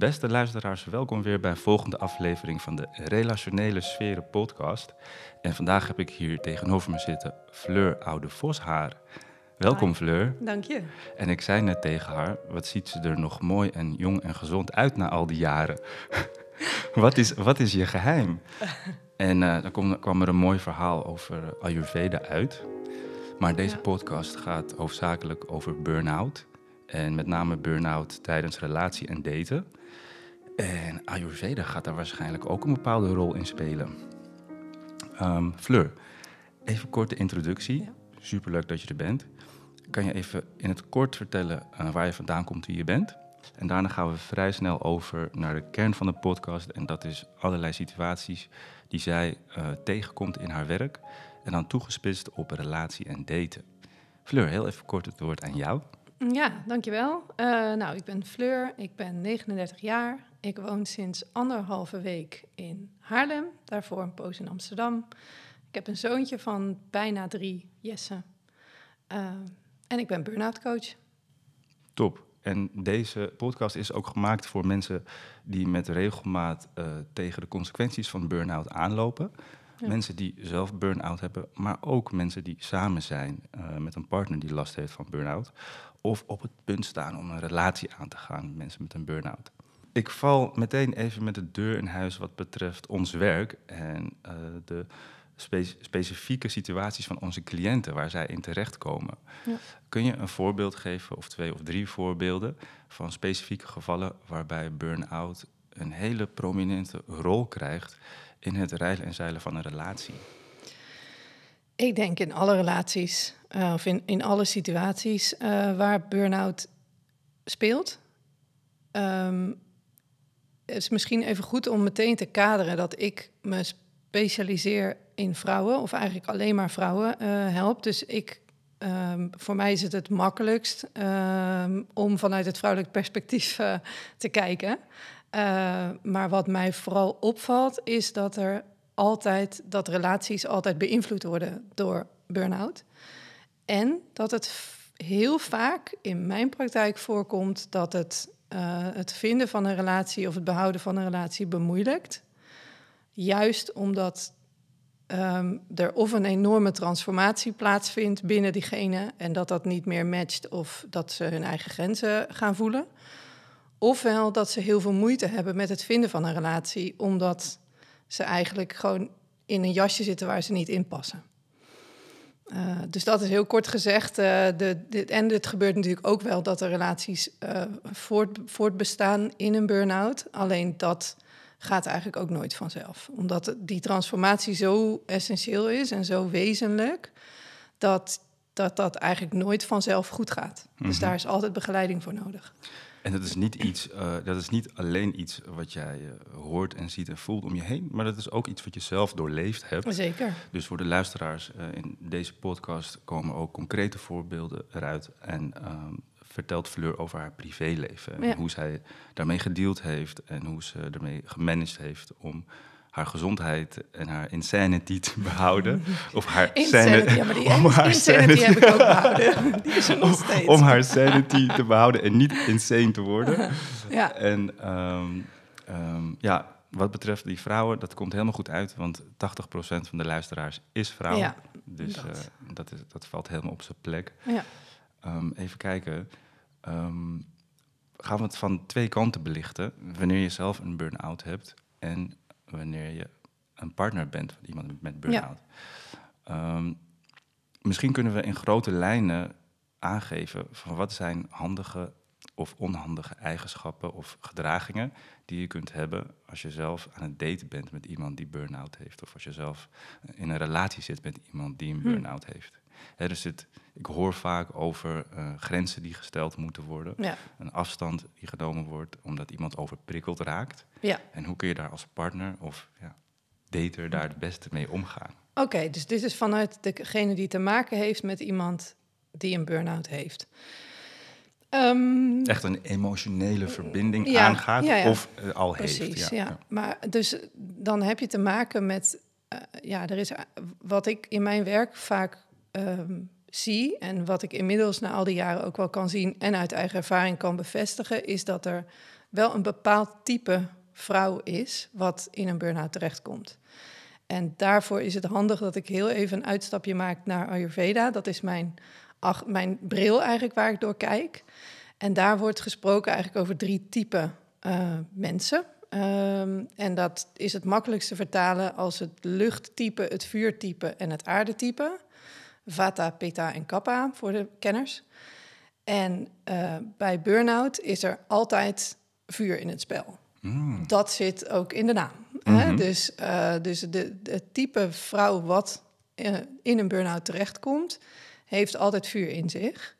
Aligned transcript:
Beste 0.00 0.28
luisteraars, 0.28 0.84
welkom 0.84 1.22
weer 1.22 1.40
bij 1.40 1.50
een 1.50 1.56
volgende 1.56 1.98
aflevering 1.98 2.62
van 2.62 2.76
de 2.76 2.86
Relationele 2.90 3.80
Sferen 3.80 4.30
podcast. 4.30 4.94
En 5.42 5.54
vandaag 5.54 5.86
heb 5.86 5.98
ik 5.98 6.10
hier 6.10 6.38
tegenover 6.38 6.90
me 6.90 6.98
zitten 6.98 7.34
Fleur 7.50 7.98
Oude 7.98 8.28
Voshaar. 8.28 8.96
Welkom 9.58 9.88
Hi. 9.88 9.94
Fleur. 9.94 10.36
Dank 10.40 10.64
je. 10.64 10.82
En 11.16 11.28
ik 11.28 11.40
zei 11.40 11.62
net 11.62 11.82
tegen 11.82 12.14
haar, 12.14 12.36
wat 12.48 12.66
ziet 12.66 12.88
ze 12.88 13.00
er 13.00 13.20
nog 13.20 13.40
mooi 13.40 13.70
en 13.70 13.94
jong 13.94 14.22
en 14.22 14.34
gezond 14.34 14.72
uit 14.72 14.96
na 14.96 15.08
al 15.08 15.26
die 15.26 15.38
jaren. 15.38 15.80
wat, 16.94 17.16
is, 17.16 17.32
wat 17.32 17.58
is 17.58 17.72
je 17.72 17.86
geheim? 17.86 18.40
En 19.16 19.42
eh, 19.42 19.62
dan 19.62 19.70
kwam, 19.70 19.98
kwam 19.98 20.22
er 20.22 20.28
een 20.28 20.36
mooi 20.36 20.58
verhaal 20.58 21.06
over 21.06 21.54
Ayurveda 21.60 22.20
uit. 22.22 22.64
Maar 23.38 23.54
deze 23.56 23.74
Ja. 23.74 23.80
podcast 23.80 24.36
gaat 24.36 24.74
hoofdzakelijk 24.76 25.52
over 25.52 25.82
burn-out. 25.82 26.46
En 26.86 27.14
met 27.14 27.26
name 27.26 27.56
burn-out 27.56 28.22
tijdens 28.22 28.58
relatie 28.60 29.08
en 29.08 29.22
daten. 29.22 29.66
En 30.60 31.02
Ayurveda 31.04 31.62
gaat 31.62 31.84
daar 31.84 31.94
waarschijnlijk 31.94 32.50
ook 32.50 32.64
een 32.64 32.74
bepaalde 32.74 33.08
rol 33.08 33.34
in 33.34 33.46
spelen. 33.46 33.96
Ehm, 35.16 35.50
Fleur, 35.56 35.92
even 36.64 36.90
korte 36.90 37.14
introductie. 37.14 37.82
Ja. 37.82 37.92
Superleuk 38.18 38.68
dat 38.68 38.80
je 38.80 38.88
er 38.88 38.96
bent. 38.96 39.26
Kan 39.90 40.04
je 40.04 40.12
even 40.12 40.44
in 40.56 40.68
het 40.68 40.88
kort 40.88 41.16
vertellen 41.16 41.62
eh, 41.72 41.90
waar 41.90 42.06
je 42.06 42.12
vandaan 42.12 42.44
komt, 42.44 42.66
wie 42.66 42.76
je 42.76 42.84
bent? 42.84 43.16
En 43.56 43.66
daarna 43.66 43.88
gaan 43.88 44.10
we 44.10 44.16
vrij 44.16 44.52
snel 44.52 44.82
over 44.82 45.28
naar 45.32 45.54
de 45.54 45.70
kern 45.70 45.94
van 45.94 46.06
de 46.06 46.12
podcast. 46.12 46.68
En 46.70 46.86
dat 46.86 47.04
is 47.04 47.26
allerlei 47.38 47.72
situaties 47.72 48.48
die 48.88 49.00
zij 49.00 49.36
eh, 49.48 49.70
tegenkomt 49.84 50.38
in 50.38 50.50
haar 50.50 50.66
werk. 50.66 51.00
En 51.44 51.52
dan 51.52 51.66
toegespitst 51.66 52.30
op 52.30 52.50
relatie 52.50 53.06
en 53.06 53.24
daten. 53.24 53.62
Fleur, 54.22 54.48
heel 54.48 54.66
even 54.66 54.86
kort 54.86 55.06
het 55.06 55.20
woord 55.20 55.42
aan 55.42 55.54
jou. 55.54 55.80
Ja, 56.32 56.62
dankjewel. 56.66 57.22
Uh, 57.36 57.46
nou, 57.72 57.96
ik 57.96 58.04
ben 58.04 58.24
Fleur, 58.24 58.72
ik 58.76 58.96
ben 58.96 59.20
39 59.20 59.80
jaar. 59.80 60.28
Ik 60.40 60.58
woon 60.58 60.86
sinds 60.86 61.32
anderhalve 61.32 62.00
week 62.00 62.44
in 62.54 62.90
Haarlem, 62.98 63.44
daarvoor 63.64 64.02
een 64.02 64.14
poos 64.14 64.40
in 64.40 64.48
Amsterdam. 64.48 65.06
Ik 65.68 65.74
heb 65.74 65.86
een 65.86 65.96
zoontje 65.96 66.38
van 66.38 66.78
bijna 66.90 67.28
drie, 67.28 67.70
Jesse. 67.80 68.22
Uh, 69.12 69.30
en 69.86 69.98
ik 69.98 70.06
ben 70.06 70.22
burn-out 70.22 70.60
coach. 70.60 70.94
Top. 71.94 72.26
En 72.40 72.70
deze 72.74 73.32
podcast 73.36 73.76
is 73.76 73.92
ook 73.92 74.06
gemaakt 74.06 74.46
voor 74.46 74.66
mensen 74.66 75.04
die 75.44 75.66
met 75.66 75.88
regelmaat 75.88 76.68
uh, 76.74 76.96
tegen 77.12 77.40
de 77.40 77.48
consequenties 77.48 78.08
van 78.08 78.28
burn-out 78.28 78.68
aanlopen. 78.68 79.32
Ja. 79.78 79.88
Mensen 79.88 80.16
die 80.16 80.34
zelf 80.38 80.74
burn-out 80.74 81.20
hebben, 81.20 81.48
maar 81.54 81.76
ook 81.80 82.12
mensen 82.12 82.44
die 82.44 82.56
samen 82.58 83.02
zijn 83.02 83.42
uh, 83.56 83.76
met 83.76 83.94
een 83.94 84.08
partner 84.08 84.38
die 84.38 84.52
last 84.52 84.76
heeft 84.76 84.92
van 84.92 85.06
burn-out. 85.10 85.52
Of 86.00 86.24
op 86.26 86.42
het 86.42 86.50
punt 86.64 86.84
staan 86.84 87.18
om 87.18 87.30
een 87.30 87.40
relatie 87.40 87.94
aan 87.94 88.08
te 88.08 88.16
gaan 88.16 88.46
met 88.46 88.56
mensen 88.56 88.82
met 88.82 88.94
een 88.94 89.04
burn-out. 89.04 89.50
Ik 89.92 90.10
val 90.10 90.52
meteen 90.54 90.92
even 90.92 91.24
met 91.24 91.34
de 91.34 91.50
deur 91.50 91.76
in 91.76 91.86
huis 91.86 92.16
wat 92.16 92.34
betreft 92.34 92.86
ons 92.86 93.12
werk 93.12 93.56
en 93.66 94.12
uh, 94.26 94.32
de 94.64 94.86
spe 95.36 95.64
specifieke 95.80 96.48
situaties 96.48 97.06
van 97.06 97.20
onze 97.20 97.42
cliënten 97.42 97.94
waar 97.94 98.10
zij 98.10 98.26
in 98.26 98.40
terechtkomen. 98.40 99.14
Ja. 99.44 99.56
Kun 99.88 100.04
je 100.04 100.16
een 100.16 100.28
voorbeeld 100.28 100.74
geven, 100.74 101.16
of 101.16 101.28
twee 101.28 101.54
of 101.54 101.60
drie 101.62 101.88
voorbeelden, 101.88 102.56
van 102.88 103.12
specifieke 103.12 103.66
gevallen 103.66 104.12
waarbij 104.26 104.72
burn-out 104.72 105.46
een 105.68 105.92
hele 105.92 106.26
prominente 106.26 107.02
rol 107.06 107.46
krijgt 107.46 107.98
in 108.38 108.54
het 108.54 108.72
rijden 108.72 109.04
en 109.04 109.14
zeilen 109.14 109.40
van 109.40 109.56
een 109.56 109.62
relatie? 109.62 110.14
Ik 111.76 111.96
denk 111.96 112.18
in 112.18 112.32
alle 112.32 112.56
relaties, 112.56 113.34
uh, 113.50 113.72
of 113.72 113.86
in, 113.86 114.02
in 114.04 114.22
alle 114.22 114.44
situaties 114.44 115.34
uh, 115.34 115.76
waar 115.76 116.08
burn-out 116.08 116.68
speelt. 117.44 117.98
Um, 118.92 119.60
is 120.70 120.88
misschien 120.88 121.22
even 121.22 121.44
goed 121.44 121.68
om 121.68 121.82
meteen 121.82 122.16
te 122.16 122.26
kaderen 122.26 122.76
dat 122.76 123.00
ik 123.00 123.30
me 123.42 123.62
specialiseer 124.10 124.96
in 125.14 125.34
vrouwen, 125.34 125.80
of 125.80 125.92
eigenlijk 125.92 126.26
alleen 126.26 126.54
maar 126.54 126.70
vrouwen 126.70 127.16
uh, 127.22 127.28
help. 127.54 127.82
Dus 127.82 128.04
ik, 128.04 128.40
um, 128.78 129.30
voor 129.36 129.56
mij 129.56 129.72
is 129.72 129.82
het 129.82 129.92
het 129.92 130.08
makkelijkst 130.08 130.86
um, 130.92 131.86
om 131.92 132.18
vanuit 132.18 132.46
het 132.46 132.58
vrouwelijk 132.58 132.92
perspectief 132.92 133.58
uh, 133.58 133.74
te 134.16 134.28
kijken. 134.28 134.78
Uh, 135.34 135.88
maar 136.02 136.28
wat 136.28 136.46
mij 136.46 136.72
vooral 136.72 137.16
opvalt, 137.20 137.80
is 137.84 138.12
dat 138.12 138.36
er 138.36 138.64
altijd 138.94 139.62
dat 139.64 139.88
relaties 139.88 140.46
altijd 140.46 140.78
beïnvloed 140.78 141.22
worden 141.22 141.70
door 141.74 142.06
burn-out. 142.26 142.84
En 143.64 144.00
dat 144.12 144.30
het 144.30 144.52
heel 144.96 145.38
vaak 145.38 145.94
in 146.02 146.26
mijn 146.26 146.48
praktijk 146.48 146.98
voorkomt 146.98 147.66
dat 147.70 147.92
het, 147.92 148.28
het 148.94 149.12
vinden 149.12 149.48
van 149.48 149.64
een 149.64 149.76
relatie 149.76 150.28
of 150.28 150.34
het 150.34 150.44
behouden 150.44 150.80
van 150.80 150.96
een 150.96 151.04
relatie 151.04 151.46
bemoeilijkt. 151.46 152.22
Juist 153.12 153.72
omdat 153.72 154.32
um, 155.06 155.60
er 155.74 155.92
of 155.92 156.12
een 156.12 156.24
enorme 156.24 156.72
transformatie 156.72 157.52
plaatsvindt 157.52 158.22
binnen 158.22 158.52
diegene 158.52 159.12
en 159.16 159.32
dat 159.32 159.48
dat 159.48 159.64
niet 159.64 159.86
meer 159.86 160.06
matcht 160.06 160.48
of 160.48 160.86
dat 160.88 161.12
ze 161.12 161.24
hun 161.24 161.42
eigen 161.42 161.70
grenzen 161.70 162.26
gaan 162.28 162.56
voelen. 162.56 162.86
Ofwel 163.78 164.32
dat 164.32 164.50
ze 164.50 164.60
heel 164.60 164.80
veel 164.80 164.92
moeite 164.92 165.26
hebben 165.26 165.56
met 165.56 165.68
het 165.68 165.84
vinden 165.84 166.10
van 166.10 166.24
een 166.24 166.34
relatie, 166.34 166.94
omdat 166.96 167.58
ze 168.06 168.22
eigenlijk 168.22 168.72
gewoon 168.72 169.10
in 169.46 169.62
een 169.62 169.72
jasje 169.72 170.02
zitten 170.02 170.26
waar 170.26 170.42
ze 170.42 170.52
niet 170.52 170.68
in 170.68 170.88
passen. 170.88 171.22
Uh, 172.52 172.78
dus 172.88 173.04
dat 173.04 173.22
is 173.22 173.28
heel 173.28 173.46
kort 173.46 173.68
gezegd. 173.68 174.18
Uh, 174.18 174.24
de, 174.56 174.78
de, 174.88 175.04
en 175.04 175.28
het 175.28 175.46
gebeurt 175.46 175.74
natuurlijk 175.74 176.06
ook 176.06 176.22
wel 176.22 176.42
dat 176.42 176.60
er 176.60 176.68
relaties 176.68 177.28
uh, 177.44 177.62
voort, 177.92 178.38
voortbestaan 178.46 179.32
in 179.36 179.54
een 179.54 179.66
burn-out. 179.66 180.24
Alleen 180.30 180.74
dat 180.76 181.16
gaat 181.58 181.86
eigenlijk 181.86 182.16
ook 182.16 182.30
nooit 182.30 182.54
vanzelf. 182.54 183.10
Omdat 183.16 183.54
die 183.58 183.80
transformatie 183.80 184.54
zo 184.54 185.02
essentieel 185.06 185.70
is 185.70 185.90
en 185.90 186.04
zo 186.04 186.30
wezenlijk, 186.30 187.12
dat 187.78 188.20
dat, 188.52 188.76
dat 188.76 188.94
eigenlijk 188.94 189.32
nooit 189.32 189.64
vanzelf 189.64 190.08
goed 190.08 190.30
gaat. 190.30 190.64
Mm 190.64 190.72
-hmm. 190.76 190.86
Dus 190.86 190.98
daar 190.98 191.14
is 191.14 191.26
altijd 191.26 191.52
begeleiding 191.52 192.02
voor 192.02 192.14
nodig. 192.14 192.54
En 193.02 193.12
dat 193.12 193.22
is 193.22 193.34
niet 193.34 193.54
iets, 193.54 193.90
uh, 193.90 194.14
dat 194.24 194.36
is 194.36 194.48
niet 194.48 194.74
alleen 194.74 195.20
iets 195.20 195.40
wat 195.46 195.72
jij 195.72 196.00
uh, 196.00 196.10
hoort 196.34 196.74
en 196.74 196.90
ziet 196.90 197.08
en 197.08 197.16
voelt 197.18 197.44
om 197.44 197.54
je 197.54 197.62
heen, 197.62 197.88
maar 197.90 198.04
dat 198.04 198.16
is 198.16 198.30
ook 198.30 198.46
iets 198.46 198.64
wat 198.64 198.74
je 198.74 198.80
zelf 198.80 199.12
doorleefd 199.12 199.68
hebt. 199.68 199.94
Zeker. 199.94 200.34
Dus 200.50 200.66
voor 200.66 200.76
de 200.76 200.84
luisteraars 200.84 201.50
uh, 201.56 201.64
in 201.74 201.96
deze 201.98 202.34
podcast 202.34 202.98
komen 203.04 203.34
ook 203.34 203.52
concrete 203.52 203.98
voorbeelden 203.98 204.64
eruit 204.72 205.10
en 205.18 205.52
um, 205.64 206.02
vertelt 206.22 206.68
Fleur 206.68 206.98
over 206.98 207.18
haar 207.18 207.32
privéleven 207.32 208.14
en 208.14 208.22
Ja. 208.22 208.36
hoe 208.36 208.50
zij 208.50 208.82
daarmee 209.14 209.38
gedeeld 209.38 209.82
heeft 209.82 210.22
en 210.24 210.44
hoe 210.46 210.62
ze 210.62 210.78
ermee 210.90 211.22
gemanaged 211.24 211.78
heeft 211.78 212.12
om 212.18 212.44
haar 212.90 213.06
gezondheid 213.06 213.84
en 213.92 214.08
haar 214.08 214.32
insanity 214.32 215.00
te 215.00 215.12
behouden. 215.16 215.82
Of 216.14 216.26
haar 216.26 216.50
Insanity, 216.54 217.14
ja, 217.14 217.24
maar 217.24 217.34
die 217.34 217.48
om 217.54 217.66
haar 217.66 217.86
insanity 217.86 218.42
heb 218.42 218.56
ik 218.56 218.70
ook 218.70 218.76
behouden. 218.76 219.52
Die 219.62 219.72
is 219.72 219.88
er 219.88 219.98
nog 219.98 220.14
steeds. 220.24 220.46
om 220.46 220.62
haar 220.62 220.84
sanity 220.84 221.46
te 221.46 221.64
behouden 221.64 222.02
en 222.02 222.16
niet 222.16 222.32
insane 222.46 222.90
te 222.90 223.00
worden. 223.00 223.50
Ja. 223.88 224.14
En 224.14 224.68
um, 224.70 225.26
um, 225.68 226.16
ja, 226.18 226.56
wat 226.70 226.90
betreft 226.90 227.24
die 227.24 227.40
vrouwen, 227.40 227.78
dat 227.78 227.94
komt 227.94 228.12
helemaal 228.12 228.32
goed 228.32 228.50
uit, 228.50 228.74
want 228.76 229.02
80% 229.02 229.06
van 229.58 229.98
de 229.98 230.04
luisteraars 230.04 230.60
is 230.72 230.90
vrouw. 230.90 231.16
Ja, 231.16 231.34
dus 231.64 231.94
dat. 231.94 232.04
uh, 232.04 232.10
dat, 232.54 232.72
is, 232.72 232.78
dat 232.88 233.06
valt 233.06 233.28
helemaal 233.28 233.52
op 233.52 233.62
zijn 233.62 233.78
plek. 233.80 234.12
Ja. 234.22 234.44
Um, 235.06 235.32
even 235.36 235.56
kijken. 235.56 236.10
Um, 236.68 237.26
gaan 237.96 238.16
we 238.16 238.22
het 238.22 238.36
van 238.36 238.66
twee 238.66 238.88
kanten 238.88 239.22
belichten. 239.22 239.72
Wanneer 239.98 240.18
je 240.18 240.28
zelf 240.28 240.58
een 240.58 240.76
burn-out 240.76 241.24
hebt 241.24 241.54
en 241.78 242.14
wanneer 242.50 242.90
je 242.90 243.10
een 243.54 243.74
partner 243.74 244.08
bent 244.08 244.32
van 244.32 244.44
iemand 244.44 244.82
met 244.82 245.00
burn-out. 245.00 245.42
Ja. 246.24 246.56
Um, 246.56 246.78
misschien 247.62 247.92
kunnen 247.92 248.14
we 248.14 248.22
in 248.22 248.34
grote 248.34 248.70
lijnen 248.70 249.32
aangeven 249.78 250.46
van 250.50 250.76
wat 250.76 250.92
zijn 250.92 251.26
handige 251.30 251.92
of 252.34 252.54
onhandige 252.56 253.14
eigenschappen 253.14 253.92
of 253.92 254.16
gedragingen 254.20 254.92
die 255.24 255.40
je 255.40 255.46
kunt 255.46 255.72
hebben 255.72 256.14
als 256.26 256.42
je 256.42 256.50
zelf 256.50 256.88
aan 256.92 257.02
het 257.02 257.18
daten 257.18 257.48
bent 257.48 257.70
met 257.70 257.86
iemand 257.86 258.16
die 258.16 258.26
burn-out 258.26 258.76
heeft. 258.76 259.02
Of 259.02 259.14
als 259.14 259.24
je 259.24 259.32
zelf 259.32 259.68
in 260.14 260.28
een 260.28 260.36
relatie 260.36 260.82
zit 260.82 261.02
met 261.02 261.18
iemand 261.32 261.58
die 261.58 261.74
een 261.74 261.82
burn-out 261.82 262.24
hm. 262.24 262.32
heeft. 262.32 262.59
Dus 262.96 263.22
het, 263.22 263.46
ik 263.74 263.86
hoor 263.86 264.14
vaak 264.14 264.56
over 264.56 265.06
uh, 265.14 265.32
grenzen 265.36 265.82
die 265.82 265.94
gesteld 265.94 266.36
moeten 266.36 266.62
worden. 266.62 266.94
Ja. 266.96 267.16
Een 267.38 267.52
afstand 267.52 268.04
die 268.18 268.28
genomen 268.28 268.64
wordt 268.64 268.96
omdat 269.02 269.30
iemand 269.30 269.56
overprikkeld 269.56 270.20
raakt. 270.20 270.64
Ja. 270.80 271.00
En 271.12 271.24
hoe 271.24 271.36
kun 271.36 271.48
je 271.48 271.54
daar 271.54 271.70
als 271.70 271.86
partner 271.92 272.34
of 272.40 272.68
ja, 272.80 272.96
dater 273.48 273.90
daar 273.90 274.08
het 274.08 274.16
beste 274.16 274.48
mee 274.50 274.70
omgaan? 274.70 275.10
Oké, 275.30 275.40
okay, 275.40 275.70
dus 275.70 275.86
dit 275.86 276.02
is 276.02 276.16
vanuit 276.16 276.58
degene 276.60 277.14
die 277.14 277.28
te 277.28 277.38
maken 277.38 277.76
heeft 277.76 278.02
met 278.02 278.20
iemand 278.20 278.74
die 279.10 279.38
een 279.38 279.44
burn-out 279.44 279.88
heeft. 279.88 280.26
Um, 281.50 282.24
Echt 282.24 282.42
een 282.42 282.58
emotionele 282.62 283.48
verbinding 283.48 284.08
ja, 284.08 284.26
aangaat 284.26 284.64
ja, 284.64 284.76
ja. 284.76 284.90
of 284.90 285.08
uh, 285.24 285.30
al 285.30 285.52
Precies, 285.52 285.78
heeft. 285.78 286.10
Ja, 286.10 286.38
Maar 286.48 286.78
dus 286.90 287.16
dan 287.36 287.82
heb 287.82 287.98
je 287.98 288.06
te 288.06 288.18
maken 288.18 288.66
met, 288.66 288.98
uh, 289.28 289.38
ja, 289.62 289.86
er 289.86 289.98
is 289.98 290.12
wat 290.60 290.86
ik 290.86 291.06
in 291.08 291.22
mijn 291.22 291.44
werk 291.44 291.76
vaak 291.76 292.18
um, 292.52 293.10
zie 293.26 293.78
en 293.78 294.04
wat 294.04 294.22
ik 294.22 294.32
inmiddels 294.32 294.78
na 294.78 294.92
al 294.92 295.04
die 295.04 295.14
jaren 295.14 295.44
ook 295.44 295.56
wel 295.56 295.68
kan 295.68 295.88
zien 295.88 296.16
en 296.18 296.36
uit 296.36 296.52
eigen 296.52 296.78
ervaring 296.78 297.18
kan 297.18 297.36
bevestigen, 297.36 298.04
is 298.04 298.24
dat 298.24 298.46
er 298.46 298.64
wel 299.08 299.34
een 299.34 299.42
bepaald 299.42 299.90
type 300.04 300.46
vrouw 300.72 301.20
is 301.24 301.68
wat 301.72 302.08
in 302.10 302.28
een 302.28 302.38
burn-out 302.38 302.72
terechtkomt. 302.72 303.38
En 304.06 304.34
daarvoor 304.36 304.82
is 304.82 304.94
het 304.94 305.04
handig 305.04 305.40
dat 305.40 305.56
ik 305.56 305.68
heel 305.68 305.90
even 305.90 306.16
een 306.16 306.26
uitstapje 306.26 306.74
maak 306.74 306.98
naar 307.04 307.28
Ayurveda. 307.28 307.90
Dat 307.90 308.06
is 308.06 308.20
mijn, 308.20 308.54
ach, 308.98 309.26
mijn 309.26 309.58
bril 309.60 310.02
eigenlijk 310.02 310.34
waar 310.34 310.52
ik 310.52 310.60
door 310.60 310.76
kijk. 310.76 311.24
En 311.78 311.92
daar 311.92 312.18
wordt 312.18 312.40
gesproken 312.40 312.92
eigenlijk 312.92 313.22
over 313.22 313.36
drie 313.36 313.66
typen 313.68 314.14
uh, 314.46 314.78
mensen. 314.92 315.44
Um, 315.74 316.48
en 316.56 316.74
dat 316.74 317.08
is 317.16 317.32
het 317.32 317.44
makkelijkste 317.44 317.96
vertalen 317.96 318.56
als 318.56 318.78
het 318.78 318.90
luchttype, 319.00 319.82
het 319.82 320.04
vuurtype 320.04 320.66
en 320.66 320.90
het 320.90 321.04
aardetype. 321.04 321.78
Vata, 322.52 322.90
Pitta 322.90 323.34
en 323.34 323.46
Kappa 323.46 323.90
voor 323.94 324.12
de 324.12 324.26
kenners. 324.38 324.82
En 325.64 326.08
uh, 326.24 326.56
bij 326.76 327.00
burn-out 327.00 327.60
is 327.60 327.82
er 327.82 327.98
altijd 328.08 328.76
vuur 329.06 329.38
in 329.38 329.48
het 329.48 329.60
spel. 329.60 329.98
Mm. 330.20 330.66
Dat 330.66 330.92
zit 330.92 331.28
ook 331.28 331.52
in 331.52 331.66
de 331.66 331.72
naam. 331.72 332.06
Mm 332.10 332.20
-hmm. 332.22 332.36
hè? 332.36 332.54
Dus, 332.54 332.90
uh, 333.00 333.34
dus 333.42 333.60
de, 333.60 334.00
het 334.02 334.34
type 334.34 334.72
vrouw 334.72 335.20
wat 335.20 335.62
in 336.42 336.58
een 336.58 336.68
burn-out 336.68 337.04
terechtkomt, 337.04 337.78
heeft 338.24 338.56
altijd 338.56 338.86
vuur 338.86 339.08
in 339.08 339.30
zich. 339.30 339.76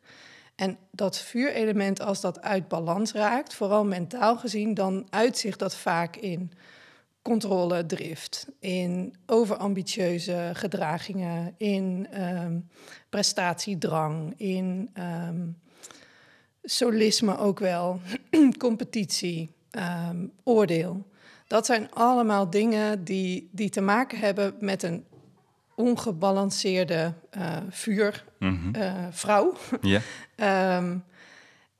En 0.54 0.78
dat 0.90 1.18
vuurelement, 1.18 2.00
als 2.00 2.20
dat 2.20 2.40
uit 2.40 2.68
balans 2.68 3.12
raakt, 3.12 3.54
vooral 3.54 3.84
mentaal 3.84 4.36
gezien, 4.36 4.74
dan 4.74 5.06
uitzicht 5.10 5.58
dat 5.58 5.74
vaak 5.74 6.16
in 6.16 6.52
controle, 7.22 7.86
drift, 7.86 8.46
in 8.58 9.14
overambitieuze 9.26 10.50
gedragingen, 10.52 11.54
in 11.56 12.06
um, 12.20 12.68
prestatiedrang, 13.08 14.34
in 14.36 14.90
um, 15.28 15.58
solisme 16.62 17.38
ook 17.38 17.58
wel, 17.58 18.00
competitie, 18.58 19.54
um, 20.10 20.32
oordeel. 20.44 21.08
Dat 21.46 21.66
zijn 21.66 21.90
allemaal 21.92 22.50
dingen 22.50 23.04
die, 23.04 23.48
die 23.52 23.70
te 23.70 23.80
maken 23.80 24.18
hebben 24.18 24.54
met 24.60 24.82
een 24.82 25.04
ongebalanceerde 25.74 27.14
uh, 27.36 27.56
vuurvrouw. 27.68 28.24
Mm 28.38 28.72
-hmm. 29.80 30.00
yeah. 30.36 30.76
um, 30.78 31.04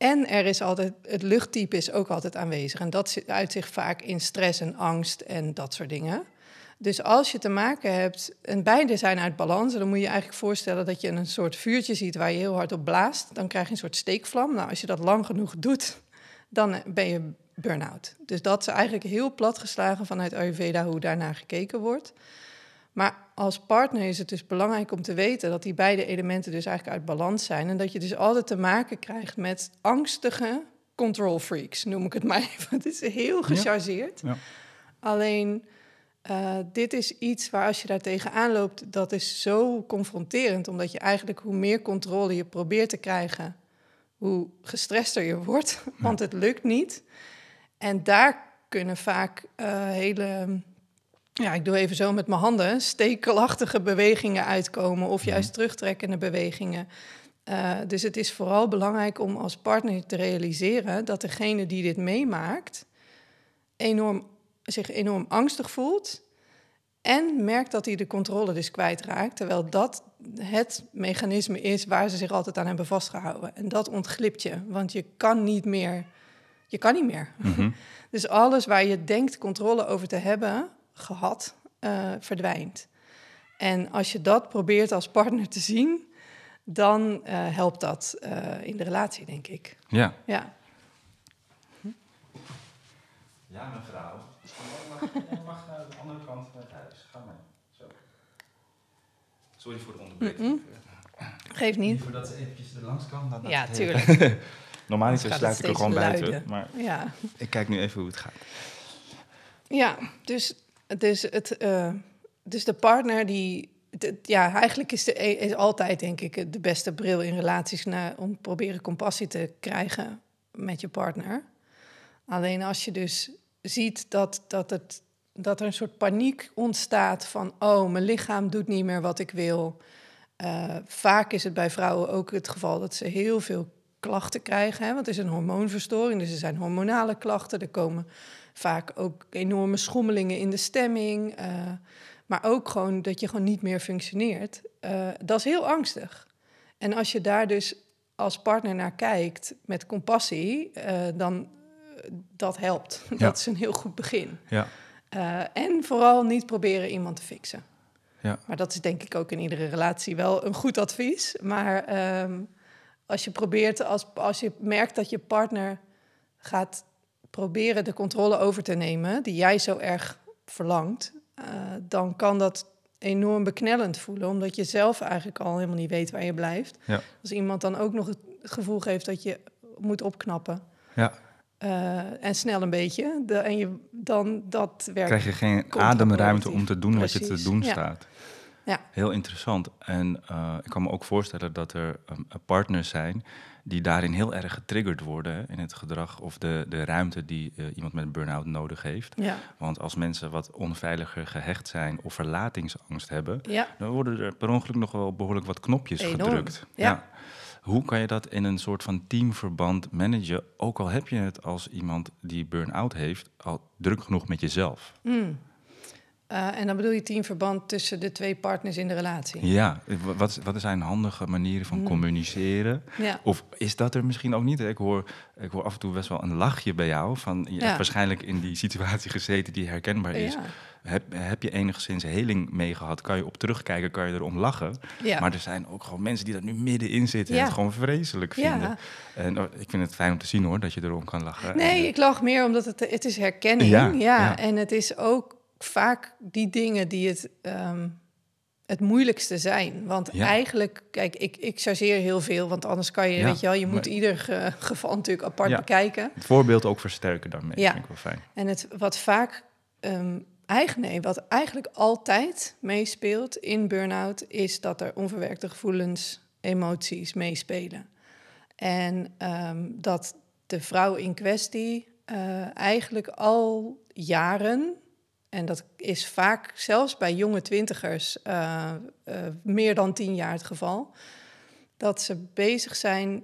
en 0.01 0.29
er 0.29 0.47
is 0.47 0.63
altijd, 0.63 0.93
het 1.03 1.23
luchttype 1.23 1.77
is 1.77 1.93
ook 1.93 2.09
altijd 2.09 2.37
aanwezig. 2.37 2.81
En 2.81 2.91
dat 2.91 3.23
uit 3.27 3.53
zich 3.53 3.69
vaak 3.69 4.03
in 4.03 4.21
stress 4.21 4.61
en 4.61 4.77
angst 4.77 5.21
en 5.21 5.55
dat 5.55 5.75
soort 5.75 5.89
dingen. 5.89 6.23
Dus 6.79 7.03
als 7.03 7.33
je 7.33 7.39
te 7.39 7.49
maken 7.49 7.95
hebt, 7.95 8.35
en 8.43 8.63
beide 8.63 8.97
zijn 8.97 9.19
uit 9.19 9.37
balans, 9.37 9.75
dan 9.75 9.89
moet 9.89 9.99
je 9.99 10.07
eigenlijk 10.07 10.39
voorstellen 10.39 10.87
dat 10.87 11.01
je 11.01 11.09
een 11.09 11.27
soort 11.27 11.57
vuurtje 11.57 11.95
ziet 11.95 12.17
waar 12.17 12.33
je 12.33 12.39
heel 12.39 12.55
hard 12.55 12.73
op 12.73 12.85
blaast. 12.85 13.35
Dan 13.35 13.49
krijg 13.49 13.67
je 13.67 13.73
een 13.73 13.79
soort 13.79 13.97
steekvlam. 13.97 14.55
Nou, 14.55 14.69
als 14.69 14.81
je 14.81 14.87
dat 14.87 14.99
lang 14.99 15.27
genoeg 15.27 15.55
doet, 15.59 16.01
dan 16.49 16.83
ben 16.87 17.09
je 17.09 17.33
burn-out. 17.55 18.15
Dus 18.27 18.43
dat 18.43 18.61
is 18.61 18.67
eigenlijk 18.67 19.05
heel 19.05 19.35
plat 19.35 19.59
geslagen 19.59 20.07
vanuit 20.07 20.35
Ayurveda 20.35 20.85
hoe 20.85 21.01
daarnaar 21.01 21.35
gekeken 21.35 21.81
wordt. 21.81 22.13
Maar 22.93 23.17
als 23.41 23.59
partner 23.59 24.03
is 24.03 24.19
het 24.19 24.29
dus 24.29 24.47
belangrijk 24.47 24.93
om 24.93 25.03
te 25.03 25.15
weten 25.15 25.51
dat 25.51 25.63
die 25.63 25.75
beide 25.75 26.05
elementen 26.05 26.53
dus 26.53 26.67
eigenlijk 26.67 26.97
uit 26.97 27.07
balans 27.07 27.45
zijn. 27.45 27.69
En 27.69 27.77
dat 27.77 27.93
je 27.93 27.99
dus 27.99 28.17
altijd 28.17 28.47
te 28.47 28.57
maken 28.57 28.99
krijgt 28.99 29.37
met 29.37 29.71
angstige 29.81 30.63
control 30.95 31.39
freaks, 31.39 31.85
noem 31.85 32.05
ik 32.05 32.13
het 32.13 32.25
maar 32.25 32.39
even. 32.39 32.69
Het 32.77 32.87
is 32.87 33.01
heel 33.01 33.43
gechargeerd. 33.43 34.21
Ja. 34.21 34.29
Ja. 34.29 34.37
Alleen, 34.99 35.65
uh, 36.31 36.57
dit 36.73 36.93
is 36.93 37.19
iets 37.19 37.51
waar 37.51 37.67
als 37.67 37.83
je 37.83 37.87
daar 37.87 38.01
tegenaan 38.01 38.53
loopt, 38.53 38.93
dat 38.93 39.13
is 39.13 39.43
zo 39.43 39.85
confronterend. 39.87 40.69
Omdat 40.69 40.93
je 40.93 40.99
eigenlijk 40.99 41.39
hoe 41.39 41.55
meer 41.55 41.83
controle 41.83 42.37
je 42.37 42.45
probeert 42.45 42.89
te 42.89 42.97
krijgen, 42.97 43.57
hoe 44.17 44.49
gestrester 44.63 45.23
je 45.23 45.37
wordt. 45.45 45.83
Ja. 45.85 45.93
Want 45.99 46.19
het 46.19 46.33
lukt 46.33 46.65
niet. 46.65 47.03
En 47.79 48.03
daar 48.03 48.49
kunnen 48.69 48.97
vaak 48.97 49.45
uh, 49.57 49.85
hele 49.85 50.61
ja, 51.43 51.55
ik 51.55 51.65
doe 51.65 51.77
even 51.77 51.97
zo 51.97 52.13
met 52.13 52.27
mijn 52.27 52.41
handen, 52.41 52.81
stekelachtige 52.81 53.81
bewegingen 53.81 54.45
uitkomen 54.45 55.09
of 55.09 55.25
juist 55.25 55.49
mhm. 55.49 55.59
terugtrekkende 55.59 56.17
bewegingen. 56.17 56.89
Uh, 57.45 57.77
dus 57.87 58.03
het 58.03 58.17
is 58.17 58.33
vooral 58.33 58.69
belangrijk 58.69 59.21
om 59.21 59.37
als 59.37 59.57
partner 59.57 60.07
te 60.07 60.17
realiseren 60.17 61.05
dat 61.05 61.21
degene 61.21 61.67
die 61.67 61.83
dit 61.83 61.97
meemaakt 61.97 62.87
enorm, 63.77 64.27
zich 64.63 64.91
enorm 64.91 65.25
angstig 65.29 65.71
voelt 65.71 66.23
en 67.03 67.45
merkt 67.45 67.71
dat 67.71 67.85
hij 67.85 67.95
de 67.95 68.07
controle 68.07 68.53
dus 68.53 68.71
kwijtraakt, 68.71 69.37
terwijl 69.37 69.71
dat 69.71 70.03
het 70.41 70.85
mechanisme 70.93 71.61
is 71.61 71.85
waar 71.85 72.09
ze 72.09 72.17
zich 72.17 72.31
altijd 72.31 72.59
aan 72.59 72.67
hebben 72.67 72.87
vastgehouden. 72.87 73.57
En 73.57 73.69
dat 73.69 73.89
ontglipt 73.89 74.43
je, 74.43 74.55
want 74.67 74.93
je 74.93 75.05
kan 75.17 75.45
niet 75.45 75.65
meer. 75.65 76.05
Je 76.67 76.79
kan 76.79 76.95
niet 76.95 77.05
meer. 77.05 77.33
Mm 77.37 77.55
-hmm. 77.55 77.75
Dus 78.11 78.29
alles 78.29 78.67
waar 78.67 78.85
je 78.85 79.05
denkt 79.05 79.39
controle 79.39 79.87
over 79.87 80.09
te 80.09 80.17
hebben, 80.17 80.69
gehad, 81.01 81.55
uh, 81.81 82.13
verdwijnt. 82.21 82.89
En 83.59 83.91
als 83.91 84.13
je 84.13 84.21
dat 84.21 84.49
probeert 84.49 84.93
als 84.93 85.09
partner 85.09 85.49
te 85.49 85.61
zien, 85.61 86.13
dan 86.65 87.11
uh, 87.11 87.21
helpt 87.57 87.81
dat 87.81 88.17
uh, 88.21 88.63
in 88.63 88.77
de 88.77 88.85
relatie, 88.85 89.27
denk 89.27 89.47
ik. 89.47 89.77
Ja. 89.89 90.15
Ja, 90.25 90.55
ja 93.47 93.73
mevrouw. 93.77 94.19
Je 95.31 95.39
mag 95.47 95.67
naar 95.67 95.87
de 95.91 95.97
andere 96.01 96.25
kant 96.27 96.49
van 96.53 96.61
het 96.61 96.73
huis. 96.73 97.07
Ga 97.13 97.19
maar. 97.27 97.35
Zo. 97.71 97.85
Sorry 99.57 99.79
voor 99.79 99.93
de 99.93 99.99
onderbreking. 99.99 100.49
Mm 100.49 100.63
-mm. 101.19 101.29
Geef 101.53 101.77
niet. 101.77 102.03
Voordat 102.03 102.29
ze 102.29 102.37
eventjes 102.37 102.75
er 102.75 102.83
langs 102.83 103.09
kan. 103.09 103.31
Dan 103.31 103.51
ja, 103.51 103.67
tuurlijk. 103.67 104.37
Normaal 104.89 105.11
niet 105.11 105.21
zo 105.21 105.31
sluit 105.31 105.59
ik 105.59 105.65
er 105.65 105.75
gewoon 105.75 105.95
buiten. 105.95 106.43
Maar 106.47 106.69
ja. 106.77 107.13
ik 107.37 107.51
kijk 107.51 107.69
nu 107.69 107.81
even 107.81 108.01
hoe 108.01 108.11
het 108.11 108.19
gaat. 108.19 108.35
Ja, 109.69 109.99
dus 110.25 110.55
dus, 110.99 111.23
het, 111.23 111.57
uh, 111.59 111.93
dus 112.43 112.65
de 112.65 112.73
partner 112.73 113.27
die. 113.27 113.79
Ja, 114.23 114.55
eigenlijk 114.55 114.93
is, 114.93 115.05
de, 115.05 115.13
is 115.13 115.55
altijd, 115.55 116.01
denk 116.01 116.21
ik, 116.21 116.53
de 116.53 116.61
beste 116.61 116.93
bril 116.93 117.21
in 117.21 117.35
relaties 117.35 117.85
naar, 117.85 118.15
om 118.17 118.39
proberen 118.39 118.81
compassie 118.81 119.27
te 119.27 119.53
krijgen 119.61 120.21
met 120.51 120.81
je 120.81 120.89
partner. 120.89 121.43
Alleen 122.27 122.63
als 122.63 122.85
je 122.85 122.93
dus 122.93 123.31
ziet 123.63 124.11
dat, 124.11 124.43
dat, 124.47 124.71
het, 124.71 125.03
dat 125.33 125.61
er 125.61 125.67
een 125.67 125.73
soort 125.73 125.99
paniek 125.99 126.51
ontstaat 126.55 127.27
van: 127.27 127.55
oh, 127.59 127.91
mijn 127.91 128.05
lichaam 128.05 128.51
doet 128.51 128.69
niet 128.69 128.85
meer 128.85 129.01
wat 129.01 129.19
ik 129.19 129.31
wil. 129.31 129.77
Uh, 130.45 130.77
vaak 130.87 131.33
is 131.33 131.45
het 131.45 131.55
bij 131.55 131.71
vrouwen 131.71 132.09
ook 132.09 132.31
het 132.31 132.49
geval 132.49 132.81
dat 132.81 132.95
ze 132.95 133.05
heel 133.05 133.41
veel 133.41 133.69
klachten 134.01 134.43
krijgen. 134.43 134.87
Hè? 134.87 134.95
Want 134.95 135.07
het 135.07 135.17
is 135.17 135.23
een 135.23 135.31
hormoonverstoring, 135.31 136.21
dus 136.21 136.31
er 136.31 136.39
zijn 136.39 136.57
hormonale 136.57 137.15
klachten. 137.15 137.61
Er 137.61 137.69
komen 137.69 138.07
vaak 138.53 138.93
ook 138.95 139.27
enorme 139.31 139.77
schommelingen 139.77 140.39
in 140.39 140.51
de 140.51 140.57
stemming. 140.57 141.41
Uh, 141.41 141.47
maar 142.27 142.41
ook 142.43 142.69
gewoon 142.69 143.03
dat 143.03 143.21
je 143.21 143.29
gewoon 143.29 143.45
niet 143.45 143.63
meer 143.63 143.81
functioneert. 143.81 144.63
Uh, 144.81 145.09
dat 145.25 145.39
is 145.39 145.45
heel 145.45 145.69
angstig. 145.69 146.27
En 146.79 146.95
als 146.95 147.13
je 147.13 147.21
daar 147.21 147.47
dus 147.47 147.75
als 148.15 148.43
partner 148.43 148.75
naar 148.75 148.93
kijkt 148.93 149.55
met 149.65 149.87
compassie, 149.87 150.71
uh, 150.75 151.01
dan 151.15 151.49
dat 152.37 152.59
helpt. 152.59 153.03
Ja. 153.11 153.17
Dat 153.17 153.39
is 153.39 153.47
een 153.47 153.57
heel 153.57 153.73
goed 153.73 153.95
begin. 153.95 154.39
Ja. 154.49 154.67
en 155.53 155.85
vooral 155.85 156.23
niet 156.23 156.47
proberen 156.47 156.91
iemand 156.91 157.17
te 157.17 157.23
fixen. 157.23 157.65
Ja. 158.21 158.39
Maar 158.47 158.57
dat 158.57 158.73
is 158.73 158.81
denk 158.81 159.03
ik 159.03 159.15
ook 159.15 159.33
in 159.33 159.39
iedere 159.39 159.67
relatie 159.67 160.17
wel 160.17 160.45
een 160.47 160.55
goed 160.55 160.79
advies. 160.79 161.37
Maar 161.41 162.23
um, 162.23 162.49
als 163.11 163.25
je 163.25 163.31
probeert, 163.31 163.85
als, 163.85 164.07
als 164.15 164.41
je 164.41 164.53
merkt 164.59 164.95
dat 164.95 165.11
je 165.11 165.19
partner 165.19 165.81
gaat 166.37 166.85
proberen 167.31 167.85
de 167.85 167.93
controle 167.93 168.39
over 168.39 168.63
te 168.63 168.75
nemen, 168.75 169.23
die 169.23 169.35
jij 169.35 169.59
zo 169.59 169.77
erg 169.77 170.19
verlangt, 170.45 171.13
uh, 171.39 171.45
dan 171.81 172.17
kan 172.17 172.39
dat 172.39 172.71
enorm 172.99 173.45
beknellend 173.45 173.99
voelen, 173.99 174.29
omdat 174.29 174.57
je 174.57 174.65
zelf 174.65 175.01
eigenlijk 175.01 175.39
al 175.39 175.55
helemaal 175.55 175.77
niet 175.77 175.91
weet 175.91 176.11
waar 176.11 176.25
je 176.25 176.35
blijft. 176.35 176.79
Ja. 176.85 177.01
Als 177.23 177.33
iemand 177.33 177.61
dan 177.61 177.77
ook 177.77 177.93
nog 177.93 178.07
het 178.07 178.19
gevoel 178.43 178.81
geeft 178.81 179.07
dat 179.07 179.23
je 179.23 179.41
moet 179.79 180.03
opknappen. 180.03 180.63
Ja. 180.95 181.13
Uh, 181.65 182.25
en 182.25 182.35
snel 182.35 182.63
een 182.63 182.71
beetje. 182.71 183.23
De, 183.27 183.37
en 183.37 183.57
je, 183.57 183.77
dan 183.91 184.43
dat 184.45 184.91
werkt. 184.95 185.11
Krijg 185.11 185.25
je 185.25 185.33
geen 185.33 185.65
ademruimte 185.69 186.51
om 186.51 186.65
te 186.65 186.79
doen 186.79 186.99
Precies. 186.99 187.21
wat 187.21 187.29
je 187.29 187.35
te 187.35 187.43
doen 187.43 187.63
ja. 187.63 187.71
staat. 187.71 188.07
Ja. 188.71 188.81
Heel 188.91 189.11
interessant. 189.11 189.69
En 189.79 190.23
uh, 190.31 190.55
ik 190.63 190.71
kan 190.71 190.83
me 190.83 190.91
ook 190.91 191.05
voorstellen 191.05 191.53
dat 191.53 191.73
er 191.73 192.01
um, 192.11 192.27
partners 192.45 192.89
zijn 192.89 193.25
die 193.65 193.81
daarin 193.81 194.13
heel 194.13 194.35
erg 194.35 194.55
getriggerd 194.55 195.01
worden 195.01 195.35
hè, 195.35 195.43
in 195.49 195.59
het 195.59 195.75
gedrag 195.75 196.21
of 196.21 196.39
de, 196.39 196.67
de 196.69 196.85
ruimte 196.85 197.25
die 197.25 197.53
uh, 197.57 197.67
iemand 197.75 197.93
met 197.93 198.05
een 198.05 198.13
burn-out 198.13 198.47
nodig 198.47 198.83
heeft. 198.83 199.15
Ja. 199.17 199.37
Want 199.57 199.81
als 199.81 199.95
mensen 199.95 200.31
wat 200.31 200.51
onveiliger 200.51 201.27
gehecht 201.27 201.69
zijn 201.69 201.99
of 202.03 202.15
verlatingsangst 202.15 203.09
hebben, 203.09 203.41
ja. 203.43 203.67
dan 203.79 203.91
worden 203.91 204.21
er 204.21 204.35
per 204.35 204.49
ongeluk 204.49 204.77
nog 204.77 204.93
wel 204.93 205.13
behoorlijk 205.13 205.47
wat 205.47 205.61
knopjes 205.61 206.01
Enorm. 206.01 206.21
gedrukt. 206.21 206.67
Ja. 206.75 207.09
Hoe 207.61 207.85
kan 207.85 208.01
je 208.01 208.07
dat 208.07 208.27
in 208.27 208.45
een 208.45 208.59
soort 208.59 208.83
van 208.83 209.07
teamverband 209.07 209.91
managen? 209.91 210.43
Ook 210.57 210.81
al 210.81 210.89
heb 210.89 211.09
je 211.09 211.17
het 211.17 211.43
als 211.43 211.69
iemand 211.69 212.11
die 212.21 212.47
burn-out 212.47 212.93
heeft, 212.93 213.31
al 213.37 213.71
druk 213.77 214.03
genoeg 214.03 214.29
met 214.29 214.41
jezelf. 214.41 214.93
Mm. 215.03 215.39
Uh, 216.33 216.59
en 216.59 216.67
dan 216.67 216.77
bedoel 216.77 216.91
je 216.91 217.03
teamverband 217.03 217.69
tussen 217.69 218.01
de 218.01 218.13
twee 218.13 218.35
partners 218.35 218.77
in 218.77 218.89
de 218.89 218.95
relatie. 218.95 219.47
Ja, 219.47 219.81
wat, 220.17 220.41
wat 220.43 220.61
zijn 220.61 220.81
handige 220.81 221.27
manieren 221.27 221.67
van 221.67 221.79
mm. 221.79 221.85
communiceren? 221.85 222.83
Ja. 222.99 223.21
Of 223.23 223.45
is 223.57 223.77
dat 223.77 223.95
er 223.95 224.05
misschien 224.05 224.35
ook 224.35 224.43
niet? 224.43 224.61
Ik 224.61 224.77
hoor, 224.77 225.05
ik 225.41 225.51
hoor 225.51 225.65
af 225.65 225.73
en 225.73 225.79
toe 225.79 225.93
best 225.93 226.09
wel 226.09 226.23
een 226.23 226.35
lachje 226.35 226.75
bij 226.75 226.87
jou. 226.87 227.17
Van, 227.17 227.47
je 227.49 227.55
ja. 227.55 227.65
hebt 227.65 227.77
waarschijnlijk 227.77 228.23
in 228.23 228.41
die 228.41 228.57
situatie 228.57 229.11
gezeten 229.11 229.53
die 229.53 229.69
herkenbaar 229.69 230.15
is. 230.15 230.33
Ja. 230.33 230.41
Heb, 230.83 231.03
heb 231.15 231.43
je 231.43 231.51
enigszins 231.51 232.03
heling 232.03 232.51
mee 232.51 232.75
gehad? 232.75 233.01
Kan 233.01 233.17
je 233.17 233.27
op 233.27 233.37
terugkijken, 233.37 233.91
kan 233.91 234.09
je 234.09 234.15
erom 234.15 234.39
lachen? 234.39 234.77
Ja. 235.03 235.21
Maar 235.21 235.33
er 235.33 235.39
zijn 235.39 235.67
ook 235.67 235.85
gewoon 235.85 236.03
mensen 236.03 236.25
die 236.25 236.35
daar 236.35 236.45
nu 236.45 236.55
middenin 236.55 237.09
zitten 237.09 237.37
en 237.37 237.45
het 237.45 237.53
gewoon 237.53 237.73
vreselijk 237.73 238.35
vinden. 238.35 238.79
En 239.15 239.39
oh, 239.39 239.45
ik 239.59 239.71
vind 239.71 239.83
het 239.83 239.95
fijn 239.95 240.13
om 240.13 240.19
te 240.19 240.27
zien 240.27 240.45
hoor, 240.45 240.61
dat 240.61 240.73
je 240.73 240.83
erom 240.83 241.05
kan 241.05 241.23
lachen. 241.23 241.57
Nee, 241.57 241.87
ik 241.87 241.97
lach 241.97 242.23
meer 242.23 242.45
omdat 242.45 242.65
het, 242.65 242.81
het 242.91 243.05
is 243.05 243.17
herkenning. 243.17 243.71
Ja, 243.71 243.91
ja. 243.93 244.37
en 244.37 244.57
het 244.57 244.73
is 244.73 244.97
ook 244.97 245.39
vaak 245.65 246.15
die 246.19 246.51
dingen 246.51 246.89
die 246.89 247.09
het, 247.09 247.29
um, 247.43 248.01
het 248.67 248.81
moeilijkste 248.81 249.39
zijn. 249.39 249.87
Want 249.87 250.19
eigenlijk, 250.19 250.83
kijk, 250.91 251.17
ik, 251.17 251.37
ik 251.37 251.61
chargeer 251.61 251.97
heel 252.01 252.21
veel, 252.21 252.49
want 252.49 252.65
anders 252.65 252.91
kan 252.91 253.11
je, 253.11 253.25
weet 253.25 253.41
je 253.41 253.47
wel, 253.47 253.55
je 253.55 253.67
moet 253.67 253.87
ieder 253.87 254.17
geval 254.59 254.97
natuurlijk 254.97 255.27
apart 255.27 255.57
bekijken. 255.57 256.11
Het 256.15 256.25
voorbeeld 256.25 256.65
ook 256.65 256.81
versterken 256.81 257.31
daarmee, 257.31 257.59
ja. 257.61 257.71
vind 257.71 257.83
ik 257.83 257.89
wel 257.89 257.97
fijn. 257.97 258.21
En 258.35 258.47
het 258.47 258.69
wat 258.79 258.99
vaak, 258.99 259.45
um, 259.81 260.27
eigenlijk, 260.47 260.89
nee, 260.89 261.01
wat 261.01 261.27
eigenlijk 261.29 261.69
altijd 261.73 262.57
meespeelt 262.61 263.37
in 263.37 263.69
burn-out, 263.69 264.25
is 264.29 264.61
dat 264.61 264.81
er 264.81 264.93
onverwerkte 264.95 265.49
gevoelens, 265.49 266.21
emoties 266.41 267.15
meespelen. 267.15 267.89
En 268.57 269.15
um, 269.19 269.75
dat 269.81 270.15
de 270.47 270.61
vrouw 270.61 270.95
in 270.95 271.15
kwestie 271.15 271.89
uh, 272.13 272.57
eigenlijk 272.57 273.09
al 273.09 273.79
jaren 273.93 274.75
en 275.31 275.45
dat 275.45 275.65
is 275.77 276.07
vaak, 276.09 276.53
zelfs 276.55 276.97
bij 276.97 277.15
jonge 277.15 277.43
twintigers, 277.43 278.19
uh, 278.27 278.73
meer 279.43 279.75
dan 279.75 279.93
tien 279.93 280.15
jaar 280.15 280.33
het 280.33 280.43
geval. 280.43 280.95
Dat 281.77 282.03
ze 282.03 282.17
bezig 282.35 282.77
zijn 282.77 283.23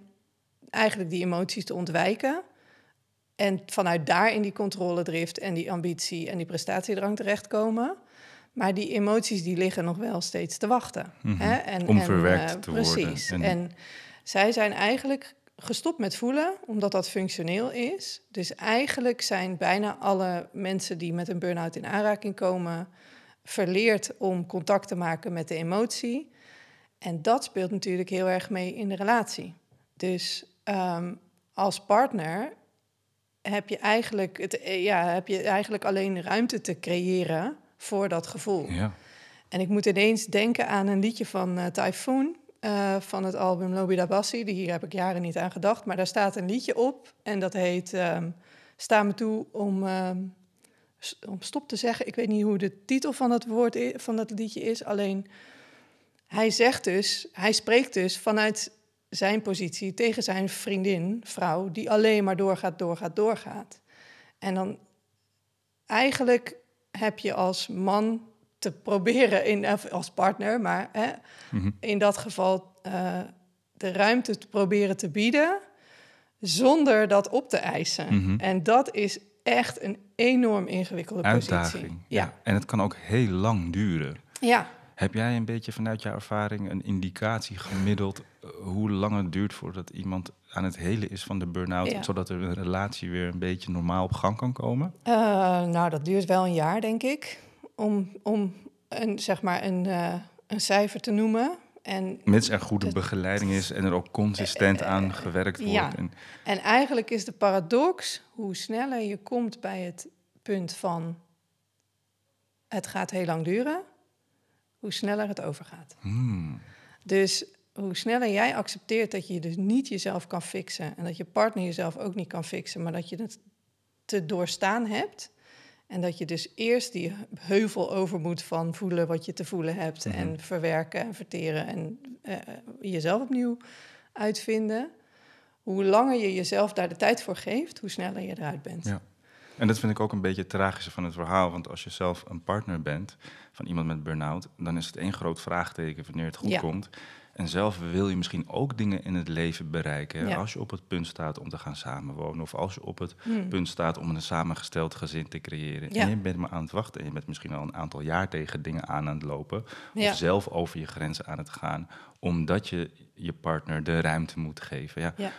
eigenlijk 0.71 1.11
die 1.11 1.25
emoties 1.25 1.65
te 1.65 1.75
ontwijken. 1.75 2.43
En 3.37 3.63
vanuit 3.67 4.07
daar 4.07 4.33
in 4.33 4.43
die 4.43 4.53
controledrift 4.53 5.39
en 5.39 5.55
die 5.55 5.73
ambitie 5.73 6.31
en 6.31 6.37
die 6.37 6.47
prestatiedrang 6.47 7.17
terechtkomen. 7.17 7.97
Maar 8.53 8.75
die 8.75 8.93
emoties 8.93 9.43
die 9.43 9.57
liggen 9.57 9.85
nog 9.85 9.97
wel 9.97 10.21
steeds 10.21 10.59
te 10.59 10.67
wachten. 10.67 11.13
Mm 11.23 11.39
hè? 11.39 11.57
En, 11.57 11.89
Om 11.89 12.01
verwerkt 12.01 12.55
uh, 12.55 12.61
te 12.61 12.71
precies. 12.71 12.95
worden. 12.95 13.13
Precies. 13.13 13.31
En... 13.31 13.43
en 13.43 13.71
zij 14.23 14.53
zijn 14.53 14.73
eigenlijk 14.73 15.35
gestopt 15.57 15.99
met 15.99 16.17
voelen, 16.17 16.55
omdat 16.67 16.93
dat 16.93 17.09
functioneel 17.09 17.71
is. 17.71 18.23
Dus 18.31 18.55
eigenlijk 18.55 19.21
zijn 19.23 19.57
bijna 19.57 19.97
alle 19.97 20.49
mensen 20.53 20.99
die 20.99 21.13
met 21.13 21.29
een 21.29 21.39
burn-out 21.39 21.77
in 21.77 21.87
aanraking 21.87 22.35
komen, 22.35 22.89
verleerd 23.45 24.17
om 24.19 24.47
contact 24.47 24.89
te 24.89 24.95
maken 24.95 25.33
met 25.33 25.49
de 25.49 25.55
emotie. 25.55 26.31
En 26.99 27.23
dat 27.23 27.45
speelt 27.45 27.71
natuurlijk 27.71 28.09
heel 28.09 28.29
erg 28.29 28.51
mee 28.51 28.75
in 28.75 28.89
de 28.89 28.97
relatie. 28.97 29.55
Dus 29.95 30.45
ehm, 30.65 31.15
als 31.53 31.85
partner 31.85 32.53
heb 33.43 33.69
je, 33.69 33.79
eigenlijk 33.79 34.39
het, 34.39 34.61
ja, 34.65 35.09
heb 35.09 35.29
je 35.29 35.43
eigenlijk 35.43 35.85
alleen 35.85 36.23
ruimte 36.23 36.61
te 36.61 36.81
creëren 36.81 37.57
voor 37.77 38.09
dat 38.09 38.27
gevoel. 38.27 38.71
Ja. 38.71 38.93
En 39.49 39.61
ik 39.61 39.69
moet 39.69 39.87
ineens 39.87 40.27
denken 40.27 40.69
aan 40.69 40.87
een 40.87 41.01
liedje 41.01 41.27
van 41.27 41.59
uh, 41.59 41.67
Typhoon. 41.67 42.37
Eh, 42.67 43.01
van 43.01 43.25
het 43.25 43.35
album 43.35 43.73
Lobida 43.73 44.07
Bassi. 44.07 44.45
Hier 44.45 44.71
heb 44.71 44.85
ik 44.85 44.93
jaren 44.93 45.23
niet 45.23 45.37
aan 45.37 45.51
gedacht. 45.51 45.85
Maar 45.85 45.97
daar 45.97 46.07
staat 46.07 46.37
een 46.37 46.47
liedje 46.47 46.77
op. 46.77 47.13
En 47.23 47.41
dat 47.41 47.53
heet 47.53 47.93
um, 47.93 48.35
Sta 48.77 49.03
me 49.03 49.15
toe 49.15 49.47
om, 49.53 49.87
ehm, 49.87 50.19
om 51.29 51.43
stop 51.43 51.69
te 51.69 51.77
zeggen. 51.77 52.07
Ik 52.07 52.15
weet 52.15 52.29
niet 52.29 52.43
hoe 52.43 52.59
de 52.59 52.85
titel 52.85 53.13
van 53.13 53.31
dat, 53.31 53.45
woord 53.45 53.79
van 53.97 54.17
dat 54.17 54.31
liedje 54.31 54.61
is. 54.61 54.85
Alleen 54.85 55.27
hij 56.27 56.51
zegt 56.51 56.85
dus, 56.85 57.29
hij 57.33 57.53
spreekt 57.53 57.95
dus 57.95 58.19
vanuit 58.19 58.73
zijn 59.09 59.43
positie 59.43 59.95
tegen 59.95 60.23
zijn 60.23 60.49
vriendin, 60.49 61.21
vrouw, 61.25 61.71
die 61.71 61.91
alleen 61.91 62.25
maar 62.25 62.37
doorgaat, 62.37 62.79
doorgaat, 62.79 63.17
doorgaat. 63.17 63.81
En 64.39 64.55
dan 64.55 64.79
eigenlijk 65.87 66.57
heb 66.91 67.19
je 67.19 67.35
als 67.35 67.69
man 67.69 68.29
te 68.59 68.73
proberen 68.73 69.47
in, 69.47 69.67
als 69.91 70.11
partner, 70.11 70.61
maar 70.61 70.89
hè, 70.93 71.11
mhm. 71.51 71.71
in 71.81 71.99
dat 71.99 72.17
geval 72.17 72.73
uh, 72.87 73.21
de 73.73 73.93
ruimte 73.93 74.39
te 74.39 74.47
proberen 74.47 74.97
te 74.97 75.09
bieden 75.09 75.59
zonder 76.41 77.09
dat 77.09 77.29
op 77.29 77.49
te 77.49 77.57
eisen. 77.57 78.15
Mhm. 78.15 78.39
En 78.39 78.63
dat 78.63 78.95
is 78.95 79.19
echt 79.43 79.83
een 79.83 79.99
enorm 80.15 80.67
ingewikkelde 80.67 81.23
Uitdaging, 81.23 81.83
positie. 81.83 82.05
Ja. 82.09 82.33
En 82.43 82.55
het 82.55 82.65
kan 82.65 82.83
ook 82.83 82.97
heel 82.97 83.29
lang 83.29 83.73
duren. 83.73 84.17
Ja. 84.41 84.69
Heb 84.95 85.15
jij 85.15 85.37
een 85.37 85.45
beetje 85.45 85.73
vanuit 85.73 86.03
jouw 86.03 86.15
ervaring 86.15 86.71
een 86.71 86.85
indicatie 86.85 87.59
gemiddeld 87.59 88.23
uh, 88.45 88.51
hoe 88.63 88.91
lang 88.91 89.17
het 89.17 89.33
duurt 89.33 89.55
voordat 89.55 89.91
iemand 89.91 90.31
aan 90.51 90.65
het 90.65 90.77
helen 90.77 91.11
is 91.11 91.25
van 91.25 91.39
de 91.39 91.47
burn-out, 91.47 91.97
zodat 92.01 92.29
er 92.29 92.43
een 92.43 92.55
relatie 92.55 93.11
weer 93.11 93.29
een 93.29 93.39
beetje 93.39 93.71
normaal 93.71 94.05
op 94.05 94.13
gang 94.13 94.37
kan 94.37 94.53
komen? 94.53 94.95
Uh, 95.05 95.15
nou, 95.63 95.91
dat 95.91 96.05
duurt 96.05 96.25
wel 96.25 96.47
een 96.47 96.55
jaar, 96.55 96.81
denk 96.81 97.03
ik 97.03 97.39
om, 97.77 98.13
om 98.23 98.55
een, 98.89 99.19
zeg 99.19 99.43
maar 99.43 99.65
een, 99.65 99.85
uh, 99.85 100.15
een 100.47 100.61
cijfer 100.61 101.01
te 101.01 101.11
noemen. 101.11 101.59
En 101.83 102.21
Mits 102.25 102.49
er 102.49 102.61
goede 102.61 102.93
begeleiding 102.93 103.51
is 103.51 103.71
en 103.71 103.85
er 103.85 103.93
ook 103.93 104.11
consistent 104.11 104.81
uh, 104.81 104.87
aan 104.87 105.15
gewerkt 105.15 105.59
wordt. 105.59 105.73
Ja. 105.73 105.97
En, 105.97 106.13
en 106.45 106.59
eigenlijk 106.59 107.11
is 107.11 107.25
de 107.25 107.33
paradox, 107.33 108.23
hoe 108.31 108.57
sneller 108.57 109.01
je 109.01 109.17
komt 109.17 109.61
bij 109.61 109.81
het 109.81 110.09
punt 110.43 110.73
van 110.73 111.19
het 112.69 112.87
gaat 112.87 113.11
heel 113.11 113.25
lang 113.25 113.45
duren, 113.45 113.83
hoe 114.79 114.93
sneller 114.93 115.29
het 115.29 115.41
overgaat. 115.41 115.97
Hmm. 116.01 116.61
Dus 117.05 117.45
hoe 117.73 117.97
sneller 117.97 118.31
jij 118.31 118.57
accepteert 118.57 119.11
dat 119.11 119.27
je 119.27 119.41
dus 119.41 119.57
niet 119.57 119.89
jezelf 119.89 120.27
kan 120.27 120.43
fixen 120.43 120.97
en 120.97 121.05
dat 121.05 121.17
je 121.17 121.25
partner 121.25 121.65
jezelf 121.65 121.97
ook 121.97 122.15
niet 122.15 122.29
kan 122.29 122.45
fixen, 122.45 122.83
maar 122.83 122.93
dat 122.93 123.09
je 123.09 123.17
het 123.17 123.39
te 124.05 124.27
doorstaan 124.27 124.87
hebt, 124.87 125.31
en 125.87 126.01
dat 126.01 126.19
je 126.19 126.25
dus 126.25 126.49
eerst 126.55 126.93
die 126.93 127.17
heuvel 127.39 127.95
over 127.95 128.21
moet 128.21 128.43
van 128.43 128.75
voelen 128.75 129.07
wat 129.07 129.25
je 129.25 129.33
te 129.33 129.45
voelen 129.45 129.75
hebt 129.75 130.07
mhm. 130.07 130.17
en 130.17 130.41
verwerken 130.41 131.01
en 131.01 131.15
verteren 131.15 131.67
en 131.67 132.01
uh, 132.23 132.35
jezelf 132.81 133.23
opnieuw 133.23 133.57
uitvinden. 134.13 134.91
Hoe 135.63 135.85
langer 135.85 136.21
je 136.21 136.35
jezelf 136.35 136.73
daar 136.73 136.89
de 136.89 136.97
tijd 136.97 137.23
voor 137.23 137.37
geeft, 137.37 137.79
hoe 137.79 137.89
sneller 137.91 138.23
je 138.23 138.39
eruit 138.39 138.63
bent. 138.63 138.85
Ja. 138.85 139.01
En 139.57 139.67
dat 139.67 139.79
vind 139.79 139.93
ik 139.93 140.01
ook 140.01 140.13
een 140.13 140.21
beetje 140.21 140.41
het 140.41 140.51
tragische 140.51 140.91
van 140.91 141.05
het 141.05 141.15
verhaal. 141.15 141.51
Want 141.51 141.69
als 141.69 141.85
je 141.85 141.91
zelf 141.91 142.25
een 142.29 142.43
partner 142.43 142.83
bent 142.83 143.17
van 143.53 143.67
iemand 143.67 143.87
met 143.87 144.03
burn-out, 144.03 144.49
dan 144.57 144.77
is 144.77 144.87
het 144.87 144.97
één 144.97 145.13
groot 145.13 145.41
vraagteken 145.41 146.05
wanneer 146.07 146.25
het 146.25 146.37
goed 146.37 146.51
ja. 146.51 146.61
komt. 146.61 146.89
En 147.37 147.49
zelf 147.49 147.79
wil 147.79 148.09
je 148.09 148.17
misschien 148.17 148.49
ook 148.49 148.79
dingen 148.79 149.05
in 149.05 149.15
het 149.15 149.29
leven 149.29 149.71
bereiken. 149.71 150.37
Als 150.37 150.53
je 150.53 150.61
op 150.61 150.71
het 150.71 150.89
punt 150.89 151.07
staat 151.07 151.39
om 151.39 151.49
te 151.49 151.59
gaan 151.59 151.77
samenwonen. 151.77 152.41
Of 152.41 152.55
als 152.55 152.75
je 152.75 152.85
op 152.85 152.99
het 152.99 153.15
hmm. 153.23 153.49
punt 153.49 153.69
staat 153.69 153.99
om 153.99 154.11
een 154.11 154.23
samengesteld 154.23 154.95
gezin 154.95 155.29
te 155.29 155.41
creëren. 155.41 155.91
En 155.91 156.09
je 156.09 156.17
bent 156.17 156.37
maar 156.37 156.51
aan 156.51 156.63
het 156.63 156.71
wachten. 156.71 157.01
En 157.01 157.07
je 157.07 157.13
bent 157.13 157.27
misschien 157.27 157.53
al 157.53 157.63
een 157.63 157.75
aantal 157.75 158.01
jaar 158.01 158.29
tegen 158.29 158.63
dingen 158.63 158.89
aan 158.89 159.09
aan 159.09 159.15
het 159.15 159.23
lopen. 159.23 159.65
Of 159.95 160.15
zelf 160.15 160.49
over 160.49 160.79
je 160.79 160.87
grenzen 160.87 161.27
aan 161.27 161.39
het 161.39 161.51
gaan. 161.51 161.89
Omdat 162.19 162.69
je 162.69 162.91
je 163.15 163.33
partner 163.33 163.85
de 163.85 164.01
ruimte 164.01 164.39
moet 164.39 164.61
geven. 164.61 165.15
Ja. 165.17 165.33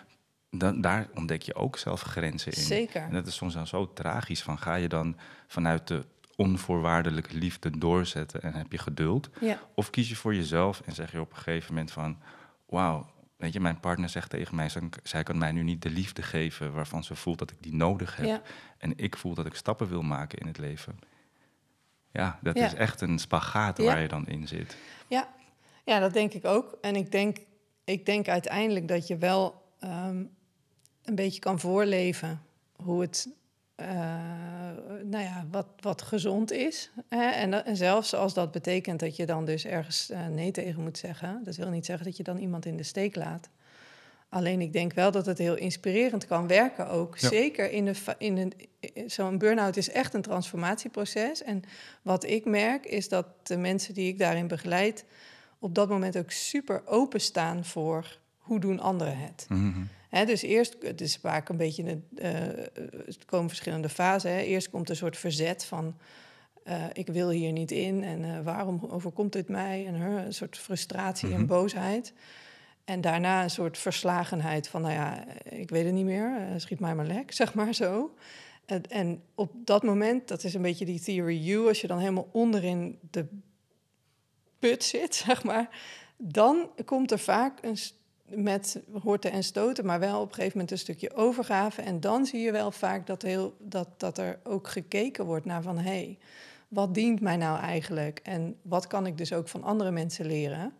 Dan, 0.49 0.81
daar 0.81 1.07
ontdek 1.13 1.41
je 1.41 1.55
ook 1.55 1.77
zelf 1.77 2.01
grenzen 2.01 2.51
in. 2.51 2.61
Zeker. 2.61 3.01
En 3.01 3.13
dat 3.13 3.27
is 3.27 3.35
soms 3.35 3.53
dan 3.53 3.67
zo 3.67 3.93
tragisch. 3.93 4.43
Van 4.43 4.57
ga 4.57 4.75
je 4.75 4.87
dan 4.87 5.17
vanuit 5.47 5.87
de 5.87 6.05
onvoorwaardelijke 6.37 7.37
liefde 7.37 7.77
doorzetten 7.77 8.41
en 8.41 8.53
heb 8.53 8.71
je 8.71 8.77
geduld? 8.77 9.29
Ja. 9.39 9.59
Of 9.73 9.89
kies 9.89 10.09
je 10.09 10.15
voor 10.15 10.35
jezelf 10.35 10.81
en 10.85 10.93
zeg 10.93 11.11
je 11.11 11.19
op 11.19 11.29
een 11.31 11.37
gegeven 11.37 11.73
moment 11.73 11.91
van... 11.91 12.17
wauw, 12.65 13.05
weet 13.37 13.53
je, 13.53 13.59
mijn 13.59 13.79
partner 13.79 14.09
zegt 14.09 14.29
tegen 14.29 14.55
mij... 14.55 14.69
zij 15.03 15.23
kan 15.23 15.37
mij 15.37 15.51
nu 15.51 15.63
niet 15.63 15.81
de 15.81 15.89
liefde 15.89 16.21
geven 16.21 16.73
waarvan 16.73 17.03
ze 17.03 17.15
voelt 17.15 17.39
dat 17.39 17.51
ik 17.51 17.57
die 17.59 17.73
nodig 17.73 18.15
heb. 18.15 18.25
Ja. 18.25 18.41
En 18.77 18.93
ik 18.95 19.17
voel 19.17 19.33
dat 19.33 19.45
ik 19.45 19.53
stappen 19.53 19.89
wil 19.89 20.01
maken 20.01 20.39
in 20.39 20.47
het 20.47 20.57
leven. 20.57 20.99
Ja, 22.11 22.39
dat 22.41 22.55
is 22.55 22.73
echt 22.73 23.01
een 23.01 23.19
spagaat 23.19 23.77
waar 23.77 24.01
je 24.01 24.07
dan 24.07 24.27
in 24.27 24.47
zit. 24.47 24.77
Ja. 25.07 25.33
ja, 25.85 25.99
dat 25.99 26.13
denk 26.13 26.33
ik 26.33 26.45
ook. 26.45 26.77
En 26.81 26.95
ik 26.95 27.11
denk, 27.11 27.37
ik 27.83 28.05
denk 28.05 28.27
uiteindelijk 28.27 28.87
dat 28.87 29.07
je 29.07 29.17
wel 29.17 29.63
ehm, 29.79 30.23
een 31.03 31.15
beetje 31.15 31.39
kan 31.39 31.59
voorleven... 31.59 32.41
hoe 32.75 33.01
het 33.01 33.29
uh, 33.81 33.87
nou 35.03 35.23
ja, 35.23 35.45
wat, 35.51 35.67
wat 35.79 36.01
gezond 36.01 36.51
is. 36.51 36.91
Hè? 37.09 37.29
En, 37.29 37.65
en, 37.65 37.77
zelfs 37.77 38.13
als 38.13 38.33
dat 38.33 38.51
betekent 38.51 38.99
dat 38.99 39.15
je 39.15 39.25
dan 39.25 39.45
dus 39.45 39.65
ergens 39.65 40.09
uh, 40.11 40.27
nee 40.27 40.51
tegen 40.51 40.83
moet 40.83 40.97
zeggen. 40.97 41.41
Dat 41.43 41.55
wil 41.55 41.69
niet 41.69 41.85
zeggen 41.85 42.05
dat 42.05 42.17
je 42.17 42.23
dan 42.23 42.37
iemand 42.37 42.65
in 42.65 42.77
de 42.77 42.83
steek 42.83 43.15
laat. 43.15 43.49
Alleen 44.29 44.61
ik 44.61 44.73
denk 44.73 44.93
wel 44.93 45.11
dat 45.11 45.25
het 45.25 45.37
heel 45.37 45.55
inspirerend 45.55 46.25
kan 46.25 46.47
werken 46.47 46.89
ook. 46.89 47.17
Zeker 47.17 47.71
in, 47.71 47.85
de, 47.85 47.95
in 48.17 48.37
een, 48.37 48.53
zo'n 49.09 49.37
burn-out 49.37 49.77
is 49.77 49.89
echt 49.89 50.13
een 50.13 50.21
transformatieproces. 50.21 51.43
En 51.43 51.61
wat 52.01 52.23
ik 52.23 52.45
merk 52.45 52.85
is 52.85 53.09
dat 53.09 53.27
de 53.43 53.57
mensen 53.57 53.93
die 53.93 54.07
ik 54.07 54.19
daarin 54.19 54.47
begeleid... 54.47 55.05
op 55.59 55.75
dat 55.75 55.89
moment 55.89 56.17
ook 56.17 56.31
super 56.31 56.81
openstaan 56.85 57.65
voor 57.65 58.17
hoe 58.37 58.59
doen 58.59 58.79
anderen 58.79 59.17
het. 59.17 59.45
Mm 59.49 59.89
dus 60.09 60.41
eerst, 60.41 60.75
het 60.79 61.01
is 61.01 61.17
vaak 61.17 61.49
een 61.49 61.57
beetje, 61.57 61.83
een, 61.83 62.07
uh, 62.13 62.65
komen 63.25 63.47
verschillende 63.47 63.89
fasen. 63.89 64.31
Hè. 64.31 64.39
Eerst 64.39 64.69
komt 64.69 64.89
een 64.89 64.95
soort 64.95 65.17
verzet 65.17 65.65
van, 65.65 65.97
eh, 66.63 66.83
ik 66.93 67.07
wil 67.07 67.29
hier 67.29 67.51
niet 67.51 67.71
in 67.71 68.03
en 68.03 68.23
eh, 68.23 68.43
waarom 68.43 68.85
overkomt 68.89 69.33
dit 69.33 69.47
mij? 69.47 69.85
En 69.87 69.93
een 69.93 70.33
soort 70.33 70.57
frustratie 70.57 71.29
en 71.33 71.37
Mhm. 71.39 71.45
boosheid. 71.45 72.13
En 72.85 73.01
daarna 73.01 73.43
een 73.43 73.49
soort 73.49 73.77
verslagenheid 73.77 74.67
van, 74.67 74.81
nou 74.81 74.93
ja, 74.93 75.25
ik 75.43 75.69
weet 75.69 75.85
het 75.85 75.93
niet 75.93 76.05
meer, 76.05 76.37
eh, 76.37 76.47
schiet 76.57 76.79
mij 76.79 76.95
maar 76.95 77.05
lek, 77.05 77.31
zeg 77.41 77.53
maar 77.53 77.73
zo. 77.73 78.15
En, 78.65 78.83
en 78.89 79.23
op 79.35 79.51
dat 79.55 79.83
moment, 79.83 80.27
dat 80.27 80.43
is 80.43 80.53
een 80.53 80.61
beetje 80.61 80.85
die 80.85 80.99
theory 81.01 81.49
U, 81.49 81.67
als 81.67 81.81
je 81.81 81.87
dan 81.87 81.99
helemaal 81.99 82.29
onderin 82.31 82.99
de 83.11 83.25
put 84.59 84.83
zit, 84.83 85.15
zeg 85.25 85.43
maar, 85.43 85.69
dan 86.17 86.69
komt 86.85 87.11
er 87.11 87.19
vaak 87.19 87.63
een 87.63 87.77
met 88.29 88.79
horten 89.01 89.31
en 89.31 89.43
stoten, 89.43 89.85
maar 89.85 89.99
wel 89.99 90.21
op 90.21 90.27
een 90.27 90.33
gegeven 90.33 90.57
moment 90.57 90.71
een 90.71 90.77
stukje 90.77 91.15
overgave. 91.15 91.81
En 91.81 91.99
dan 91.99 92.25
zie 92.25 92.41
je 92.41 92.51
wel 92.51 92.71
vaak 92.71 93.07
dat, 93.07 93.21
heel, 93.21 93.55
dat, 93.59 93.87
dat 93.97 94.17
er 94.17 94.39
ook 94.43 94.67
gekeken 94.67 95.25
wordt 95.25 95.45
naar 95.45 95.61
van, 95.61 95.77
hé, 95.77 95.83
hey, 95.83 96.17
wat 96.67 96.93
dient 96.93 97.21
mij 97.21 97.37
nou 97.37 97.59
eigenlijk? 97.59 98.19
En 98.23 98.55
wat 98.61 98.87
kan 98.87 99.05
ik 99.05 99.17
dus 99.17 99.33
ook 99.33 99.47
van 99.47 99.63
andere 99.63 99.91
mensen 99.91 100.25
leren? 100.25 100.73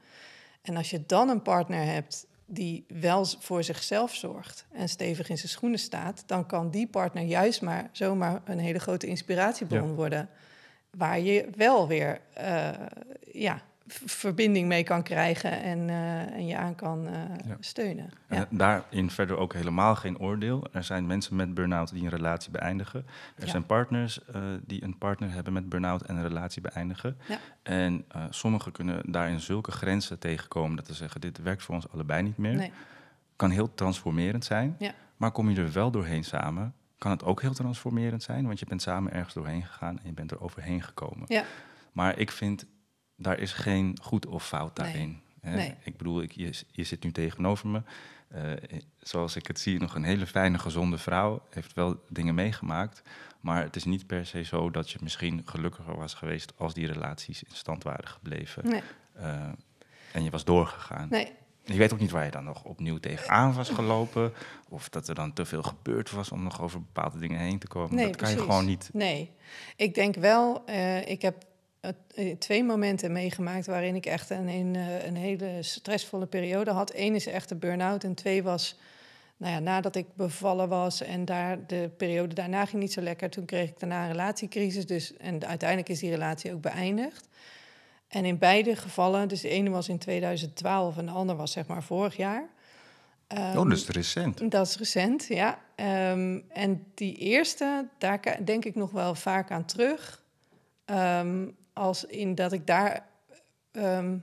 En 0.62 0.78
als 0.78 0.90
je 0.90 1.04
dan 1.06 1.30
een 1.30 1.42
partner 1.42 1.86
hebt 1.86 2.26
die 2.46 2.86
wel 2.88 3.26
voor 3.40 3.64
zichzelf 3.64 4.16
zorgt 4.16 4.66
en 4.72 4.90
stevig 4.90 5.30
in 5.30 5.38
zijn 5.38 5.50
schoenen 5.50 5.80
staat, 5.80 6.24
dan 6.26 6.46
kan 6.46 6.70
die 6.70 6.88
partner 6.88 7.24
juist 7.24 7.62
maar 7.62 7.90
zomaar 7.92 8.42
een 8.46 8.60
hele 8.60 8.80
grote 8.80 9.08
inspiratiebron 9.08 9.88
Ja. 9.88 9.94
worden. 9.96 10.30
Waar 10.98 11.20
je 11.20 11.50
wel 11.56 11.88
weer 11.88 12.22
eh, 12.34 12.70
ja, 13.32 13.62
verbinding 13.88 14.68
mee 14.68 14.84
kan 14.84 15.04
krijgen 15.04 15.52
en, 15.62 15.90
eh, 15.90 16.34
en 16.34 16.46
je 16.48 16.58
aan 16.58 16.76
kan 16.76 17.08
eh, 17.08 17.14
Ja. 17.48 17.58
steunen. 17.60 18.10
En 18.28 18.38
Ja. 18.38 18.48
daarin 18.50 19.10
verder 19.12 19.38
ook 19.38 19.54
helemaal 19.54 19.96
geen 19.96 20.20
oordeel. 20.20 20.68
Er 20.72 20.84
zijn 20.84 21.08
mensen 21.08 21.36
met 21.36 21.54
burn-out 21.54 21.92
die 21.94 22.04
een 22.04 22.10
relatie 22.10 22.52
beëindigen. 22.52 23.06
Er 23.36 23.46
Ja. 23.46 23.50
zijn 23.52 23.66
partners 23.66 24.26
eh, 24.26 24.42
die 24.66 24.84
een 24.84 24.98
partner 24.98 25.32
hebben 25.32 25.54
met 25.54 25.70
burn-out 25.70 26.02
en 26.02 26.16
een 26.16 26.28
relatie 26.28 26.62
beëindigen. 26.62 27.18
Ja. 27.28 27.38
En 27.64 28.06
sommigen 28.30 28.72
kunnen 28.72 29.12
daarin 29.12 29.40
zulke 29.40 29.72
grenzen 29.72 30.20
tegenkomen 30.20 30.76
dat 30.76 30.88
ze 30.88 30.94
zeggen: 30.94 31.22
dit 31.22 31.42
werkt 31.42 31.64
voor 31.64 31.76
ons 31.76 31.90
allebei 31.92 32.24
niet 32.24 32.38
meer. 32.38 32.56
Nee. 32.56 32.72
Kan 33.36 33.50
heel 33.50 33.74
transformerend 33.74 34.46
zijn. 34.46 34.78
Maar 35.18 35.32
kom 35.32 35.50
je 35.50 35.62
er 35.62 35.72
wel 35.72 35.92
doorheen 35.92 36.24
samen, 36.24 36.74
kan 36.98 37.12
het 37.12 37.24
ook 37.24 37.42
heel 37.42 37.54
transformerend 37.54 38.24
zijn, 38.24 38.46
want 38.46 38.60
je 38.60 38.66
bent 38.66 38.82
samen 38.82 39.14
ergens 39.14 39.34
doorheen 39.34 39.64
gegaan 39.66 40.00
en 40.00 40.08
je 40.08 40.14
bent 40.14 40.32
er 40.32 40.42
overheen 40.42 40.82
gekomen. 40.84 41.26
Ja. 41.28 41.44
Maar 41.92 42.18
ik 42.18 42.32
vind, 42.32 42.66
daar 43.18 43.40
is 43.40 43.54
geen 43.54 43.98
goed 44.02 44.26
of 44.26 44.48
fout 44.48 44.76
daarin. 44.76 45.22
hè. 45.42 45.56
Nee. 45.56 45.76
Ik 45.84 45.98
bedoel, 45.98 46.22
ik, 46.22 46.32
je, 46.32 46.64
je 46.72 46.84
zit 46.84 47.04
nu 47.04 47.12
tegenover 47.12 47.68
me. 47.68 47.82
Eh, 48.28 48.52
zoals 49.00 49.36
ik 49.36 49.48
het 49.48 49.60
zie, 49.60 49.80
nog 49.80 49.96
een 49.96 50.04
hele 50.04 50.28
fijne, 50.28 50.60
gezonde 50.60 50.98
vrouw. 50.98 51.42
Heeft 51.50 51.74
wel 51.74 52.04
dingen 52.10 52.36
meegemaakt. 52.36 53.02
Maar 53.40 53.64
het 53.64 53.76
is 53.76 53.84
niet 53.84 54.08
per 54.08 54.26
se 54.26 54.44
zo 54.44 54.72
dat 54.72 54.90
je 54.92 54.98
misschien 55.02 55.42
gelukkiger 55.46 55.96
was 55.96 56.14
geweest 56.14 56.54
als 56.58 56.74
die 56.74 56.88
relaties 56.88 57.44
in 57.44 57.56
stand 57.56 57.84
waren 57.84 58.08
gebleven. 58.08 58.70
Nee. 58.70 58.82
Eh, 59.14 59.50
en 60.12 60.24
je 60.24 60.30
was 60.30 60.44
doorgegaan. 60.44 61.08
nee, 61.10 61.32
Je 61.64 61.78
weet 61.78 61.94
ook 61.94 62.00
niet 62.00 62.12
waar 62.12 62.26
je 62.26 62.32
dan 62.32 62.44
nog 62.44 62.64
opnieuw 62.64 62.98
tegenaan 62.98 63.54
was 63.54 63.70
gelopen. 63.70 64.34
Of 64.70 64.90
dat 64.90 65.08
er 65.08 65.16
dan 65.16 65.34
te 65.34 65.46
veel 65.46 65.64
gebeurd 65.64 66.12
was 66.12 66.32
om 66.32 66.44
nog 66.44 66.62
over 66.62 66.80
bepaalde 66.82 67.20
dingen 67.20 67.40
heen 67.40 67.60
te 67.60 67.68
komen. 67.68 67.96
Nee, 67.96 68.06
dat 68.06 68.16
kan 68.16 68.30
je 68.30 68.38
gewoon 68.38 68.66
niet. 68.66 68.90
Nee, 68.94 69.32
ik 69.76 69.94
denk 69.96 70.16
wel, 70.16 70.66
eh, 70.66 71.08
ik 71.08 71.22
heb 71.22 71.36
eh, 71.38 71.44
eh, 71.44 71.57
twee 72.40 72.64
momenten 72.64 73.12
meegemaakt 73.12 73.66
waarin 73.66 73.96
ik 73.96 74.06
echt 74.06 74.30
een, 74.30 74.48
een, 74.48 74.76
eh, 74.76 75.06
een 75.06 75.16
hele 75.16 75.58
stressvolle 75.60 76.26
periode 76.26 76.72
had. 76.72 76.92
Eén 76.96 77.16
is 77.16 77.28
echt 77.28 77.52
een 77.52 77.60
burn-out 77.60 78.04
en 78.04 78.14
twee 78.14 78.44
was, 78.44 78.80
nou 79.38 79.54
ja, 79.54 79.60
nadat 79.60 79.96
ik 79.96 80.06
bevallen 80.16 80.70
was 80.70 81.02
en 81.02 81.26
daar, 81.26 81.68
de 81.68 81.90
periode 81.98 82.34
daarna 82.36 82.66
ging 82.66 82.82
niet 82.82 82.94
zo 82.94 83.02
lekker. 83.02 83.30
Toen 83.30 83.46
kreeg 83.46 83.70
ik 83.70 83.80
daarna 83.80 84.02
een 84.02 84.12
relatiecrisis 84.12 84.86
dus, 84.86 85.18
en 85.18 85.46
uiteindelijk 85.46 85.90
is 85.90 86.00
die 86.00 86.10
relatie 86.10 86.54
ook 86.54 86.62
beëindigd. 86.62 87.28
En 88.08 88.26
in 88.26 88.38
beide 88.38 88.76
gevallen, 88.76 89.28
dus 89.28 89.42
de 89.42 89.50
ene 89.50 89.70
was 89.70 89.90
in 89.90 89.98
2012 89.98 90.98
en 90.98 91.06
de 91.06 91.12
ander 91.12 91.36
was 91.36 91.52
zeg 91.52 91.68
maar 91.68 91.84
vorig 91.84 92.18
jaar. 92.18 92.50
oh, 93.28 93.38
Ehm, 93.38 93.70
dus 93.70 93.88
recent. 93.88 94.52
dat 94.52 94.68
is 94.68 94.78
recent, 94.78 95.26
ja. 95.28 95.60
Ehm, 95.76 96.40
en 96.50 96.84
die 96.94 97.16
eerste, 97.16 97.88
daar 97.98 98.40
denk 98.46 98.66
ik 98.66 98.76
nog 98.76 98.92
wel 98.92 99.16
vaak 99.16 99.52
aan 99.52 99.66
terug. 99.66 100.24
Ehm, 100.86 101.48
als 101.78 102.06
in 102.06 102.36
dat 102.36 102.52
ik 102.52 102.68
daar 102.68 103.06
ehm, 103.72 104.18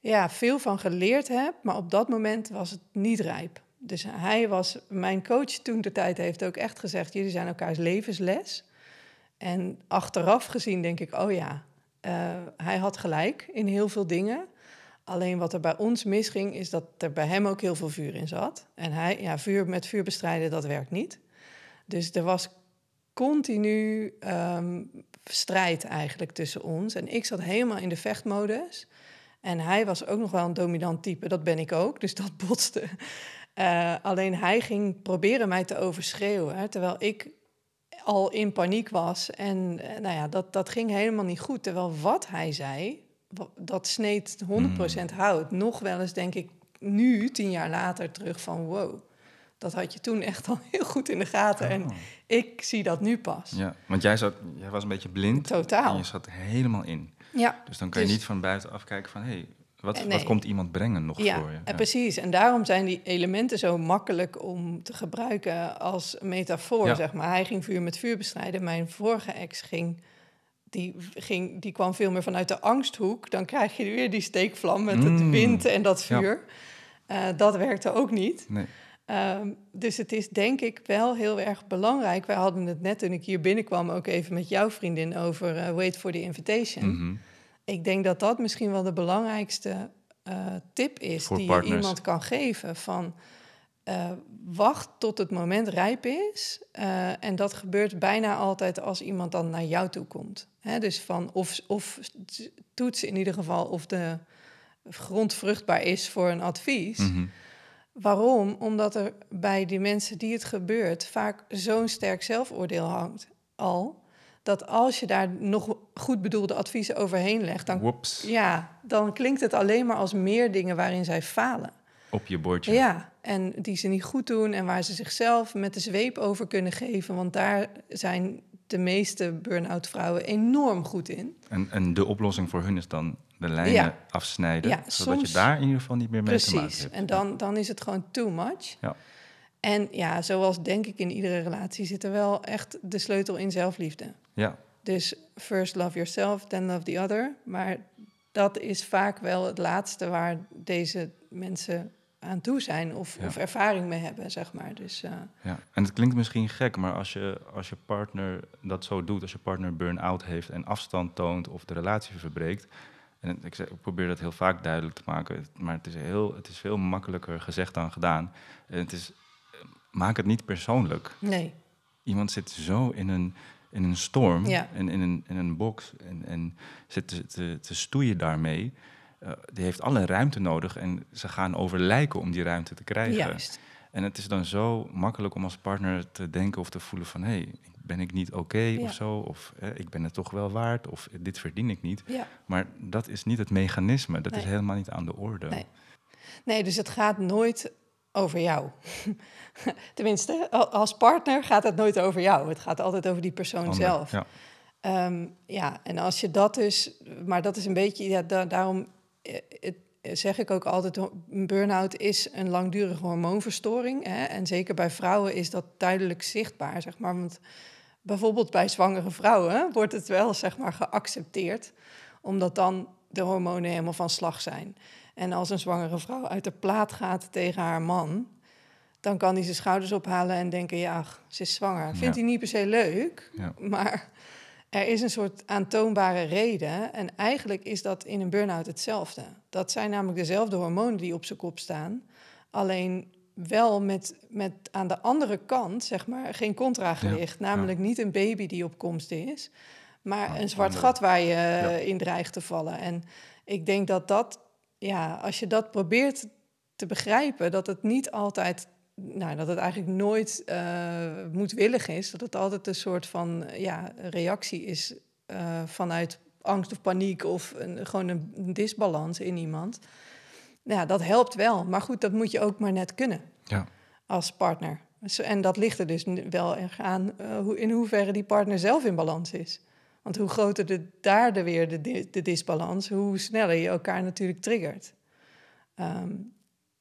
ja, 0.00 0.30
veel 0.30 0.58
van 0.58 0.78
geleerd 0.78 1.28
heb, 1.28 1.54
maar 1.62 1.76
op 1.76 1.90
dat 1.90 2.08
moment 2.08 2.48
was 2.48 2.70
het 2.70 2.80
niet 2.92 3.20
rijp. 3.20 3.60
Dus 3.78 4.06
hij 4.08 4.48
was, 4.48 4.78
mijn 4.88 5.24
coach 5.24 5.44
toen 5.50 5.80
de 5.80 5.92
tijd 5.92 6.16
heeft 6.16 6.44
ook 6.44 6.56
echt 6.56 6.78
gezegd: 6.78 7.12
jullie 7.12 7.30
zijn 7.30 7.46
elkaars 7.46 7.78
levensles. 7.78 8.64
En 9.36 9.80
achteraf 9.88 10.46
gezien 10.46 10.82
denk 10.82 11.00
ik: 11.00 11.14
oh 11.14 11.32
ja, 11.32 11.64
eh, 12.00 12.42
hij 12.56 12.76
had 12.76 12.96
gelijk 12.96 13.48
in 13.52 13.66
heel 13.66 13.88
veel 13.88 14.06
dingen. 14.06 14.46
Alleen 15.04 15.38
wat 15.38 15.52
er 15.52 15.60
bij 15.60 15.76
ons 15.76 16.04
misging, 16.04 16.54
is 16.54 16.70
dat 16.70 16.84
er 16.98 17.12
bij 17.12 17.26
hem 17.26 17.46
ook 17.46 17.60
heel 17.60 17.74
veel 17.74 17.88
vuur 17.88 18.14
in 18.14 18.28
zat. 18.28 18.66
En 18.74 18.92
hij, 18.92 19.20
ja, 19.20 19.38
vuur 19.38 19.68
met 19.68 19.86
vuur 19.86 20.02
bestrijden, 20.02 20.50
dat 20.50 20.64
werkt 20.64 20.90
niet. 20.90 21.18
Dus 21.86 22.14
er 22.14 22.22
was 22.22 22.48
continu 23.26 24.12
ehm, 24.20 24.82
strijd 25.24 25.84
eigenlijk 25.84 26.32
tussen 26.32 26.62
ons. 26.62 26.94
En 26.94 27.08
ik 27.08 27.24
zat 27.24 27.40
helemaal 27.40 27.78
in 27.78 27.88
de 27.88 27.96
vechtmodus. 27.96 28.86
En 29.40 29.58
hij 29.58 29.86
was 29.86 30.06
ook 30.06 30.18
nog 30.18 30.30
wel 30.30 30.44
een 30.44 30.54
dominant 30.54 31.02
type, 31.02 31.28
dat 31.28 31.44
ben 31.44 31.58
ik 31.58 31.72
ook. 31.72 32.00
Dus 32.00 32.14
dat 32.14 32.36
botste. 32.46 32.82
Eh, 33.54 33.94
alleen 34.02 34.34
hij 34.34 34.60
ging 34.60 35.02
proberen 35.02 35.48
mij 35.48 35.64
te 35.64 35.78
overschreeuwen, 35.78 36.70
terwijl 36.70 36.96
ik 36.98 37.30
al 38.04 38.30
in 38.30 38.52
paniek 38.52 38.88
was. 38.88 39.30
En 39.30 39.78
eh, 39.82 40.00
nou 40.00 40.14
ja, 40.14 40.28
dat, 40.28 40.52
dat 40.52 40.68
ging 40.68 40.90
helemaal 40.90 41.24
niet 41.24 41.40
goed. 41.40 41.62
Terwijl 41.62 41.94
wat 42.00 42.28
hij 42.28 42.52
zei, 42.52 43.04
dat 43.56 43.86
sneed 43.86 44.36
100% 45.10 45.14
hout. 45.14 45.50
Nog 45.50 45.78
wel 45.78 46.00
eens 46.00 46.12
denk 46.12 46.34
ik 46.34 46.50
nu, 46.78 47.30
tien 47.30 47.50
jaar 47.50 47.70
later, 47.70 48.10
terug 48.10 48.40
van 48.40 48.64
wow. 48.64 49.09
Dat 49.60 49.72
had 49.74 49.92
je 49.92 50.00
toen 50.00 50.22
echt 50.22 50.48
al 50.48 50.58
heel 50.70 50.84
goed 50.84 51.08
in 51.08 51.18
de 51.18 51.26
gaten. 51.26 51.68
En 51.68 51.82
Oh. 51.82 51.90
ik 52.26 52.62
zie 52.62 52.82
dat 52.82 53.00
nu 53.00 53.18
pas. 53.18 53.50
Ja, 53.56 53.74
want 53.86 54.02
jij, 54.02 54.16
zat, 54.16 54.34
jij 54.56 54.70
was 54.70 54.82
een 54.82 54.88
beetje 54.88 55.08
blind. 55.08 55.46
Totaal. 55.46 55.92
En 55.92 55.98
je 55.98 56.04
zat 56.04 56.28
helemaal 56.30 56.84
in. 56.84 57.10
Ja, 57.32 57.62
Dus 57.68 57.78
dan 57.78 57.90
kan 57.90 58.00
je 58.00 58.06
Dus- 58.06 58.16
niet 58.16 58.24
van 58.26 58.40
buitenaf 58.40 58.84
kijken 58.84 59.10
van... 59.10 59.22
hé, 59.22 59.28
hey, 59.30 59.46
wat, 59.80 60.04
wat 60.04 60.22
komt 60.22 60.44
iemand 60.44 60.72
brengen 60.72 61.06
nog 61.06 61.22
ja, 61.22 61.38
voor 61.40 61.50
je? 61.50 61.58
en 61.64 61.74
precies. 61.76 62.16
En 62.16 62.30
daarom 62.30 62.64
zijn 62.64 62.84
die 62.84 63.00
elementen 63.04 63.58
zo 63.58 63.78
makkelijk 63.78 64.42
om 64.42 64.82
te 64.82 64.92
gebruiken 64.92 65.80
als 65.80 66.16
metafoor, 66.20 66.86
Ja. 66.86 66.94
zeg 66.94 67.12
maar. 67.12 67.28
Hij 67.28 67.44
ging 67.44 67.64
vuur 67.64 67.82
met 67.82 67.98
vuur 67.98 68.16
bestrijden. 68.16 68.64
Mijn 68.64 68.88
vorige 68.90 69.32
ex 69.32 69.60
ging... 69.60 70.02
Die, 70.64 70.94
ging, 71.14 71.60
die 71.62 71.72
kwam 71.72 71.94
veel 71.94 72.10
meer 72.10 72.22
vanuit 72.22 72.48
de 72.48 72.60
angsthoek. 72.60 73.30
Dan 73.30 73.44
krijg 73.44 73.76
je 73.76 73.84
weer 73.84 74.10
die 74.10 74.20
steekvlam 74.20 74.84
met 74.84 75.02
het 75.02 75.20
Mm. 75.20 75.30
wind 75.30 75.64
en 75.64 75.82
dat 75.82 76.04
Ja. 76.04 76.18
vuur. 76.18 76.44
Eh, 77.06 77.24
dat 77.36 77.56
werkte 77.56 77.92
ook 77.92 78.10
niet. 78.10 78.44
Nee. 78.48 78.66
Ehm, 79.10 79.48
dus 79.72 79.96
het 79.96 80.12
is 80.12 80.28
denk 80.28 80.60
ik 80.60 80.80
wel 80.84 81.16
heel 81.16 81.40
erg 81.40 81.66
belangrijk. 81.66 82.26
Wij 82.26 82.36
hadden 82.36 82.66
het 82.66 82.80
net 82.80 82.98
toen 82.98 83.12
ik 83.12 83.24
hier 83.24 83.40
binnenkwam 83.40 83.90
ook 83.90 84.06
even 84.06 84.34
met 84.34 84.48
jouw 84.48 84.70
vriendin 84.70 85.16
over 85.16 85.56
eh, 85.56 85.70
Wait 85.70 85.96
for 85.96 86.12
the 86.12 86.20
Invitation. 86.20 86.88
Mhm. 86.88 87.14
Ik 87.64 87.84
denk 87.84 88.04
dat 88.04 88.20
dat 88.20 88.38
misschien 88.38 88.70
wel 88.70 88.82
de 88.82 88.92
belangrijkste 88.92 89.90
eh, 90.22 90.34
tip 90.72 90.98
is 90.98 91.24
Voor 91.24 91.36
die 91.36 91.46
partners. 91.46 91.70
je 91.70 91.80
iemand 91.80 92.00
kan 92.00 92.22
geven. 92.22 92.76
Van 92.76 93.14
eh, 93.82 94.10
wacht 94.44 94.88
tot 94.98 95.18
het 95.18 95.30
moment 95.30 95.68
rijp 95.68 96.06
is. 96.06 96.62
En 97.20 97.36
dat 97.36 97.52
gebeurt 97.52 97.98
bijna 97.98 98.36
altijd 98.36 98.80
als 98.80 99.02
iemand 99.02 99.32
dan 99.32 99.50
naar 99.50 99.64
jou 99.64 99.88
toe 99.88 100.04
komt. 100.04 100.48
Hè, 100.60 100.78
dus 100.78 101.00
van 101.00 101.30
of, 101.32 101.60
of 101.66 102.00
toets 102.74 103.04
in 103.04 103.16
ieder 103.16 103.34
geval 103.34 103.66
of 103.66 103.86
de 103.86 104.18
grond 104.90 105.34
vruchtbaar 105.34 105.82
is 105.82 106.08
voor 106.08 106.30
een 106.30 106.42
advies. 106.42 106.98
Mhm. 106.98 107.24
Waarom? 108.00 108.56
Omdat 108.58 108.94
er 108.94 109.12
bij 109.28 109.64
die 109.64 109.80
mensen 109.80 110.18
die 110.18 110.32
het 110.32 110.44
gebeurt 110.44 111.06
vaak 111.06 111.44
zo'n 111.48 111.88
sterk 111.88 112.22
zelfoordeel 112.22 112.84
hangt 112.84 113.28
al. 113.54 114.02
Dat 114.42 114.66
als 114.66 115.00
je 115.00 115.06
daar 115.06 115.28
nog 115.28 115.76
goed 115.94 116.22
bedoelde 116.22 116.54
adviezen 116.54 116.96
overheen 116.96 117.44
legt, 117.44 117.66
dan, 117.66 117.94
ja, 118.22 118.78
dan 118.82 119.12
klinkt 119.12 119.40
het 119.40 119.54
alleen 119.54 119.86
maar 119.86 119.96
als 119.96 120.12
meer 120.12 120.52
dingen 120.52 120.76
waarin 120.76 121.04
zij 121.04 121.22
falen. 121.22 121.70
op 122.10 122.26
je 122.26 122.38
bordje. 122.38 122.72
Ja, 122.72 123.12
en 123.20 123.52
die 123.56 123.76
ze 123.76 123.88
niet 123.88 124.04
goed 124.04 124.26
doen 124.26 124.52
en 124.52 124.64
waar 124.64 124.82
ze 124.82 124.92
zichzelf 124.92 125.54
met 125.54 125.74
de 125.74 125.80
zweep 125.80 126.18
over 126.18 126.46
kunnen 126.46 126.72
geven. 126.72 127.14
Want 127.14 127.32
daar 127.32 127.66
zijn 127.88 128.40
de 128.66 128.78
meeste 128.78 129.32
burn-out 129.32 129.88
vrouwen 129.88 130.24
enorm 130.24 130.84
goed 130.84 131.08
in. 131.08 131.36
En, 131.48 131.68
en 131.70 131.94
de 131.94 132.04
oplossing 132.04 132.50
voor 132.50 132.62
hun 132.62 132.76
is 132.76 132.88
dan 132.88 133.16
de 133.40 133.48
lijnen 133.48 133.72
Ja. 133.72 133.96
afsnijden. 134.10 134.70
Ja, 134.70 134.76
zodat 134.86 135.14
soms- 135.14 135.28
je 135.28 135.34
daar 135.34 135.56
in 135.56 135.62
ieder 135.62 135.80
geval 135.80 135.96
niet 135.96 136.10
meer 136.10 136.22
mee 136.22 136.38
te 136.38 136.44
maken 136.46 136.60
Precies. 136.66 136.82
hebt. 136.82 136.94
En 136.94 137.06
dan, 137.06 137.36
dan 137.36 137.56
is 137.56 137.68
het 137.68 137.80
gewoon 137.80 138.04
too 138.10 138.30
much. 138.30 138.76
Ja. 138.80 138.96
En 139.60 139.88
ja, 139.90 140.22
zoals 140.22 140.62
denk 140.62 140.86
ik 140.86 140.98
in 140.98 141.10
iedere 141.10 141.38
relatie 141.38 141.86
zit 141.86 142.04
er 142.04 142.12
wel 142.12 142.44
echt 142.44 142.78
de 142.82 142.98
sleutel 142.98 143.36
in 143.36 143.50
zelfliefde. 143.50 144.12
Ja, 144.34 144.56
Dus 144.82 145.14
first 145.36 145.74
love 145.74 145.92
yourself, 145.94 146.44
then 146.44 146.66
love 146.66 146.82
the 146.82 146.98
other. 147.00 147.34
Maar 147.44 147.76
dat 148.32 148.58
is 148.58 148.84
vaak 148.84 149.18
wel 149.18 149.46
het 149.46 149.58
laatste 149.58 150.08
waar 150.08 150.36
deze 150.50 151.10
mensen 151.28 151.92
aan 152.18 152.40
toe 152.40 152.60
zijn 152.60 152.94
of, 152.94 153.16
Ja. 153.20 153.26
of 153.26 153.36
ervaring 153.36 153.86
mee 153.86 153.98
hebben, 154.00 154.30
zeg 154.30 154.52
maar. 154.52 154.74
Dus 154.74 155.02
eh, 155.02 155.10
Ja, 155.42 155.58
en 155.72 155.82
het 155.82 155.92
klinkt 155.92 156.14
misschien 156.14 156.48
gek, 156.48 156.76
maar 156.76 156.92
als 156.94 157.12
je, 157.12 157.40
als 157.54 157.68
je 157.68 157.76
partner 157.86 158.40
dat 158.62 158.84
zo 158.84 159.04
doet, 159.04 159.22
als 159.22 159.32
je 159.32 159.38
partner 159.38 159.76
burn-out 159.76 160.24
heeft 160.24 160.48
en 160.50 160.64
afstand 160.64 161.14
toont 161.14 161.48
of 161.48 161.64
de 161.64 161.74
relatie 161.74 162.18
verbreekt. 162.18 162.66
En 163.20 163.38
ik, 163.42 163.56
probeer 163.80 164.06
dat 164.08 164.18
heel 164.20 164.32
vaak 164.32 164.62
duidelijk 164.62 164.94
te 164.94 165.02
maken, 165.04 165.46
maar 165.58 165.74
het 165.74 165.86
is, 165.86 165.94
heel, 165.94 166.34
het 166.34 166.48
is 166.48 166.58
veel 166.58 166.76
makkelijker 166.76 167.40
gezegd 167.40 167.74
dan 167.74 167.92
gedaan. 167.92 168.32
En 168.66 168.78
het 168.78 168.92
is, 168.92 169.12
maak 169.90 170.16
het 170.16 170.26
niet 170.26 170.44
persoonlijk. 170.44 171.10
nee, 171.18 171.54
Iemand 172.02 172.30
zit 172.30 172.50
zo 172.50 172.88
in 172.88 173.08
een, 173.08 173.34
in 173.70 173.84
een 173.84 173.96
storm, 173.96 174.46
Ja. 174.46 174.68
en 174.74 174.88
in 174.88 175.00
een, 175.00 175.24
in 175.28 175.36
een 175.36 175.56
box 175.56 175.92
en, 175.96 176.24
en 176.26 176.56
zit 176.86 177.08
te, 177.08 177.26
te, 177.26 177.58
te 177.60 177.74
stoeien 177.74 178.18
daarmee. 178.18 178.72
Eh, 179.18 179.32
die 179.52 179.64
heeft 179.64 179.82
alle 179.82 180.06
ruimte 180.06 180.40
nodig 180.40 180.76
en 180.76 181.04
ze 181.12 181.28
gaan 181.28 181.56
overlijken 181.56 182.20
om 182.20 182.30
die 182.30 182.42
ruimte 182.42 182.74
te 182.74 182.84
krijgen. 182.84 183.14
juist. 183.16 183.60
En 183.90 184.02
het 184.02 184.18
is 184.18 184.28
dan 184.28 184.44
zo 184.44 184.88
makkelijk 184.92 185.34
om 185.34 185.44
als 185.44 185.56
partner 185.56 186.12
te 186.12 186.30
denken 186.30 186.60
of 186.60 186.70
te 186.70 186.80
voelen 186.80 187.08
van... 187.08 187.22
hé, 187.22 187.30
hey, 187.30 187.48
ben 187.90 188.00
ik 188.00 188.12
niet 188.12 188.32
oké 188.32 188.58
Ja. 188.58 188.80
of 188.80 188.92
zo? 188.92 189.12
Of 189.18 189.52
eh, 189.60 189.68
ik 189.74 189.88
ben 189.88 190.04
het 190.04 190.14
toch 190.14 190.30
wel 190.30 190.50
waard? 190.50 190.88
Of 190.88 191.08
dit 191.20 191.38
verdien 191.38 191.70
ik 191.70 191.82
niet. 191.82 192.02
Ja. 192.06 192.26
Maar 192.46 192.66
dat 192.78 193.08
is 193.08 193.24
niet 193.24 193.38
het 193.38 193.50
mechanisme. 193.50 194.20
Dat 194.20 194.36
is 194.36 194.44
helemaal 194.44 194.76
niet 194.76 194.90
aan 194.90 195.04
de 195.04 195.16
orde. 195.16 195.48
Nee. 195.48 195.66
Nee, 196.44 196.64
dus 196.64 196.76
het 196.76 196.88
gaat 196.88 197.18
nooit 197.18 197.72
over 198.12 198.40
jou. 198.40 198.68
Tenminste, 199.94 200.50
als 200.70 200.96
partner 200.96 201.44
gaat 201.44 201.62
het 201.62 201.76
nooit 201.76 201.98
over 201.98 202.20
jou. 202.20 202.48
Het 202.48 202.58
gaat 202.58 202.80
altijd 202.80 203.08
over 203.08 203.22
die 203.22 203.30
persoon 203.32 203.60
Ander, 203.60 203.74
zelf. 203.74 204.10
Ja. 204.12 204.26
Ehm, 204.80 205.26
ja, 205.46 205.80
en 205.82 205.98
als 205.98 206.20
je 206.20 206.30
dat 206.30 206.54
dus, 206.54 206.92
maar 207.26 207.42
dat 207.42 207.56
is 207.56 207.66
een 207.66 207.74
beetje, 207.74 208.08
ja, 208.08 208.22
da- 208.22 208.44
daarom 208.44 208.86
eh, 209.22 209.34
het, 209.60 209.76
eh, 210.00 210.14
zeg 210.14 210.38
ik 210.38 210.50
ook 210.50 210.64
altijd, 210.64 210.96
een 211.30 211.46
burn-out 211.46 211.96
is 211.96 212.28
een 212.32 212.48
langdurige 212.48 213.02
hormoonverstoring. 213.02 214.04
Hè? 214.04 214.24
En 214.24 214.46
zeker 214.46 214.74
bij 214.74 214.90
vrouwen 214.90 215.34
is 215.34 215.50
dat 215.50 215.64
duidelijk 215.76 216.22
zichtbaar, 216.22 216.82
zeg 216.82 216.98
maar. 216.98 217.16
Want 217.16 217.40
bijvoorbeeld 218.02 218.50
bij 218.50 218.68
zwangere 218.68 219.10
vrouwen 219.10 219.72
wordt 219.72 219.92
het 219.92 220.08
wel, 220.08 220.34
zeg 220.34 220.58
maar, 220.58 220.72
geaccepteerd, 220.72 221.72
omdat 222.20 222.54
dan 222.54 222.88
de 223.08 223.20
hormonen 223.20 223.70
helemaal 223.70 223.92
van 223.92 224.10
slag 224.10 224.40
zijn. 224.40 224.76
En 225.14 225.32
als 225.32 225.50
een 225.50 225.58
zwangere 225.58 225.98
vrouw 225.98 226.26
uit 226.26 226.44
de 226.44 226.50
plaat 226.50 226.92
gaat 226.92 227.32
tegen 227.32 227.62
haar 227.62 227.82
man, 227.82 228.28
dan 229.00 229.18
kan 229.18 229.34
hij 229.34 229.42
zijn 229.42 229.54
schouders 229.54 229.92
ophalen 229.92 230.36
en 230.36 230.48
denken, 230.50 230.76
ja, 230.78 231.04
ze 231.28 231.42
is 231.42 231.54
zwanger. 231.54 231.88
Vindt 231.96 232.04
Ja. 232.16 232.20
hij 232.22 232.30
niet 232.30 232.38
per 232.38 232.48
se 232.48 232.66
leuk, 232.66 233.30
Ja. 233.36 233.52
maar 233.58 234.10
er 234.68 234.88
is 234.88 235.00
een 235.00 235.10
soort 235.10 235.42
aantoonbare 235.46 236.22
reden. 236.22 236.92
En 236.92 237.16
eigenlijk 237.16 237.62
is 237.64 237.82
dat 237.82 238.04
in 238.04 238.20
een 238.20 238.30
burn-out 238.30 238.66
hetzelfde. 238.66 239.22
Dat 239.48 239.70
zijn 239.70 239.90
namelijk 239.90 240.18
dezelfde 240.18 240.56
hormonen 240.56 240.96
die 240.96 241.14
op 241.14 241.24
zijn 241.24 241.38
kop 241.38 241.58
staan. 241.58 242.02
Alleen 242.50 243.12
wel 243.34 243.82
met, 243.82 244.14
met 244.28 244.52
aan 244.70 244.86
de 244.86 245.00
andere 245.00 245.36
kant, 245.36 245.84
zeg 245.84 246.06
maar, 246.06 246.34
geen 246.34 246.54
contragewicht. 246.54 247.38
Ja, 247.38 247.44
Namelijk 247.46 247.78
niet 247.78 247.98
een 247.98 248.10
baby 248.10 248.46
die 248.46 248.64
op 248.64 248.78
komst 248.78 249.10
is, 249.10 249.50
maar 250.02 250.28
Maar 250.30 250.40
een 250.40 250.48
zwart 250.48 250.68
andere- 250.74 250.86
gat 250.86 250.98
waar 250.98 251.20
je 251.20 251.26
Ja. 251.26 251.68
eh, 251.70 251.86
in 251.88 251.98
dreigt 251.98 252.32
te 252.32 252.40
vallen. 252.40 252.78
En 252.78 253.02
ik 253.44 253.66
denk 253.66 253.86
dat 253.86 254.08
dat, 254.08 254.40
ja, 254.78 255.14
als 255.14 255.38
je 255.38 255.46
dat 255.46 255.70
probeert 255.70 256.26
te 256.76 256.86
begrijpen, 256.86 257.50
dat 257.50 257.66
het 257.66 257.82
niet 257.82 258.10
altijd, 258.10 258.66
nou, 258.94 259.36
dat 259.36 259.46
het 259.46 259.58
eigenlijk 259.58 259.92
nooit 259.92 260.42
eh, 260.44 261.06
moedwillig 261.32 261.88
is, 261.88 262.10
dat 262.10 262.20
het 262.20 262.36
altijd 262.36 262.66
een 262.66 262.74
soort 262.74 263.06
van 263.06 263.44
ja, 263.56 263.92
reactie 263.96 264.64
is 264.64 264.94
eh, 265.26 265.62
vanuit 265.66 266.18
angst 266.42 266.72
of 266.72 266.80
paniek 266.80 267.24
of 267.24 267.54
een, 267.56 267.86
gewoon 267.86 268.08
een 268.08 268.52
disbalans 268.52 269.20
in 269.20 269.36
iemand. 269.36 269.78
Ja, 270.62 270.86
dat 270.86 271.02
helpt 271.02 271.34
wel. 271.34 271.64
Maar 271.64 271.82
goed, 271.82 272.00
dat 272.00 272.12
moet 272.12 272.30
je 272.30 272.40
ook 272.40 272.58
maar 272.58 272.72
net 272.72 272.94
kunnen 272.94 273.20
Ja. 273.44 273.66
als 274.06 274.32
partner. 274.32 274.80
En 275.22 275.40
dat 275.40 275.56
ligt 275.56 275.78
er 275.78 275.86
dus 275.86 276.04
wel 276.30 276.56
erg 276.56 276.80
aan 276.80 277.18
eh, 277.18 277.38
hoe, 277.38 277.58
in 277.58 277.70
hoeverre 277.70 278.12
die 278.12 278.24
partner 278.24 278.58
zelf 278.58 278.84
in 278.84 278.94
balans 278.94 279.32
is. 279.32 279.60
Want 280.02 280.16
hoe 280.16 280.28
groter 280.28 280.66
de, 280.66 280.88
daar 281.00 281.32
de 281.32 281.42
weer 281.42 281.82
de, 281.82 282.08
de 282.10 282.22
disbalans, 282.22 282.88
hoe 282.88 283.18
sneller 283.18 283.54
je 283.56 283.68
elkaar 283.68 284.02
natuurlijk 284.02 284.40
triggert. 284.40 284.94
Ehm, 285.74 286.12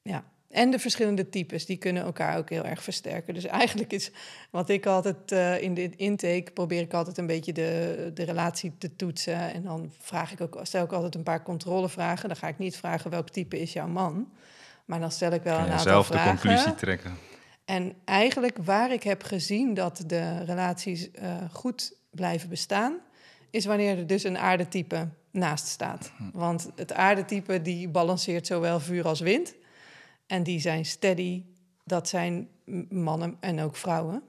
ja. 0.01 0.23
En 0.49 0.71
de 0.71 0.79
verschillende 0.79 1.29
types, 1.29 1.65
die 1.65 1.77
kunnen 1.77 2.03
elkaar 2.03 2.37
ook 2.37 2.49
heel 2.49 2.65
erg 2.65 2.83
versterken. 2.83 3.33
Dus 3.33 3.45
eigenlijk 3.45 3.93
is 3.93 4.11
wat 4.49 4.69
ik 4.69 4.85
altijd 4.85 5.31
eh, 5.31 5.61
in 5.61 5.73
de 5.73 5.95
intake 5.95 6.51
probeer 6.53 6.81
ik 6.81 6.93
altijd 6.93 7.17
een 7.17 7.27
beetje 7.27 7.53
de, 7.53 8.11
de 8.13 8.23
relatie 8.23 8.73
te 8.77 8.95
toetsen. 8.95 9.53
En 9.53 9.63
dan 9.63 9.91
vraag 9.99 10.31
ik 10.31 10.41
ook, 10.41 10.59
stel 10.63 10.83
ik 10.83 10.91
altijd 10.91 11.15
een 11.15 11.23
paar 11.23 11.43
controlevragen. 11.43 12.27
Dan 12.27 12.37
ga 12.37 12.47
ik 12.47 12.57
niet 12.57 12.77
vragen 12.77 13.11
welk 13.11 13.29
type 13.29 13.59
is 13.59 13.73
jouw 13.73 13.87
man. 13.87 14.31
Maar 14.85 14.99
dan 14.99 15.11
stel 15.11 15.31
ik 15.31 15.43
wel 15.43 15.57
een 15.57 15.63
aantal 15.63 15.79
zelf 15.79 16.07
de 16.07 16.13
vragen. 16.13 16.37
conclusie 16.37 16.75
trekken. 16.75 17.17
En 17.65 17.93
eigenlijk 18.05 18.57
waar 18.63 18.91
ik 18.91 19.03
heb 19.03 19.23
gezien 19.23 19.73
dat 19.73 20.03
de 20.05 20.43
relaties 20.43 21.11
eh, 21.11 21.35
goed 21.51 21.93
blijven 22.11 22.49
bestaan, 22.49 22.97
is 23.49 23.65
wanneer 23.65 23.97
er 23.97 24.07
dus 24.07 24.23
een 24.23 24.37
aardetype 24.37 25.07
naast 25.31 25.67
staat. 25.67 26.11
Want 26.33 26.69
het 26.75 26.93
aardetype 26.93 27.61
die 27.61 27.89
balanceert 27.89 28.47
zowel 28.47 28.79
vuur 28.79 29.07
als 29.07 29.19
wind. 29.19 29.53
En 30.29 30.43
die 30.43 30.59
zijn 30.59 30.85
steady. 30.85 31.43
Dat 31.83 32.07
zijn 32.09 32.49
mannen 32.89 33.37
en 33.39 33.59
ook 33.59 33.75
vrouwen. 33.75 34.23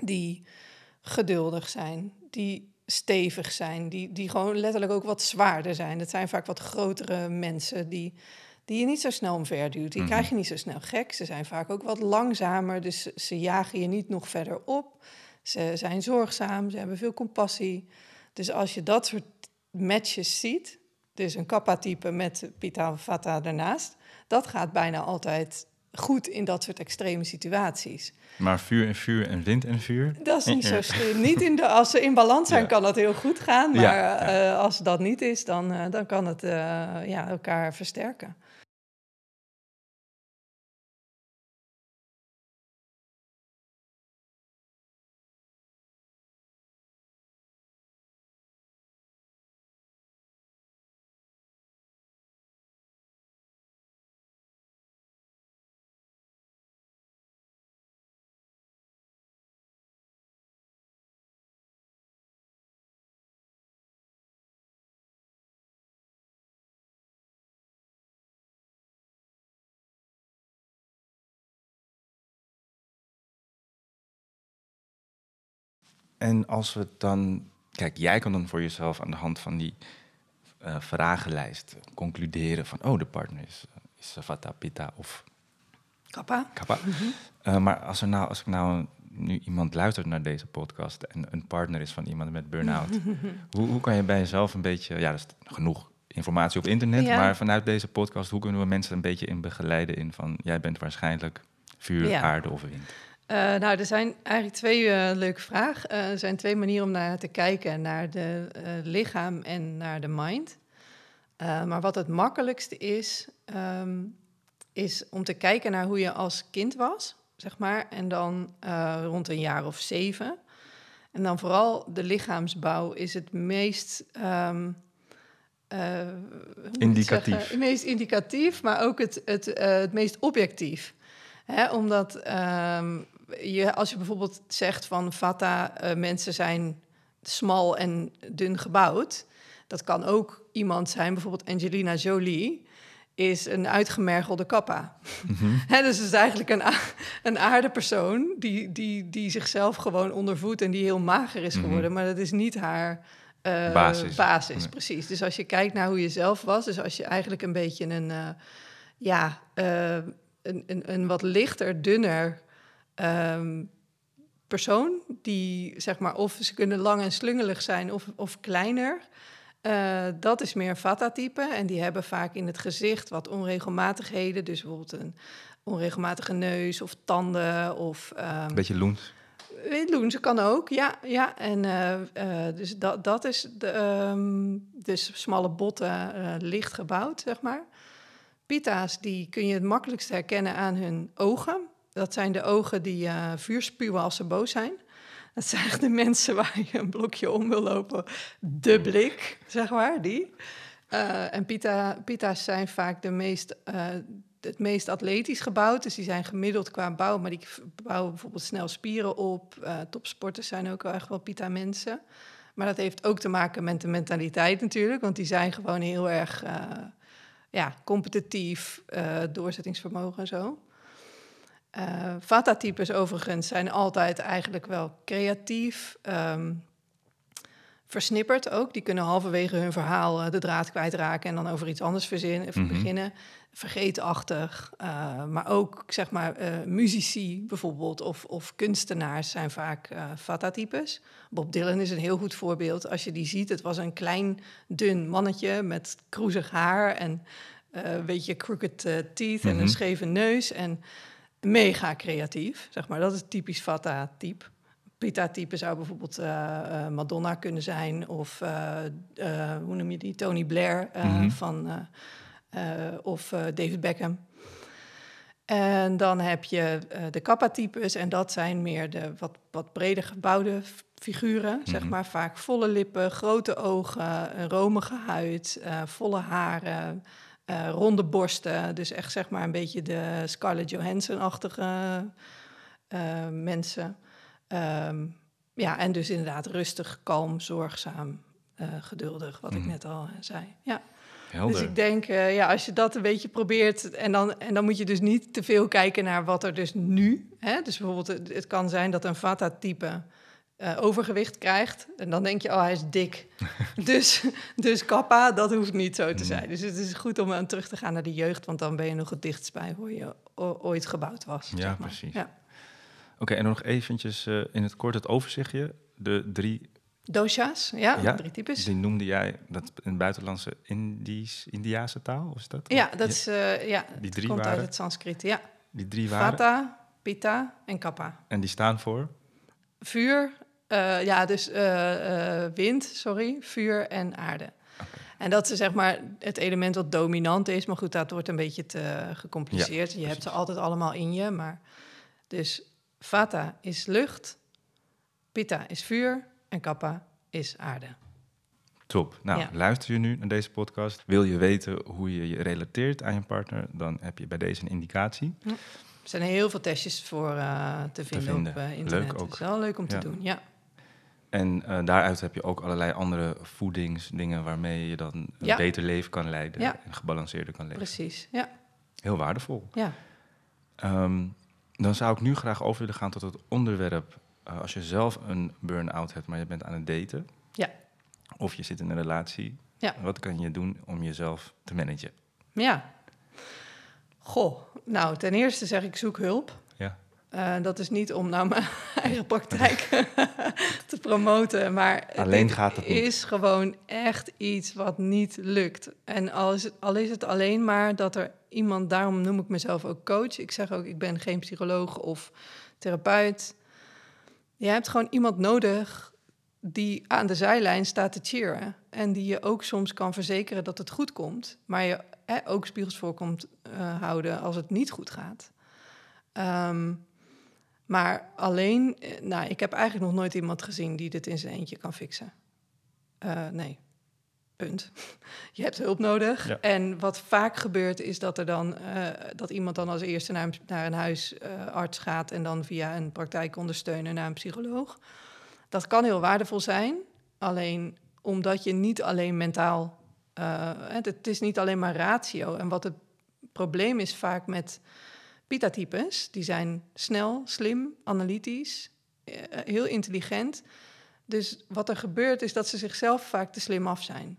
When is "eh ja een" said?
158.10-160.14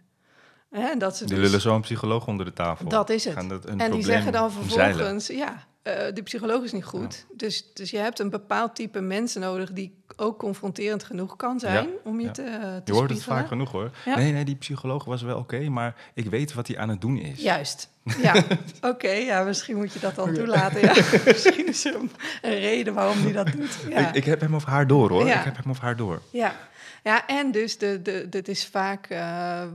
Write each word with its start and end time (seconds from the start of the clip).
Hè, 0.69 0.87
en 0.87 0.99
dat 0.99 1.17
ze 1.17 1.25
Die 1.25 1.35
dus- 1.35 1.45
lullen 1.45 1.61
zo'n 1.61 1.81
psycholoog 1.81 2.27
onder 2.27 2.45
de 2.45 2.53
tafel. 2.53 2.89
Dat 2.89 3.09
is 3.09 3.25
het. 3.25 3.33
Gaan 3.33 3.49
dat 3.49 3.65
een 3.65 3.79
en 3.79 3.91
die 3.91 4.03
zeggen 4.03 4.31
dan 4.31 4.43
omzeilen. 4.43 4.95
vervolgens, 4.95 5.27
ja, 5.27 5.67
eh 5.81 6.13
de 6.13 6.21
psycholoog 6.23 6.63
is 6.63 6.71
niet 6.71 6.83
goed. 6.85 7.25
Dus, 7.33 7.73
dus 7.73 7.89
je 7.89 7.97
hebt 7.97 8.19
een 8.19 8.29
bepaald 8.29 8.75
type 8.75 8.99
mensen 8.99 9.41
nodig 9.41 9.71
die 9.71 10.03
ook 10.17 10.39
confronterend 10.39 11.03
genoeg 11.03 11.35
kan 11.35 11.59
zijn 11.59 11.87
Ja, 11.87 11.93
om 12.03 12.19
je 12.19 12.25
ja. 12.25 12.31
te, 12.31 12.43
te 12.43 12.81
Je 12.85 12.93
hoort 12.93 13.09
het 13.09 13.23
vaak 13.23 13.47
genoeg 13.47 13.71
hoor. 13.71 13.91
Ja. 14.05 14.15
Nee, 14.15 14.31
nee, 14.31 14.45
die 14.45 14.55
psycholoog 14.55 15.05
was 15.05 15.21
wel 15.21 15.37
oké, 15.37 15.69
maar 15.69 15.95
ik 16.13 16.25
weet 16.25 16.53
wat 16.53 16.67
hij 16.67 16.77
aan 16.77 16.89
het 16.89 17.01
doen 17.01 17.17
is. 17.17 17.41
Juist. 17.41 17.89
Ja, 18.21 18.43
oké. 18.81 19.09
ja, 19.09 19.43
misschien 19.43 19.77
moet 19.77 19.93
je 19.93 19.99
dat 19.99 20.15
dan 20.15 20.33
toelaten. 20.33 20.81
Ja. 20.81 20.93
misschien 21.25 21.67
is 21.67 21.85
er 21.85 21.95
een, 21.95 22.11
een 22.41 22.59
reden 22.59 22.93
waarom 22.93 23.21
die 23.21 23.33
dat 23.33 23.51
doet. 23.51 23.77
Ja. 23.89 24.07
Ik, 24.07 24.15
ik 24.15 24.25
heb 24.25 24.41
hem 24.41 24.55
of 24.55 24.65
haar 24.65 24.87
door 24.87 25.09
hoor. 25.09 25.25
Ja. 25.25 25.39
Ik 25.39 25.45
heb 25.45 25.57
hem 25.57 25.71
of 25.71 25.79
haar 25.79 25.95
door. 25.95 26.21
Ja, 26.29 26.55
ja 27.03 27.27
en 27.27 27.51
dus 27.51 27.77
de, 27.77 28.01
de, 28.01 28.29
dit 28.29 28.47
is 28.47 28.67
vaak, 28.67 29.07
eh, 29.07 29.61
eh, 29.61 29.69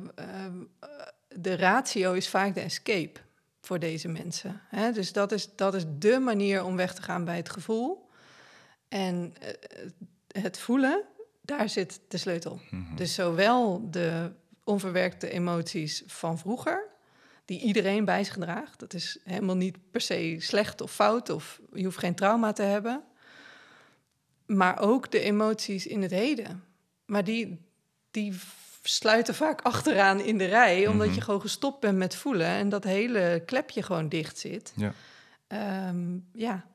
de 1.29 1.57
ratio 1.57 2.13
is 2.13 2.29
vaak 2.29 2.55
de 2.55 2.61
escape 2.61 3.21
voor 3.61 3.79
deze 3.79 4.09
mensen. 4.09 4.61
Hè? 4.69 4.93
Dus 4.93 5.13
dat 5.13 5.33
is, 5.33 5.49
dat 5.57 5.75
is 5.75 5.85
de 5.99 6.19
manier 6.19 6.65
om 6.65 6.77
weg 6.77 6.95
te 6.95 7.03
gaan 7.03 7.25
bij 7.25 7.37
het 7.37 7.51
gevoel. 7.51 8.11
En 8.89 9.35
eh, 9.41 9.49
het 10.33 10.59
voelen, 10.59 11.03
daar 11.41 11.69
zit 11.69 12.01
de 12.09 12.17
sleutel. 12.17 12.61
Mhm. 12.71 12.97
Dus 12.97 13.15
zowel 13.15 13.91
de 13.91 14.33
onverwerkte 14.65 15.31
emoties 15.31 16.03
van 16.07 16.39
vroeger, 16.39 16.85
die 17.45 17.61
iedereen 17.61 18.05
bij 18.05 18.25
zich 18.25 18.37
draagt. 18.37 18.79
Dat 18.79 18.95
is 18.95 19.19
helemaal 19.25 19.57
niet 19.57 19.77
per 19.91 20.01
se 20.01 20.37
slecht 20.39 20.81
of 20.81 20.93
fout, 20.93 21.31
of 21.31 21.61
je 21.73 21.85
hoeft 21.85 21.99
geen 21.99 22.15
trauma 22.15 22.53
te 22.53 22.63
hebben. 22.63 23.03
Maar 24.47 24.81
ook 24.81 25.11
de 25.11 25.21
emoties 25.21 25.87
in 25.87 26.03
het 26.03 26.11
heden. 26.11 26.65
Maar 27.07 27.25
die, 27.25 27.61
die 28.11 28.35
sluiten 28.83 29.35
vaak 29.35 29.61
achteraan 29.61 30.21
in 30.21 30.39
de 30.39 30.45
rij, 30.45 30.87
omdat 30.87 31.07
Mhm. 31.07 31.15
je 31.17 31.21
gewoon 31.21 31.41
gestopt 31.41 31.81
bent 31.81 31.99
met 31.99 32.15
voelen 32.15 32.47
en 32.47 32.69
dat 32.69 32.85
hele 32.85 33.43
klepje 33.47 33.83
gewoon 33.83 34.09
dicht 34.09 34.39
zit. 34.39 34.73
Ja. 34.77 34.93
Ehm, 35.47 36.19
ja. 36.33 36.67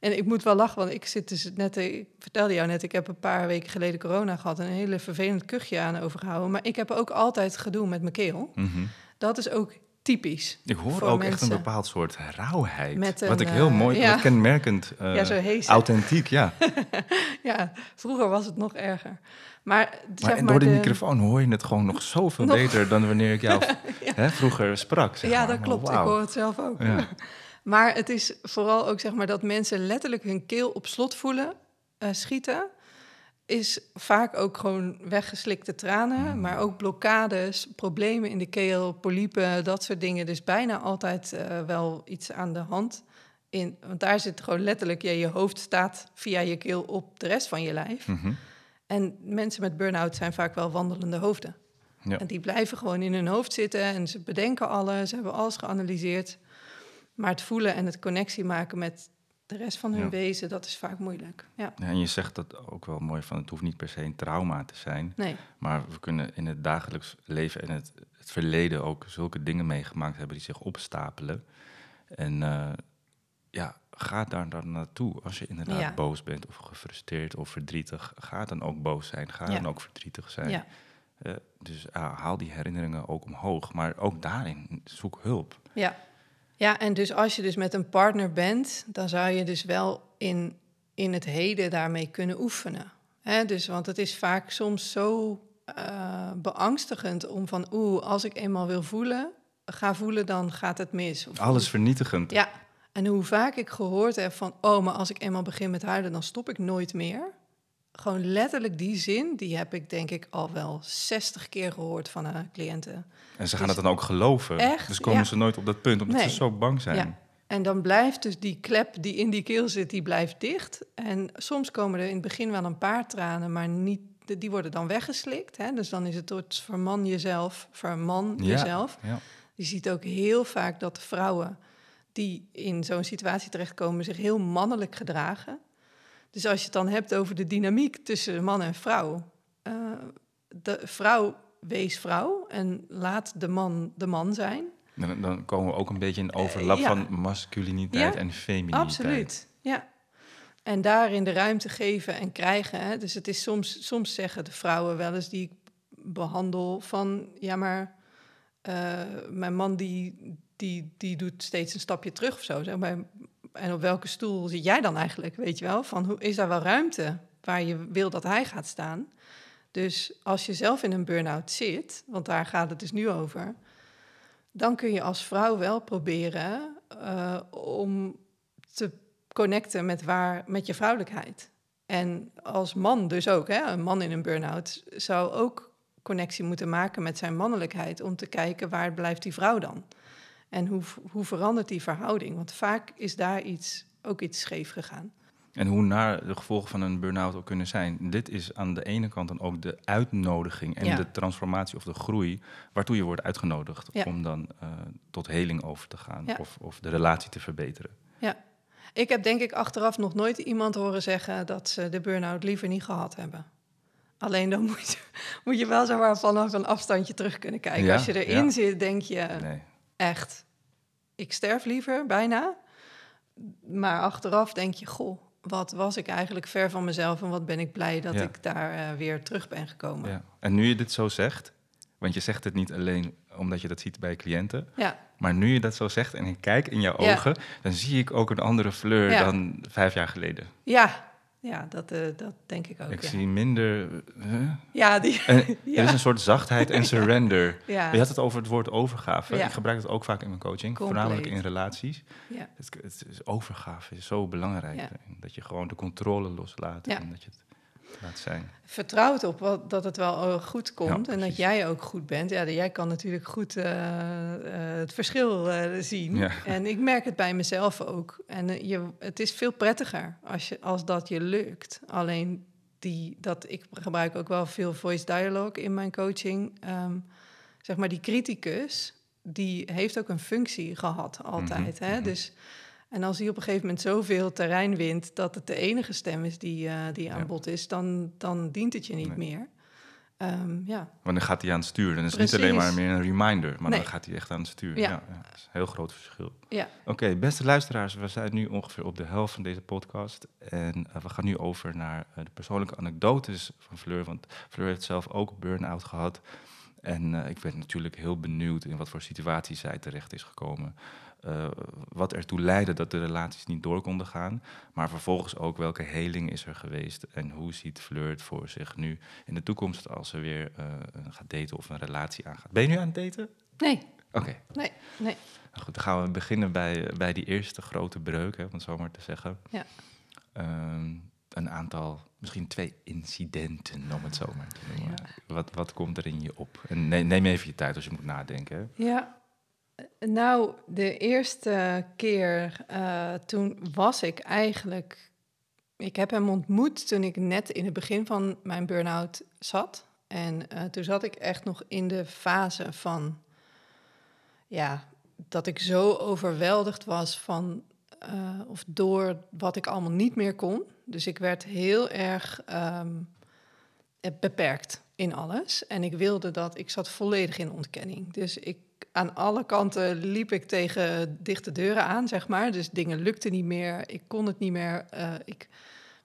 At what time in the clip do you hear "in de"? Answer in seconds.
38.30-38.46, 319.24-319.42, 351.68-352.04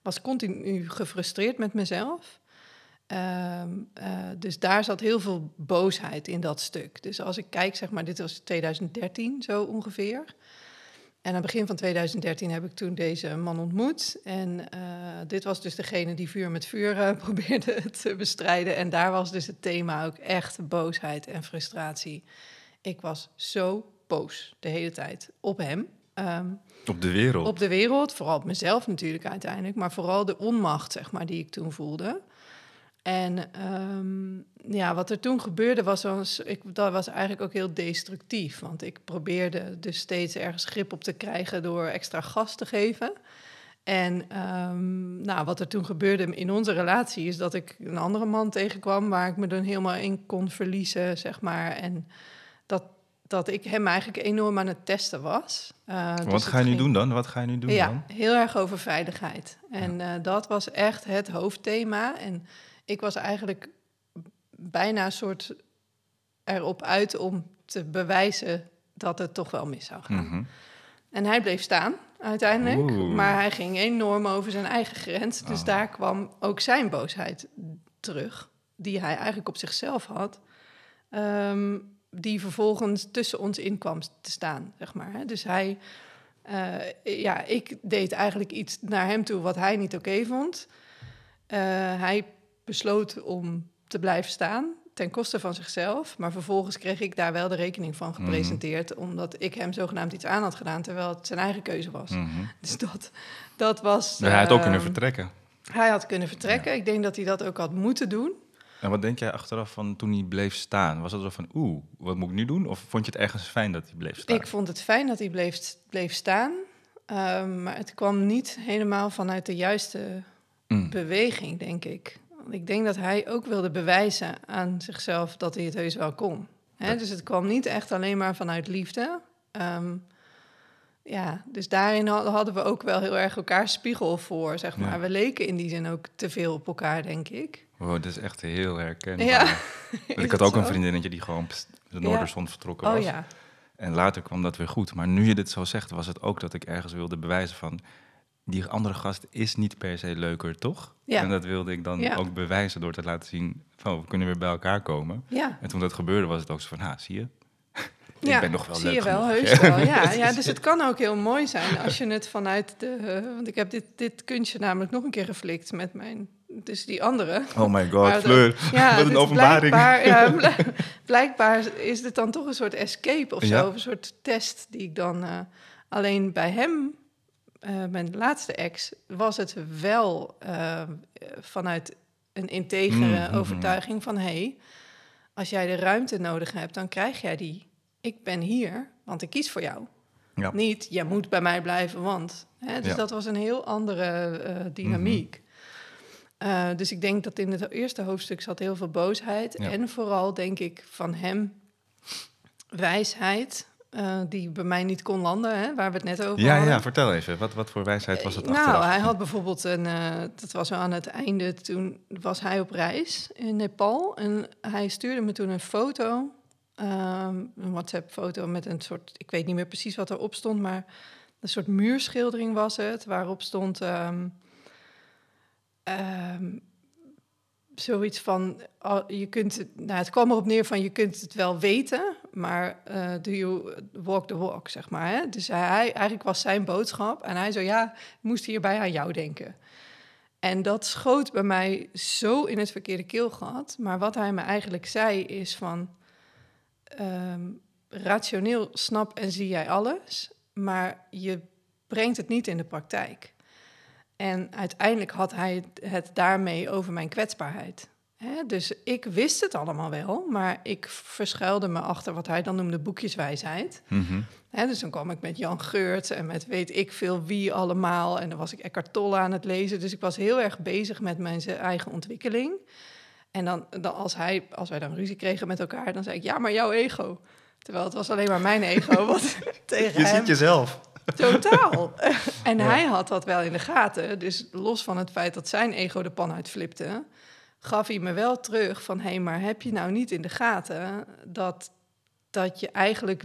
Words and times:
was 0.01 0.21
continu 0.21 0.89
gefrustreerd 0.89 1.57
met 1.57 1.73
mezelf. 1.73 2.39
Ehm, 3.07 3.69
eh, 3.93 4.29
dus 4.37 4.59
daar 4.59 4.83
zat 4.83 4.99
heel 4.99 5.19
veel 5.19 5.53
boosheid 5.55 6.27
in 6.27 6.39
dat 6.39 6.59
stuk. 6.59 7.03
Dus 7.03 7.21
als 7.21 7.37
ik 7.37 7.45
kijk, 7.49 7.75
zeg 7.75 7.89
maar, 7.89 8.05
dit 8.05 8.19
was 8.19 8.39
2013 8.39 9.41
zo 9.41 9.63
ongeveer. 9.63 10.35
En 11.21 11.29
aan 11.29 11.41
het 11.41 11.51
begin 11.51 11.67
van 11.67 11.75
2013 11.75 12.51
heb 12.51 12.63
ik 12.63 12.71
toen 12.71 12.95
deze 12.95 13.37
man 13.37 13.59
ontmoet. 13.59 14.17
En 14.23 14.69
eh, 14.69 14.79
dit 15.27 15.43
was 15.43 15.61
dus 15.61 15.75
degene 15.75 16.13
die 16.13 16.29
vuur 16.29 16.51
met 16.51 16.65
vuur 16.65 17.15
probeerde 17.23 17.89
te 17.89 18.15
bestrijden. 18.15 18.75
En 18.75 18.89
daar 18.89 19.11
was 19.11 19.31
dus 19.31 19.47
het 19.47 19.61
thema 19.61 20.05
ook 20.05 20.17
echt 20.17 20.67
boosheid 20.67 21.27
en 21.27 21.43
frustratie. 21.43 22.23
Ik 22.81 23.01
was 23.01 23.29
zo 23.35 23.91
boos 24.07 24.55
de 24.59 24.69
hele 24.69 24.91
tijd 24.91 25.29
op 25.39 25.57
hem. 25.57 25.87
Ehm, 26.13 26.45
Op 26.87 27.01
de 27.01 27.11
wereld. 27.11 27.47
op 27.47 27.59
de 27.59 27.67
wereld, 27.67 28.13
vooral 28.13 28.35
op 28.35 28.43
mezelf 28.43 28.87
natuurlijk 28.87 29.25
uiteindelijk, 29.25 29.75
maar 29.75 29.91
vooral 29.91 30.25
de 30.25 30.37
onmacht, 30.37 30.91
zeg 30.91 31.11
maar, 31.11 31.25
die 31.25 31.39
ik 31.39 31.49
toen 31.49 31.71
voelde. 31.71 32.21
En 33.01 33.53
ehm, 33.53 34.35
ja, 34.73 34.95
wat 34.95 35.09
er 35.09 35.19
toen 35.19 35.41
gebeurde 35.41 35.83
was, 35.83 36.03
was 36.03 36.39
ik, 36.39 36.61
dat 36.75 36.91
was 36.91 37.07
eigenlijk 37.07 37.41
ook 37.41 37.53
heel 37.53 37.73
destructief. 37.73 38.59
Want 38.59 38.81
ik 38.81 38.99
probeerde 39.05 39.79
dus 39.79 39.97
steeds 39.97 40.35
ergens 40.35 40.65
grip 40.65 40.93
op 40.93 41.03
te 41.03 41.13
krijgen 41.13 41.63
door 41.63 41.85
extra 41.85 42.21
gas 42.21 42.55
te 42.55 42.65
geven. 42.65 43.13
En 43.83 44.29
ehm, 44.29 45.21
nou, 45.21 45.45
wat 45.45 45.59
er 45.59 45.67
toen 45.67 45.85
gebeurde 45.85 46.23
in 46.23 46.51
onze 46.51 46.71
relatie 46.71 47.27
is 47.27 47.37
dat 47.37 47.53
ik 47.53 47.75
een 47.79 47.97
andere 47.97 48.25
man 48.25 48.49
tegenkwam 48.49 49.09
waar 49.09 49.27
ik 49.27 49.37
me 49.37 49.47
dan 49.47 49.63
helemaal 49.63 49.95
in 49.95 50.25
kon 50.25 50.49
verliezen, 50.49 51.17
zeg 51.17 51.41
maar. 51.41 51.71
En 51.71 52.07
dat, 53.31 53.47
ik 53.47 53.63
hem 53.63 53.87
eigenlijk 53.87 54.25
enorm 54.25 54.59
aan 54.59 54.67
het 54.67 54.85
testen 54.85 55.21
was. 55.21 55.73
Eh, 55.85 56.15
dus 56.15 56.25
Wat 56.25 56.43
ga 56.43 56.57
je 56.57 56.63
nu 56.63 56.69
ging- 56.69 56.81
doen 56.81 56.93
dan? 56.93 57.11
Wat 57.13 57.27
ga 57.27 57.41
je 57.41 57.47
nu 57.47 57.57
doen 57.59 57.69
ja, 57.71 57.85
dan? 57.87 58.03
heel 58.17 58.33
erg 58.35 58.57
over 58.57 58.77
veiligheid. 58.79 59.57
En 59.71 60.01
eh, 60.01 60.09
dat 60.21 60.47
was 60.47 60.71
echt 60.71 61.03
het 61.03 61.27
hoofdthema. 61.27 62.17
En 62.19 62.45
ik 62.85 63.01
was 63.01 63.15
eigenlijk 63.15 63.69
bijna 64.55 65.05
een 65.05 65.11
soort 65.11 65.53
erop 66.43 66.81
uit 66.83 67.17
om 67.17 67.45
te 67.65 67.83
bewijzen 67.83 68.69
dat 68.93 69.19
het 69.19 69.33
toch 69.33 69.51
wel 69.51 69.65
mis 69.65 69.85
zou 69.85 70.01
gaan. 70.03 70.25
Mhm. 70.25 70.43
En 71.11 71.25
hij 71.25 71.41
bleef 71.41 71.61
staan 71.61 71.93
uiteindelijk, 72.19 72.91
Oeh. 72.91 73.15
maar 73.15 73.33
hij 73.33 73.51
ging 73.51 73.77
enorm 73.77 74.27
over 74.27 74.51
zijn 74.51 74.65
eigen 74.65 74.95
grens. 74.95 75.41
Dus 75.43 75.59
Oh. 75.59 75.65
daar 75.65 75.87
kwam 75.89 76.31
ook 76.39 76.59
zijn 76.59 76.89
boosheid 76.89 77.47
terug, 77.99 78.49
die 78.75 78.99
hij 78.99 79.15
eigenlijk 79.15 79.47
op 79.49 79.57
zichzelf 79.57 80.05
had. 80.05 80.39
ehm, 81.09 81.77
die 82.11 82.41
vervolgens 82.41 83.07
tussen 83.11 83.39
ons 83.39 83.57
in 83.57 83.77
kwam 83.77 83.99
te 84.21 84.31
staan, 84.31 84.73
zeg 84.77 84.93
maar. 84.93 85.11
hè. 85.13 85.25
Dus 85.25 85.43
hij, 85.43 85.77
eh, 86.41 87.21
ja, 87.21 87.43
ik 87.43 87.77
deed 87.81 88.11
eigenlijk 88.11 88.51
iets 88.51 88.77
naar 88.81 89.07
hem 89.07 89.23
toe 89.23 89.41
wat 89.41 89.55
hij 89.55 89.75
niet 89.75 89.95
oké 89.95 90.25
vond. 90.25 90.67
Eh, 91.47 91.59
hij 91.99 92.25
besloot 92.65 93.21
om 93.21 93.69
te 93.87 93.99
blijven 93.99 94.31
staan 94.31 94.65
ten 94.93 95.09
koste 95.09 95.39
van 95.39 95.53
zichzelf. 95.53 96.17
Maar 96.17 96.31
vervolgens 96.31 96.77
kreeg 96.77 96.99
ik 96.99 97.15
daar 97.15 97.33
wel 97.33 97.47
de 97.47 97.55
rekening 97.55 97.95
van 97.95 98.09
Mhm. 98.09 98.21
gepresenteerd... 98.23 98.93
omdat 98.95 99.35
ik 99.37 99.53
hem 99.53 99.73
zogenaamd 99.73 100.13
iets 100.13 100.25
aan 100.25 100.43
had 100.43 100.55
gedaan... 100.55 100.81
terwijl 100.81 101.09
het 101.09 101.27
zijn 101.27 101.39
eigen 101.39 101.61
keuze 101.61 101.91
was. 101.91 102.09
Mhm. 102.09 102.27
Dus 102.61 102.77
dat, 102.77 103.11
dat 103.55 103.81
was... 103.81 104.17
Ja, 104.17 104.27
hij 104.27 104.39
had 104.39 104.49
ook 104.51 104.57
eh, 104.57 104.63
kunnen 104.63 104.81
vertrekken. 104.81 105.31
Hij 105.71 105.89
had 105.89 106.05
kunnen 106.05 106.27
vertrekken. 106.27 106.73
Ik 106.73 106.85
denk 106.85 107.03
dat 107.03 107.15
hij 107.15 107.25
dat 107.25 107.43
ook 107.43 107.57
had 107.57 107.71
moeten 107.73 108.09
doen. 108.09 108.31
En 108.81 108.89
wat 108.89 109.01
denk 109.01 109.19
jij 109.19 109.31
achteraf 109.31 109.71
van 109.71 109.95
toen 109.95 110.11
hij 110.13 110.23
bleef 110.23 110.53
staan? 110.55 111.01
Was 111.01 111.11
dat 111.11 111.21
zo 111.21 111.29
van, 111.29 111.49
oeh, 111.53 111.83
wat 111.97 112.15
moet 112.15 112.29
ik 112.29 112.35
nu 112.35 112.45
doen? 112.45 112.65
Of 112.67 112.79
vond 112.87 113.05
je 113.05 113.11
het 113.11 113.21
ergens 113.21 113.43
fijn 113.43 113.71
dat 113.71 113.83
hij 113.83 113.93
bleef 113.97 114.19
staan? 114.19 114.35
Ik 114.35 114.47
vond 114.47 114.67
het 114.67 114.81
fijn 114.81 115.07
dat 115.07 115.19
hij 115.19 115.29
bleef, 115.29 115.75
bleef 115.89 116.13
staan. 116.13 116.51
Ehm, 117.05 117.63
maar 117.63 117.77
het 117.77 117.93
kwam 117.93 118.25
niet 118.25 118.57
helemaal 118.59 119.09
vanuit 119.09 119.45
de 119.45 119.55
juiste 119.55 120.23
Mm. 120.67 120.89
beweging, 120.89 121.59
denk 121.59 121.85
ik. 121.85 122.19
Want 122.41 122.53
ik 122.53 122.67
denk 122.67 122.85
dat 122.85 122.95
hij 122.95 123.29
ook 123.29 123.45
wilde 123.45 123.71
bewijzen 123.71 124.35
aan 124.45 124.81
zichzelf 124.81 125.37
dat 125.37 125.55
hij 125.55 125.63
het 125.63 125.73
heus 125.73 125.95
wel 125.95 126.13
kon. 126.13 126.47
Hè? 126.75 126.87
Dat- 126.87 126.99
Dus 126.99 127.09
het 127.09 127.23
kwam 127.23 127.47
niet 127.47 127.65
echt 127.65 127.91
alleen 127.91 128.17
maar 128.17 128.35
vanuit 128.35 128.67
liefde. 128.67 129.19
Ehm, 129.51 129.95
ja, 131.03 131.43
dus 131.45 131.69
daarin 131.69 132.07
had- 132.07 132.25
hadden 132.27 132.53
we 132.53 132.63
ook 132.63 132.81
wel 132.83 132.99
heel 132.99 133.17
erg 133.17 133.35
elkaar 133.37 133.67
spiegel 133.67 134.17
voor, 134.17 134.59
zeg 134.59 134.77
maar. 134.77 134.91
Ja. 134.91 134.99
We 134.99 135.09
leken 135.09 135.47
in 135.47 135.55
die 135.55 135.69
zin 135.69 135.87
ook 135.87 136.05
te 136.15 136.29
veel 136.29 136.53
op 136.53 136.67
elkaar, 136.67 137.03
denk 137.03 137.27
ik. 137.29 137.65
Wow, 137.77 137.91
dat 137.93 138.05
is 138.05 138.17
echt 138.17 138.41
heel 138.41 138.75
herkenbaar. 138.77 139.25
Ja. 139.25 139.55
Ik 140.07 140.31
had 140.35 140.41
ook 140.41 140.55
een 140.55 140.65
vriendinnetje 140.65 141.09
die 141.09 141.21
gewoon 141.21 141.47
de 141.89 141.99
Noorderzon 141.99 142.47
vertrokken 142.47 142.87
Oh 142.87 142.93
was. 142.93 143.03
ja, 143.03 143.25
En 143.75 143.93
later 143.93 144.21
kwam 144.21 144.41
dat 144.41 144.57
weer 144.57 144.67
goed. 144.67 144.93
Maar 144.95 145.07
nu 145.07 145.25
je 145.25 145.35
dit 145.35 145.49
zo 145.49 145.63
zegt, 145.65 145.89
was 145.91 146.07
het 146.07 146.21
ook 146.21 146.39
dat 146.39 146.53
ik 146.53 146.63
ergens 146.63 146.93
wilde 146.93 147.17
bewijzen 147.17 147.55
van... 147.57 147.79
die 148.45 148.65
andere 148.65 148.93
gast 148.93 149.27
is 149.29 149.55
niet 149.55 149.77
per 149.77 149.97
se 149.97 150.15
leuker, 150.15 150.57
toch? 150.57 150.95
Ja. 151.05 151.21
En 151.21 151.29
dat 151.29 151.45
wilde 151.45 151.71
ik 151.71 151.83
dan 151.83 152.11
ook 152.15 152.33
bewijzen 152.33 152.81
door 152.81 152.93
te 152.93 153.03
laten 153.03 153.29
zien... 153.29 153.63
van 153.75 154.01
we 154.01 154.07
kunnen 154.07 154.27
weer 154.27 154.37
bij 154.37 154.49
elkaar 154.49 154.81
komen. 154.81 155.23
ja. 155.27 155.57
En 155.61 155.67
toen 155.67 155.79
dat 155.79 155.93
gebeurde 155.93 156.27
was 156.27 156.39
het 156.39 156.49
ook 156.49 156.61
zo 156.61 156.67
van, 156.67 156.79
ha, 156.79 156.97
zie 156.97 157.15
je? 157.15 157.27
Ja, 158.29 158.35
ik 158.35 158.41
ben 158.41 158.51
nog 158.51 158.65
wel 158.65 158.75
zie 158.75 158.85
leuk 158.85 158.93
je 158.93 159.03
wel, 159.03 159.21
genoeg. 159.21 159.35
heus 159.35 159.59
wel. 159.59 159.77
Ja, 159.93 160.11
ja, 160.11 160.31
dus 160.33 160.45
het 160.45 160.59
kan 160.59 160.81
ook 160.81 160.97
heel 160.97 161.15
mooi 161.15 161.47
zijn 161.47 161.79
als 161.79 161.97
je 161.97 162.07
het 162.07 162.27
vanuit 162.27 162.75
de... 162.77 163.21
want 163.35 163.47
ik 163.47 163.55
heb 163.55 163.69
dit, 163.69 163.83
dit 163.95 164.23
kunstje 164.25 164.59
namelijk 164.59 164.91
nog 164.91 165.03
een 165.03 165.11
keer 165.11 165.25
geflikt 165.25 165.71
met 165.71 165.93
mijn... 165.93 166.29
Dus 166.47 166.85
die 166.85 167.03
andere. 167.03 167.43
Oh 167.57 167.73
my 167.73 167.89
god, 167.89 168.13
Fleur. 168.13 168.55
Ja, 168.71 168.95
Wat 168.97 169.05
een 169.05 169.17
openbaring. 169.17 169.73
Blijkbaar, 169.73 170.07
ja, 170.07 170.31
bl- 170.53 170.69
blijkbaar 171.05 171.77
is 171.77 172.01
het 172.01 172.15
dan 172.15 172.31
toch 172.31 172.45
een 172.45 172.53
soort 172.53 172.73
escape 172.73 173.35
of 173.35 173.43
zo. 173.43 173.55
Ja. 173.55 173.67
Of 173.67 173.73
een 173.73 173.79
soort 173.79 174.13
test 174.21 174.67
die 174.69 174.81
ik 174.81 174.95
dan... 174.95 175.23
eh, 175.23 175.39
alleen 175.89 176.33
bij 176.33 176.51
hem, 176.51 176.95
eh, 177.59 177.71
mijn 177.89 178.17
laatste 178.17 178.53
ex, 178.53 178.91
was 179.07 179.37
het 179.37 179.55
wel 179.81 180.35
eh, 180.39 180.81
vanuit 181.39 181.95
een 182.33 182.47
integere 182.47 183.05
Mm, 183.05 183.29
mm, 183.31 183.37
overtuiging 183.37 184.03
van... 184.03 184.17
hé, 184.17 184.23
hey, 184.23 184.57
als 185.33 185.49
jij 185.49 185.65
de 185.67 185.75
ruimte 185.75 186.19
nodig 186.19 186.51
hebt, 186.51 186.73
dan 186.73 186.87
krijg 186.87 187.21
jij 187.21 187.35
die. 187.35 187.69
Ik 188.01 188.23
ben 188.23 188.41
hier, 188.41 188.89
want 189.03 189.21
ik 189.21 189.29
kies 189.29 189.51
voor 189.51 189.61
jou. 189.61 189.85
Ja. 190.35 190.51
Niet, 190.53 190.87
jij 190.89 191.03
moet 191.03 191.29
bij 191.29 191.41
mij 191.41 191.61
blijven, 191.61 192.01
want... 192.01 192.45
Hè, 192.57 192.75
dus 192.75 192.85
Ja. 192.85 192.89
Mhm. 192.89 192.97
dat 192.99 193.09
was 193.09 193.25
een 193.25 193.35
heel 193.35 193.65
andere 193.65 194.03
eh, 194.37 194.65
dynamiek. 194.73 195.41
Eh, 196.37 196.69
dus 196.75 196.91
ik 196.91 197.01
denk 197.01 197.23
dat 197.23 197.39
in 197.39 197.51
het 197.51 197.71
eerste 197.71 198.01
hoofdstuk 198.01 198.41
zat 198.41 198.59
heel 198.59 198.75
veel 198.75 198.87
boosheid. 198.89 199.55
Ja. 199.57 199.71
En 199.71 199.89
vooral 199.89 200.33
denk 200.33 200.59
ik 200.59 200.83
van 200.89 201.13
hem 201.13 201.53
wijsheid, 202.69 203.67
eh, 203.89 204.21
die 204.29 204.49
bij 204.49 204.63
mij 204.63 204.83
niet 204.83 205.01
kon 205.01 205.19
landen, 205.19 205.59
hè, 205.59 205.75
waar 205.75 205.91
we 205.91 205.97
het 205.97 206.05
net 206.05 206.23
over 206.25 206.43
Ja, 206.43 206.53
hadden. 206.55 206.73
ja, 206.73 206.81
vertel 206.81 207.13
even. 207.13 207.37
Wat, 207.37 207.53
wat 207.53 207.69
voor 207.69 207.83
wijsheid 207.83 208.23
was 208.23 208.35
het 208.35 208.45
nou, 208.45 208.57
achteraf? 208.57 208.85
hij 208.85 208.99
had 208.99 209.17
bijvoorbeeld 209.17 209.63
een, 209.63 209.83
dat 210.35 210.51
was 210.51 210.71
aan 210.71 210.91
het 210.91 211.07
einde, 211.07 211.53
toen 211.53 212.03
was 212.07 212.39
hij 212.41 212.59
op 212.59 212.71
reis 212.71 213.29
in 213.33 213.55
Nepal 213.55 214.15
en 214.17 214.47
hij 214.61 214.87
stuurde 214.87 215.21
me 215.21 215.31
toen 215.31 215.49
een 215.49 215.59
foto, 215.59 216.31
ehm, 216.75 217.35
een 217.55 217.71
WhatsApp-foto 217.71 218.47
met 218.47 218.65
een 218.65 218.81
soort, 218.81 219.11
ik 219.17 219.31
weet 219.31 219.45
niet 219.45 219.55
meer 219.55 219.65
precies 219.67 219.95
wat 219.95 220.09
erop 220.09 220.35
stond, 220.35 220.59
maar 220.59 220.85
een 221.39 221.49
soort 221.49 221.67
muurschildering 221.67 222.53
was 222.53 222.77
het, 222.77 223.05
waarop 223.05 223.41
stond 223.41 223.81
ehm, 223.81 224.27
ehm, 225.83 226.57
zoiets 227.75 228.19
van, 228.19 228.61
je 229.07 229.25
kunt, 229.25 229.57
het- 229.57 229.75
nou, 229.79 229.97
het 229.97 230.09
kwam 230.09 230.31
erop 230.31 230.45
neer 230.45 230.65
van 230.65 230.81
je 230.81 230.89
kunt 230.89 231.21
het 231.21 231.33
wel 231.33 231.59
weten, 231.59 232.15
maar 232.31 232.79
eh 232.83 233.13
do 233.21 233.31
you 233.31 233.73
walk 233.93 234.27
the 234.27 234.37
walk, 234.37 234.67
zeg 234.69 234.89
maar. 234.89 235.07
Hè? 235.07 235.29
Dus 235.29 235.47
hij, 235.47 235.93
eigenlijk 235.93 236.23
was 236.23 236.41
zijn 236.41 236.65
boodschap 236.65 237.23
en 237.23 237.35
hij 237.35 237.51
zo, 237.51 237.59
ja, 237.59 237.93
moest 238.21 238.45
hierbij 238.45 238.79
aan 238.79 238.91
jou 238.91 239.11
denken. 239.13 239.55
En 240.39 240.61
dat 240.61 240.85
schoot 240.85 241.31
bij 241.31 241.43
mij 241.43 241.89
zo 241.93 242.43
in 242.43 242.57
het 242.59 242.71
verkeerde 242.71 243.03
keelgat. 243.03 243.75
Maar 243.79 243.99
wat 243.99 244.15
hij 244.15 244.33
me 244.33 244.41
eigenlijk 244.41 244.85
zei 244.85 245.23
is 245.23 245.55
van... 245.55 245.89
ehm, 246.97 247.41
rationeel 247.89 248.69
snap 248.73 249.19
en 249.19 249.31
zie 249.31 249.47
jij 249.47 249.69
alles, 249.69 250.31
maar 250.53 251.07
je 251.09 251.39
brengt 251.87 252.17
het 252.17 252.27
niet 252.27 252.47
in 252.47 252.57
de 252.57 252.63
praktijk. 252.63 253.33
En 254.15 254.47
uiteindelijk 254.55 255.11
had 255.11 255.33
hij 255.33 255.63
het, 255.81 256.11
daarmee 256.13 256.69
over 256.69 256.93
mijn 256.93 257.09
kwetsbaarheid. 257.09 257.89
Dus 258.47 258.73
ik 258.83 259.05
wist 259.05 259.41
het 259.41 259.55
allemaal 259.55 259.89
wel, 259.89 260.25
maar 260.29 260.59
ik 260.63 260.87
verschuilde 260.89 261.67
me 261.67 261.79
achter 261.79 262.13
wat 262.13 262.27
hij 262.27 262.41
dan 262.41 262.55
noemde 262.55 262.79
boekjeswijsheid. 262.79 263.81
Mhm. 263.87 264.21
Dus 264.51 264.79
dan 264.79 264.89
kwam 264.89 265.09
ik 265.09 265.21
met 265.21 265.37
Jan 265.37 265.61
Geurt 265.61 266.11
en 266.11 266.25
met 266.25 266.45
weet 266.45 266.75
ik 266.75 266.91
veel 266.91 267.23
wie 267.23 267.53
allemaal. 267.53 268.19
En 268.19 268.29
dan 268.29 268.37
was 268.37 268.53
ik 268.53 268.59
Eckhart 268.59 268.93
Tolle 268.93 269.17
aan 269.17 269.31
het 269.31 269.45
lezen. 269.45 269.79
Dus 269.79 269.93
ik 269.93 269.99
was 269.99 270.15
heel 270.15 270.41
erg 270.41 270.59
bezig 270.59 271.01
met 271.01 271.17
mijn 271.17 271.41
eigen 271.41 271.91
ontwikkeling. 271.91 272.53
En 273.31 273.45
dan, 273.45 273.65
dan 273.79 273.95
als, 273.95 274.15
hij, 274.15 274.47
als 274.51 274.69
wij 274.69 274.79
dan 274.79 274.93
ruzie 274.93 275.15
kregen 275.15 275.47
met 275.47 275.59
elkaar, 275.59 275.93
dan 275.93 276.03
zei 276.03 276.15
ik, 276.15 276.23
ja, 276.23 276.37
maar 276.39 276.51
jouw 276.51 276.71
ego. 276.71 277.21
Terwijl 277.59 277.85
het 277.85 277.93
was 277.93 278.09
alleen 278.09 278.27
maar 278.27 278.41
mijn 278.41 278.63
ego 278.63 279.05
wat 279.11 279.37
tegen 279.65 279.99
Je 280.01 280.07
hem... 280.07 280.15
ziet 280.15 280.27
jezelf. 280.27 280.79
Totaal. 281.15 281.93
en 282.43 282.57
Ja. 282.57 282.63
hij 282.63 282.83
had 282.85 283.07
dat 283.07 283.25
wel 283.25 283.41
in 283.41 283.51
de 283.51 283.59
gaten. 283.59 284.19
Dus 284.19 284.47
los 284.51 284.83
van 284.83 284.97
het 284.97 285.11
feit 285.11 285.33
dat 285.33 285.47
zijn 285.47 285.73
ego 285.73 286.01
de 286.01 286.09
pan 286.11 286.33
uitflipte, 286.33 287.03
gaf 287.59 287.87
hij 287.87 287.99
me 287.99 288.13
wel 288.13 288.39
terug 288.39 288.83
van: 288.83 288.99
hé, 288.99 289.09
hey, 289.09 289.19
maar 289.19 289.41
heb 289.41 289.61
je 289.61 289.71
nou 289.71 289.91
niet 289.91 290.11
in 290.11 290.21
de 290.21 290.29
gaten 290.29 291.05
dat, 291.25 291.71
dat 292.29 292.59
je 292.59 292.71
eigenlijk 292.71 293.23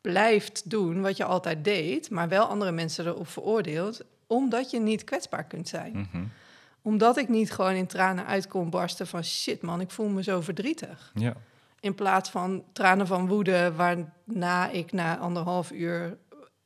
blijft 0.00 0.70
doen 0.70 1.00
wat 1.02 1.16
je 1.16 1.24
altijd 1.24 1.64
deed, 1.64 2.10
maar 2.10 2.28
wel 2.28 2.44
andere 2.46 2.72
mensen 2.72 3.06
erop 3.06 3.28
veroordeelt, 3.28 4.00
omdat 4.26 4.70
je 4.70 4.80
niet 4.80 5.04
kwetsbaar 5.04 5.44
kunt 5.44 5.68
zijn? 5.68 5.92
Mhm. 5.92 6.24
Omdat 6.82 7.16
ik 7.16 7.28
niet 7.28 7.52
gewoon 7.52 7.72
in 7.74 7.86
tranen 7.86 8.26
uit 8.26 8.46
kon 8.48 8.70
barsten 8.70 9.06
van 9.06 9.24
shit 9.24 9.62
man, 9.62 9.80
ik 9.80 9.90
voel 9.90 10.08
me 10.08 10.22
zo 10.22 10.40
verdrietig. 10.40 11.10
Ja. 11.14 11.32
In 11.80 11.94
plaats 11.94 12.30
van 12.30 12.64
tranen 12.72 13.06
van 13.06 13.26
woede, 13.26 13.72
waarna 13.76 14.70
ik 14.70 14.92
na 14.92 15.18
anderhalf 15.18 15.70
uur 15.72 16.16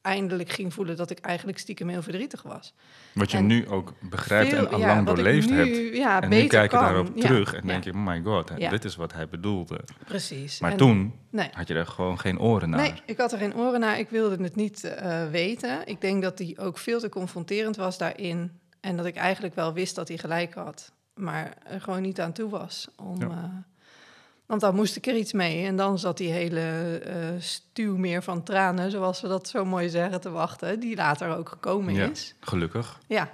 eindelijk 0.03 0.51
ging 0.51 0.75
voelen 0.75 0.97
dat 0.97 1.11
ik 1.11 1.19
eigenlijk 1.19 1.59
stiekem 1.59 1.89
heel 1.89 2.03
verdrietig 2.03 2.43
was. 2.43 2.75
Wat 3.15 3.31
je 3.31 3.37
En 3.37 3.47
nu 3.47 3.69
ook 3.69 3.93
begrijpt 4.01 4.51
Veel- 4.51 4.67
en 4.67 4.73
al 4.73 4.79
lang 4.81 5.07
doorleefd 5.07 5.51
nu, 5.51 5.57
hebt. 5.57 5.97
Ja, 5.97 6.23
En 6.23 6.29
nu 6.29 6.47
kijk 6.47 6.71
je 6.73 6.77
daarop 6.79 7.11
Ja, 7.15 7.21
terug 7.21 7.55
en 7.55 7.67
denk 7.67 7.85
je, 7.85 7.91
oh 7.93 8.07
my 8.07 8.21
god, 8.25 8.49
hè, 8.49 8.69
dit 8.69 8.85
is 8.85 8.97
wat 8.97 9.13
hij 9.13 9.29
bedoelde. 9.29 9.81
Precies. 10.07 10.61
Maar 10.61 10.71
En- 10.71 10.77
toen 10.77 11.13
Nee. 11.31 11.49
had 11.53 11.69
je 11.69 11.75
er 11.75 11.87
gewoon 11.87 12.19
geen 12.19 12.39
oren 12.41 12.71
naar. 12.71 12.81
Nee, 12.81 12.95
ik 13.07 13.19
had 13.19 13.33
er 13.33 13.39
geen 13.39 13.57
oren 13.57 13.81
naar. 13.81 13.99
Ik 13.99 14.09
wilde 14.09 14.43
het 14.43 14.57
niet 14.57 14.85
eh, 14.85 15.31
weten. 15.31 15.87
Ik 15.87 16.01
denk 16.01 16.23
dat 16.23 16.39
hij 16.39 16.57
ook 16.61 16.79
veel 16.79 17.01
te 17.01 17.09
confronterend 17.09 17.77
was 17.77 17.99
daarin. 17.99 18.51
En 18.85 18.97
dat 18.97 19.07
ik 19.07 19.17
eigenlijk 19.17 19.55
wel 19.55 19.73
wist 19.73 19.95
dat 19.95 20.09
hij 20.09 20.19
gelijk 20.19 20.55
had. 20.55 20.93
Maar 21.15 21.55
er 21.67 21.81
gewoon 21.81 22.03
niet 22.03 22.21
aan 22.21 22.33
toe 22.33 22.51
was. 22.51 22.89
Om, 22.97 23.21
Ja. 23.21 23.27
eh, 23.29 23.45
want 24.47 24.61
dan 24.61 24.75
moest 24.75 24.97
ik 24.97 25.07
er 25.07 25.17
iets 25.17 25.33
mee. 25.33 25.67
En 25.67 25.77
dan 25.77 25.99
zat 25.99 26.17
die 26.17 26.31
hele 26.31 26.61
eh 26.99 27.29
stuw 27.39 27.97
meer 27.97 28.23
van 28.23 28.43
tranen, 28.43 28.91
zoals 28.91 29.21
we 29.21 29.29
dat 29.29 29.49
zo 29.49 29.65
mooi 29.65 29.89
zeggen, 29.89 30.21
te 30.21 30.31
wachten. 30.31 30.81
Die 30.81 30.97
later 30.97 31.37
ook 31.37 31.49
gekomen 31.49 31.95
Ja. 31.95 32.09
is. 32.09 32.35
Gelukkig. 32.41 32.99
Ja, 33.07 33.31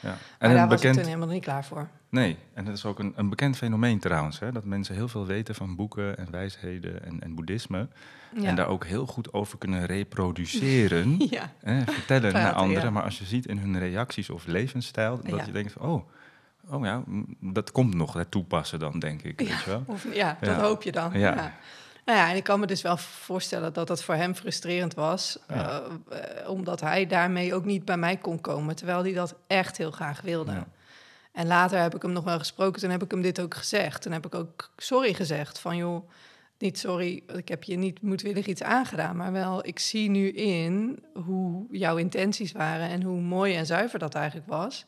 Ja. 0.00 0.08
maar 0.08 0.18
En 0.38 0.50
daar 0.50 0.62
een 0.62 0.68
was 0.68 0.72
ik 0.74 0.76
bekend, 0.80 0.96
toen 0.96 1.06
helemaal 1.06 1.34
niet 1.34 1.42
klaar 1.44 1.64
voor. 1.64 1.88
nee, 2.08 2.38
en 2.54 2.64
dat 2.64 2.76
is 2.76 2.84
ook 2.84 2.98
een, 2.98 3.12
een 3.16 3.28
bekend 3.28 3.56
fenomeen 3.56 3.98
trouwens, 3.98 4.38
hè, 4.38 4.52
dat 4.52 4.64
mensen 4.64 4.94
heel 4.94 5.08
veel 5.08 5.26
weten 5.26 5.54
van 5.54 5.76
boeken 5.76 6.18
en 6.18 6.30
wijsheden 6.30 7.04
en, 7.04 7.20
en 7.20 7.34
boeddhisme. 7.34 7.88
Ja. 8.34 8.48
En 8.48 8.54
daar 8.54 8.68
ook 8.68 8.84
heel 8.84 9.06
goed 9.06 9.32
over 9.32 9.58
kunnen 9.58 9.86
reproduceren. 9.86 11.16
ja. 11.30 11.52
hè, 11.60 11.84
vertellen 11.84 12.32
naar 12.32 12.52
anderen. 12.52 12.82
ja. 12.82 12.90
Maar 12.90 13.02
als 13.02 13.18
je 13.18 13.24
ziet 13.24 13.46
in 13.46 13.58
hun 13.58 13.78
reacties 13.78 14.30
of 14.30 14.46
levensstijl, 14.46 15.20
dat 15.22 15.46
je 15.46 15.52
denkt 15.52 15.72
van, 15.72 15.82
oh, 15.82 16.08
oh 16.70 16.84
ja, 16.84 17.02
dat 17.40 17.72
komt 17.72 17.94
nog, 17.94 18.12
het 18.12 18.30
toepassen 18.30 18.78
dan, 18.78 18.98
denk 18.98 19.22
ik. 19.22 19.38
Weet 19.38 19.48
je 19.48 19.70
wel? 19.70 19.82
Of, 19.86 20.14
ja, 20.14 20.36
dat 20.40 20.56
hoop 20.56 20.82
je 20.82 20.92
dan. 20.92 21.18
Ja. 21.18 21.54
Nou 22.04 22.18
ja, 22.18 22.30
en 22.30 22.36
ik 22.36 22.44
kan 22.44 22.60
me 22.60 22.66
dus 22.66 22.82
wel 22.82 22.96
voorstellen 22.96 23.72
dat 23.72 23.86
dat 23.86 24.02
voor 24.02 24.14
hem 24.14 24.34
frustrerend 24.34 24.94
was. 24.94 25.38
Eh, 25.46 25.76
omdat 26.46 26.80
hij 26.80 27.06
daarmee 27.06 27.54
ook 27.54 27.64
niet 27.64 27.84
bij 27.84 27.96
mij 27.96 28.16
kon 28.16 28.40
komen. 28.40 28.76
Terwijl 28.76 29.02
hij 29.02 29.12
dat 29.12 29.34
echt 29.46 29.76
heel 29.76 29.90
graag 29.90 30.20
wilde. 30.20 30.52
Ja. 30.52 30.66
En 31.32 31.46
later 31.46 31.80
heb 31.80 31.94
ik 31.94 32.02
hem 32.02 32.12
nog 32.12 32.24
wel 32.24 32.38
gesproken. 32.38 32.80
Toen 32.80 32.90
heb 32.90 33.02
ik 33.02 33.10
hem 33.10 33.22
dit 33.22 33.40
ook 33.40 33.54
gezegd. 33.54 34.02
Toen 34.02 34.12
heb 34.12 34.26
ik 34.26 34.34
ook 34.34 34.70
sorry 34.76 35.14
gezegd. 35.14 35.58
Van 35.58 35.76
joh, 35.76 36.10
niet 36.60 36.78
sorry, 36.78 37.22
ik 37.36 37.48
heb 37.48 37.62
je 37.62 37.76
niet 37.76 38.02
moedwillig 38.02 38.46
iets 38.46 38.62
aangedaan. 38.62 39.16
Maar 39.16 39.32
wel, 39.32 39.66
ik 39.66 39.78
zie 39.78 40.10
nu 40.10 40.28
in 40.30 41.02
hoe 41.14 41.66
jouw 41.70 41.96
intenties 41.96 42.52
waren. 42.52 42.88
En 42.88 43.02
hoe 43.02 43.20
mooi 43.20 43.54
en 43.54 43.66
zuiver 43.66 43.98
dat 43.98 44.14
eigenlijk 44.14 44.48
was. 44.48 44.84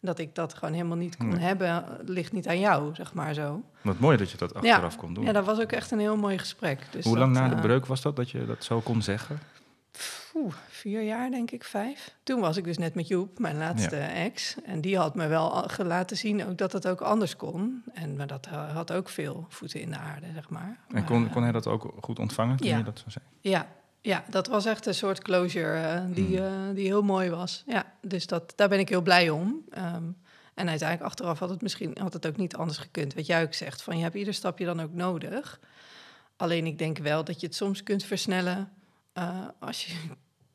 Dat 0.00 0.18
ik 0.18 0.34
dat 0.34 0.54
gewoon 0.54 0.74
helemaal 0.74 0.96
niet 0.96 1.16
kon 1.16 1.28
Nee. 1.28 1.38
hebben, 1.38 1.84
ligt 2.04 2.32
niet 2.32 2.48
aan 2.48 2.58
jou, 2.60 2.94
zeg 2.94 3.14
maar 3.14 3.34
zo. 3.34 3.62
Wat 3.82 3.98
mooi 3.98 4.16
dat 4.16 4.30
je 4.30 4.36
dat 4.36 4.54
achteraf 4.54 4.96
kon 4.96 5.14
doen. 5.14 5.24
Ja, 5.24 5.32
dat 5.32 5.44
was 5.44 5.60
ook 5.60 5.72
echt 5.72 5.90
een 5.90 5.98
heel 5.98 6.16
mooi 6.16 6.38
gesprek. 6.38 6.86
Dus 6.90 7.04
Hoe 7.04 7.18
lang 7.18 7.32
na 7.32 7.48
de 7.48 7.54
eh, 7.54 7.60
breuk 7.60 7.86
was 7.86 8.02
dat, 8.02 8.16
dat 8.16 8.30
je 8.30 8.46
dat 8.46 8.64
zo 8.64 8.80
kon 8.80 9.02
zeggen? 9.02 9.38
Oeh, 10.42 10.54
vier 10.68 11.02
jaar 11.02 11.30
denk 11.30 11.50
ik, 11.50 11.64
vijf. 11.64 12.14
Toen 12.22 12.40
was 12.40 12.56
ik 12.56 12.64
dus 12.64 12.78
net 12.78 12.94
met 12.94 13.08
Joep, 13.08 13.38
mijn 13.38 13.56
laatste 13.56 13.96
ex. 13.96 14.56
En 14.64 14.80
die 14.80 14.96
had 14.96 15.14
me 15.14 15.26
wel 15.26 15.66
laten 15.78 16.16
zien 16.16 16.46
ook 16.46 16.58
dat 16.58 16.72
het 16.72 16.88
ook 16.88 17.00
anders 17.00 17.36
kon. 17.36 17.82
En 17.92 18.16
maar 18.16 18.26
dat 18.26 18.46
eh, 18.46 18.74
had 18.74 18.92
ook 18.92 19.08
veel 19.08 19.46
voeten 19.48 19.80
in 19.80 19.90
de 19.90 19.96
aarde, 19.96 20.26
zeg 20.34 20.48
maar. 20.48 20.78
En 20.88 20.94
Maar, 20.94 21.04
kon, 21.04 21.26
eh, 21.26 21.32
kon 21.32 21.42
hij 21.42 21.52
dat 21.52 21.66
ook 21.66 21.94
goed 22.00 22.18
ontvangen 22.18 22.56
toen 22.56 22.68
ja. 22.68 22.76
je 22.76 22.84
dat 22.84 22.98
zo 22.98 23.10
zei? 23.10 23.24
Ja, 23.40 23.66
Ja, 24.00 24.24
dat 24.28 24.46
was 24.46 24.64
echt 24.64 24.86
een 24.86 24.94
soort 24.94 25.22
closure 25.22 25.80
eh, 25.80 26.02
die, 26.14 26.40
Hmm. 26.40 26.74
die 26.74 26.86
heel 26.86 27.02
mooi 27.02 27.30
was. 27.30 27.62
Ja, 27.66 27.92
dus 28.00 28.26
dat, 28.26 28.52
daar 28.56 28.68
ben 28.68 28.78
ik 28.78 28.88
heel 28.88 29.02
blij 29.02 29.30
om. 29.30 29.64
Ehm, 29.70 30.04
en 30.54 30.68
uiteindelijk 30.68 31.08
achteraf 31.08 31.38
had 31.38 31.50
het 31.50 31.62
misschien 31.62 31.96
had 32.00 32.12
het 32.12 32.26
ook 32.26 32.36
niet 32.36 32.56
anders 32.56 32.78
gekund. 32.78 33.14
Wat 33.14 33.26
jij 33.26 33.42
ook 33.42 33.54
zegt, 33.54 33.82
van 33.82 33.96
je 33.96 34.02
hebt 34.02 34.14
ieder 34.14 34.34
stapje 34.34 34.64
dan 34.64 34.80
ook 34.82 34.92
nodig. 34.92 35.60
Alleen 36.36 36.66
ik 36.66 36.78
denk 36.78 36.98
wel 36.98 37.24
dat 37.24 37.40
je 37.40 37.46
het 37.46 37.56
soms 37.56 37.82
kunt 37.82 38.04
versnellen 38.04 38.72
als 39.58 39.86
je 39.86 39.94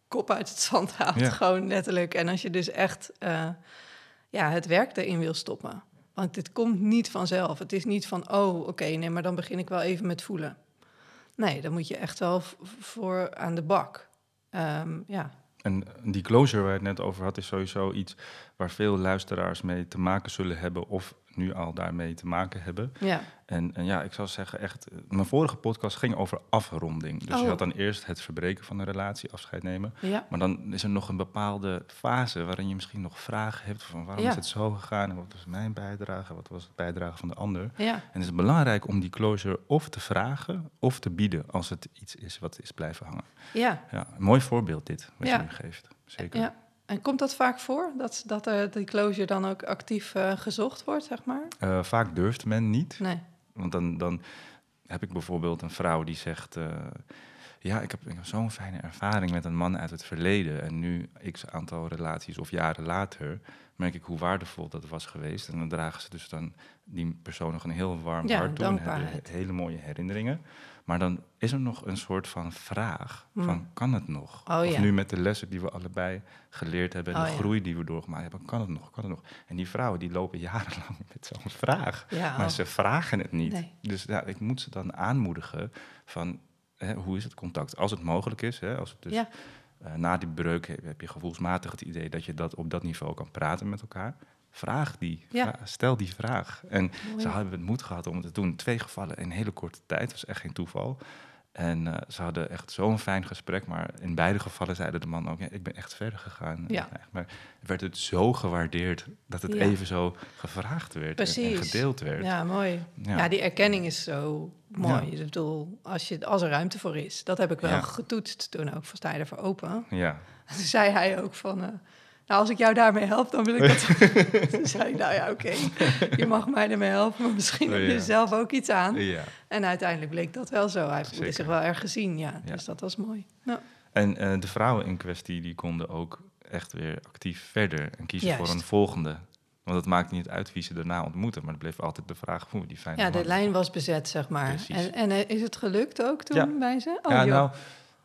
kop 0.08 0.32
uit 0.32 0.50
het 0.50 0.60
zand 0.60 0.92
haalt, 0.96 1.20
Ja. 1.20 1.30
gewoon 1.30 1.68
letterlijk. 1.68 2.14
En 2.14 2.28
als 2.28 2.42
je 2.42 2.50
dus 2.50 2.70
echt 2.70 3.12
eh, 3.20 3.50
ja, 4.30 4.50
het 4.50 4.66
werk 4.66 4.98
erin 4.98 5.20
wil 5.20 5.34
stoppen. 5.34 5.84
Want 6.14 6.34
dit 6.34 6.52
komt 6.52 6.80
niet 6.80 7.12
vanzelf. 7.12 7.60
Het 7.60 7.74
is 7.74 7.86
niet 7.86 8.08
van, 8.08 8.32
oh, 8.32 8.68
oké, 8.68 8.86
nee, 8.86 9.10
maar 9.10 9.24
dan 9.24 9.36
begin 9.36 9.60
ik 9.60 9.70
wel 9.70 9.82
even 9.82 10.08
met 10.08 10.22
voelen. 10.22 10.58
Nee, 11.36 11.62
dan 11.62 11.72
moet 11.74 11.88
je 11.88 11.98
echt 11.98 12.20
wel 12.20 12.42
voor 12.80 13.36
aan 13.36 13.56
de 13.56 13.62
bak. 13.62 14.08
Ehm, 14.50 15.00
ja, 15.08 15.32
En 15.62 15.84
die 16.04 16.22
closure 16.22 16.62
waar 16.62 16.72
je 16.72 16.78
het 16.78 16.88
net 16.88 17.02
over 17.02 17.24
had, 17.24 17.38
is 17.38 17.48
sowieso 17.48 17.92
iets 17.92 18.16
waar 18.56 18.72
veel 18.72 18.98
luisteraars 18.98 19.62
mee 19.62 19.88
te 19.88 20.00
maken 20.00 20.32
zullen 20.32 20.58
hebben 20.58 20.88
of 20.88 21.14
nu 21.38 21.54
al 21.54 21.74
daarmee 21.74 22.14
te 22.14 22.28
maken 22.28 22.62
hebben. 22.62 22.94
ja, 23.00 23.22
En, 23.46 23.76
en 23.76 23.86
ja, 23.86 24.04
ik 24.04 24.14
zou 24.14 24.28
zeggen 24.28 24.60
echt, 24.60 24.88
eh, 24.88 24.98
mijn 25.10 25.26
vorige 25.26 25.56
podcast 25.56 25.96
ging 25.98 26.16
over 26.16 26.40
afronding. 26.50 27.20
Dus 27.24 27.36
je 27.38 27.44
Oh. 27.44 27.50
had 27.50 27.60
dan 27.60 27.72
eerst 27.72 28.06
het 28.06 28.22
verbreken 28.22 28.64
van 28.66 28.80
een 28.80 28.86
relatie, 28.86 29.32
afscheid 29.32 29.64
nemen. 29.64 29.94
ja, 30.02 30.26
Maar 30.30 30.40
dan 30.40 30.74
is 30.74 30.84
er 30.84 30.90
nog 30.90 31.10
een 31.10 31.18
bepaalde 31.18 31.84
fase 31.88 32.44
waarin 32.44 32.68
je 32.68 32.76
misschien 32.76 33.02
nog 33.02 33.20
vragen 33.20 33.66
hebt 33.66 33.84
van 33.84 34.06
waarom 34.06 34.24
Ja. 34.24 34.30
is 34.30 34.36
het 34.36 34.46
zo 34.46 34.72
gegaan 34.72 35.10
en 35.10 35.16
wat 35.16 35.34
was 35.34 35.46
mijn 35.46 35.74
bijdrage, 35.74 36.34
wat 36.36 36.48
was 36.48 36.64
het 36.64 36.76
bijdrage 36.76 37.18
van 37.18 37.28
de 37.28 37.34
ander. 37.36 37.72
ja, 37.76 37.94
En 37.94 38.02
het 38.12 38.24
is 38.24 38.34
belangrijk 38.34 38.88
om 38.88 39.00
die 39.00 39.10
closure 39.10 39.60
of 39.68 39.90
te 39.90 40.00
vragen 40.00 40.70
of 40.80 41.00
te 41.00 41.10
bieden 41.10 41.44
als 41.52 41.70
het 41.70 41.90
iets 41.94 42.16
is 42.16 42.40
wat 42.40 42.60
is 42.62 42.72
blijven 42.72 43.06
hangen. 43.06 43.24
ja, 43.54 43.84
Ja, 43.92 44.08
een 44.18 44.24
mooi 44.24 44.42
voorbeeld 44.42 44.86
dit, 44.86 45.12
wat 45.18 45.28
je 45.28 45.38
nu 45.38 45.50
geeft. 45.50 45.88
Zeker. 46.06 46.40
ja. 46.40 46.56
En 46.88 47.02
komt 47.02 47.20
dat 47.20 47.36
vaak 47.36 47.60
voor, 47.60 47.92
dat, 47.98 48.24
dat 48.26 48.48
er 48.48 48.72
die 48.72 48.84
closure 48.84 49.26
dan 49.26 49.46
ook 49.46 49.64
actief 49.64 50.16
eh, 50.16 50.32
gezocht 50.38 50.84
wordt, 50.84 51.04
zeg 51.04 51.24
maar? 51.24 51.48
Eh, 51.60 51.84
vaak 51.84 52.16
durft 52.16 52.46
men 52.46 52.70
niet, 52.70 53.00
Nee. 53.00 53.20
want 53.54 53.72
dan, 53.72 53.98
dan 53.98 54.22
heb 54.88 55.04
ik 55.04 55.14
bijvoorbeeld 55.14 55.62
een 55.62 55.70
vrouw 55.70 56.04
die 56.04 56.16
zegt... 56.16 56.56
eh, 56.56 56.66
ja, 57.60 57.82
ik 57.82 57.92
heb, 57.92 58.00
zo'n 58.22 58.52
fijne 58.52 58.78
ervaring 58.78 59.32
met 59.32 59.46
een 59.46 59.56
man 59.56 59.78
uit 59.78 59.90
het 59.90 60.04
verleden. 60.04 60.62
En 60.64 60.80
nu, 60.80 61.10
x 61.32 61.48
aantal 61.48 61.88
relaties 61.88 62.38
of 62.38 62.52
jaren 62.52 62.86
later, 62.86 63.40
merk 63.76 63.94
ik 63.94 64.04
hoe 64.04 64.18
waardevol 64.18 64.70
dat 64.70 64.88
was 64.88 65.06
geweest. 65.06 65.48
En 65.48 65.58
dan 65.60 65.70
dragen 65.70 66.02
ze 66.02 66.10
dus 66.10 66.30
dan 66.30 66.54
die 66.84 67.20
persoon 67.24 67.52
nog 67.52 67.64
een 67.64 67.70
heel 67.70 68.02
warm 68.02 68.28
Ja, 68.28 68.38
hart 68.38 68.56
toe. 68.56 68.66
en 68.66 69.22
hele 69.30 69.52
mooie 69.52 69.78
herinneringen. 69.78 70.42
Maar 70.88 71.00
dan 71.00 71.24
is 71.38 71.52
er 71.52 71.60
nog 71.60 71.86
een 71.86 71.98
soort 71.98 72.28
van 72.28 72.52
vraag 72.52 73.28
van, 73.36 73.44
Hmm. 73.44 73.70
kan 73.74 73.94
het 73.94 74.08
nog? 74.08 74.44
Oh, 74.50 74.58
of 74.60 74.72
ja. 74.72 74.80
nu 74.80 74.94
met 74.94 75.10
de 75.10 75.20
lessen 75.20 75.50
die 75.50 75.62
we 75.62 75.70
allebei 75.70 76.22
geleerd 76.50 76.94
hebben... 76.94 77.14
en 77.14 77.20
Oh, 77.20 77.26
de 77.26 77.32
ja. 77.32 77.38
groei 77.38 77.62
die 77.62 77.78
we 77.78 77.84
doorgemaakt 77.84 78.22
hebben, 78.22 78.46
kan 78.46 78.60
het 78.60 78.70
nog? 78.70 78.92
Kan 78.92 79.04
het 79.04 79.12
nog? 79.14 79.24
En 79.48 79.56
die 79.56 79.68
vrouwen 79.68 80.00
die 80.00 80.12
lopen 80.12 80.40
jarenlang 80.40 80.98
met 81.14 81.26
zo'n 81.34 81.52
vraag. 81.52 82.06
Ja, 82.10 82.38
Maar 82.38 82.46
oh. 82.46 82.52
ze 82.52 82.66
vragen 82.66 83.20
het 83.20 83.32
niet. 83.32 83.52
Nee. 83.52 83.72
Dus 83.82 84.04
ja, 84.04 84.24
ik 84.24 84.40
moet 84.40 84.62
ze 84.62 84.70
dan 84.70 84.94
aanmoedigen 84.96 85.72
van 86.06 86.40
hè, 86.78 86.94
hoe 86.94 87.18
is 87.18 87.24
het 87.24 87.34
contact? 87.34 87.78
Als 87.78 87.92
het 87.92 88.02
mogelijk 88.04 88.42
is, 88.42 88.60
hè, 88.60 88.78
als 88.78 88.90
het 88.90 89.02
dus 89.02 89.26
Eh, 89.84 89.94
na 89.94 90.18
die 90.18 90.30
breuk 90.30 90.68
heb, 90.84 91.02
je 91.02 91.08
gevoelsmatig 91.08 91.72
het 91.72 91.82
idee 91.82 92.10
dat 92.10 92.26
je 92.26 92.34
dat 92.34 92.56
op 92.56 92.70
dat 92.70 92.84
niveau 92.84 93.14
kan 93.14 93.32
praten 93.32 93.70
met 93.70 93.82
elkaar. 93.82 94.16
Vraag 94.52 94.98
die, 94.98 95.26
Ja. 95.30 95.44
vra- 95.54 95.66
stel 95.66 95.98
die 95.98 96.14
vraag. 96.14 96.64
En 96.70 96.92
Mooi. 97.10 97.22
ze 97.22 97.28
hadden 97.28 97.52
het 97.52 97.62
moed 97.62 97.82
gehad 97.84 98.08
om 98.08 98.16
het 98.16 98.26
te 98.26 98.32
doen. 98.32 98.56
Twee 98.56 98.80
gevallen 98.80 99.16
in 99.18 99.24
een 99.24 99.32
hele 99.32 99.52
korte 99.52 99.80
tijd, 99.86 100.02
dat 100.02 100.12
was 100.12 100.26
echt 100.26 100.40
geen 100.42 100.54
toeval. 100.54 100.98
En 101.58 101.88
eh, 101.88 101.94
ze 102.08 102.22
hadden 102.22 102.50
echt 102.50 102.72
zo'n 102.72 103.00
fijn 103.00 103.26
gesprek, 103.26 103.66
maar 103.68 103.90
in 104.00 104.16
beide 104.16 104.40
gevallen 104.40 104.76
zeiden 104.76 105.02
de 105.02 105.08
man 105.08 105.30
ook, 105.30 105.40
ja, 105.40 105.48
ik 105.50 105.64
ben 105.64 105.76
echt 105.76 105.94
verder 105.96 106.20
gegaan. 106.20 106.66
Ja. 106.68 106.88
En, 106.92 107.00
maar 107.12 107.26
werd 107.60 107.82
het 107.82 107.98
zo 107.98 108.34
gewaardeerd 108.34 109.06
dat 109.28 109.42
het 109.42 109.54
Ja. 109.54 109.60
even 109.60 109.86
zo 109.86 110.16
gevraagd 110.36 110.94
werd 110.94 111.20
en- 111.38 111.58
gedeeld 111.58 112.00
werd. 112.00 112.24
Ja, 112.24 112.44
mooi. 112.44 112.84
Ja. 113.04 113.18
Ja. 113.18 113.28
die 113.28 113.42
erkenning 113.42 113.86
is 113.86 114.04
zo 114.04 114.52
mooi. 114.68 115.06
Ik 115.12 115.18
bedoel, 115.18 115.80
als, 115.84 116.08
je, 116.08 116.26
als 116.26 116.42
er 116.42 116.50
ruimte 116.50 116.80
voor 116.80 116.98
is. 116.98 117.24
Dat 117.24 117.38
heb 117.38 117.52
ik 117.52 117.60
wel 117.60 117.82
getoetst 117.82 118.52
toen 118.52 118.74
ook. 118.74 118.86
Van 118.86 118.96
sta 118.98 119.14
je 119.14 119.20
ervoor 119.20 119.38
open? 119.38 119.86
Ja. 119.90 120.20
Toen 120.56 120.58
zei 120.66 120.92
hij 120.92 121.22
ook 121.24 121.34
van... 121.34 121.64
eh, 121.64 121.70
nou, 122.28 122.42
als 122.42 122.50
ik 122.50 122.58
jou 122.58 122.74
daarmee 122.74 123.06
help, 123.06 123.32
dan 123.32 123.44
wil 123.44 123.56
ik 123.56 123.68
dat... 123.68 124.50
toen 124.50 124.66
zei 124.76 124.90
ik, 124.90 124.98
nou 124.98 125.14
ja, 125.14 125.32
oké. 125.32 125.54
Je 126.16 126.26
mag 126.26 126.48
mij 126.48 126.70
ermee 126.70 126.90
helpen, 126.90 127.24
maar 127.24 127.34
misschien 127.34 127.72
heb 127.72 127.82
ja. 127.82 127.88
je 127.88 128.02
zelf 128.02 128.34
ook 128.34 128.52
iets 128.52 128.70
aan. 128.70 128.96
ja. 128.96 129.24
En 129.48 129.66
uiteindelijk 129.66 130.12
bleek 130.12 130.34
dat 130.34 130.50
wel 130.50 130.70
zo. 130.70 130.90
Hij 130.90 131.06
voelde 131.06 131.32
zich 131.32 131.46
wel 131.46 131.62
erg 131.62 131.80
gezien, 131.80 132.18
ja. 132.18 132.42
Dus 132.46 132.66
dat 132.66 132.82
was 132.82 132.96
mooi. 132.96 133.26
Nou, 133.44 133.60
En 133.92 134.18
eh, 134.18 134.40
de 134.40 134.48
vrouwen 134.48 134.86
in 134.86 134.98
kwestie 134.98 135.42
die 135.42 135.56
konden 135.56 135.90
ook 135.90 136.22
echt 136.52 136.74
weer 136.74 137.00
actief 137.08 137.50
verder 137.52 137.90
en 137.98 138.06
kiezen 138.06 138.36
voor 138.36 138.50
een 138.50 138.62
volgende. 138.62 139.18
Want 139.64 139.80
het 139.80 139.86
maakt 139.86 140.12
niet 140.12 140.30
uit 140.30 140.54
wie 140.54 140.64
ze 140.64 140.74
daarna 140.74 141.04
ontmoeten, 141.04 141.42
maar 141.42 141.52
het 141.52 141.62
bleef 141.62 141.80
altijd 141.80 142.08
de 142.08 142.16
vraag 142.16 142.48
hoe 142.50 142.66
die 142.66 142.78
fijne 142.78 143.02
ja, 143.02 143.10
de 143.10 143.26
lijn 143.26 143.52
was 143.52 143.72
bezet, 143.72 144.08
zeg 144.08 144.30
maar. 144.30 144.50
Precies. 144.50 144.76
En, 144.76 144.94
en 144.94 145.12
eh, 145.12 145.30
is 145.30 145.42
het 145.42 145.56
gelukt 145.56 146.04
ook 146.04 146.24
toen 146.24 146.60
bij 146.60 146.80
ze? 146.80 147.00
Oh, 147.02 147.12
ja, 147.12 147.26
joh. 147.26 147.34
nou, 147.34 147.50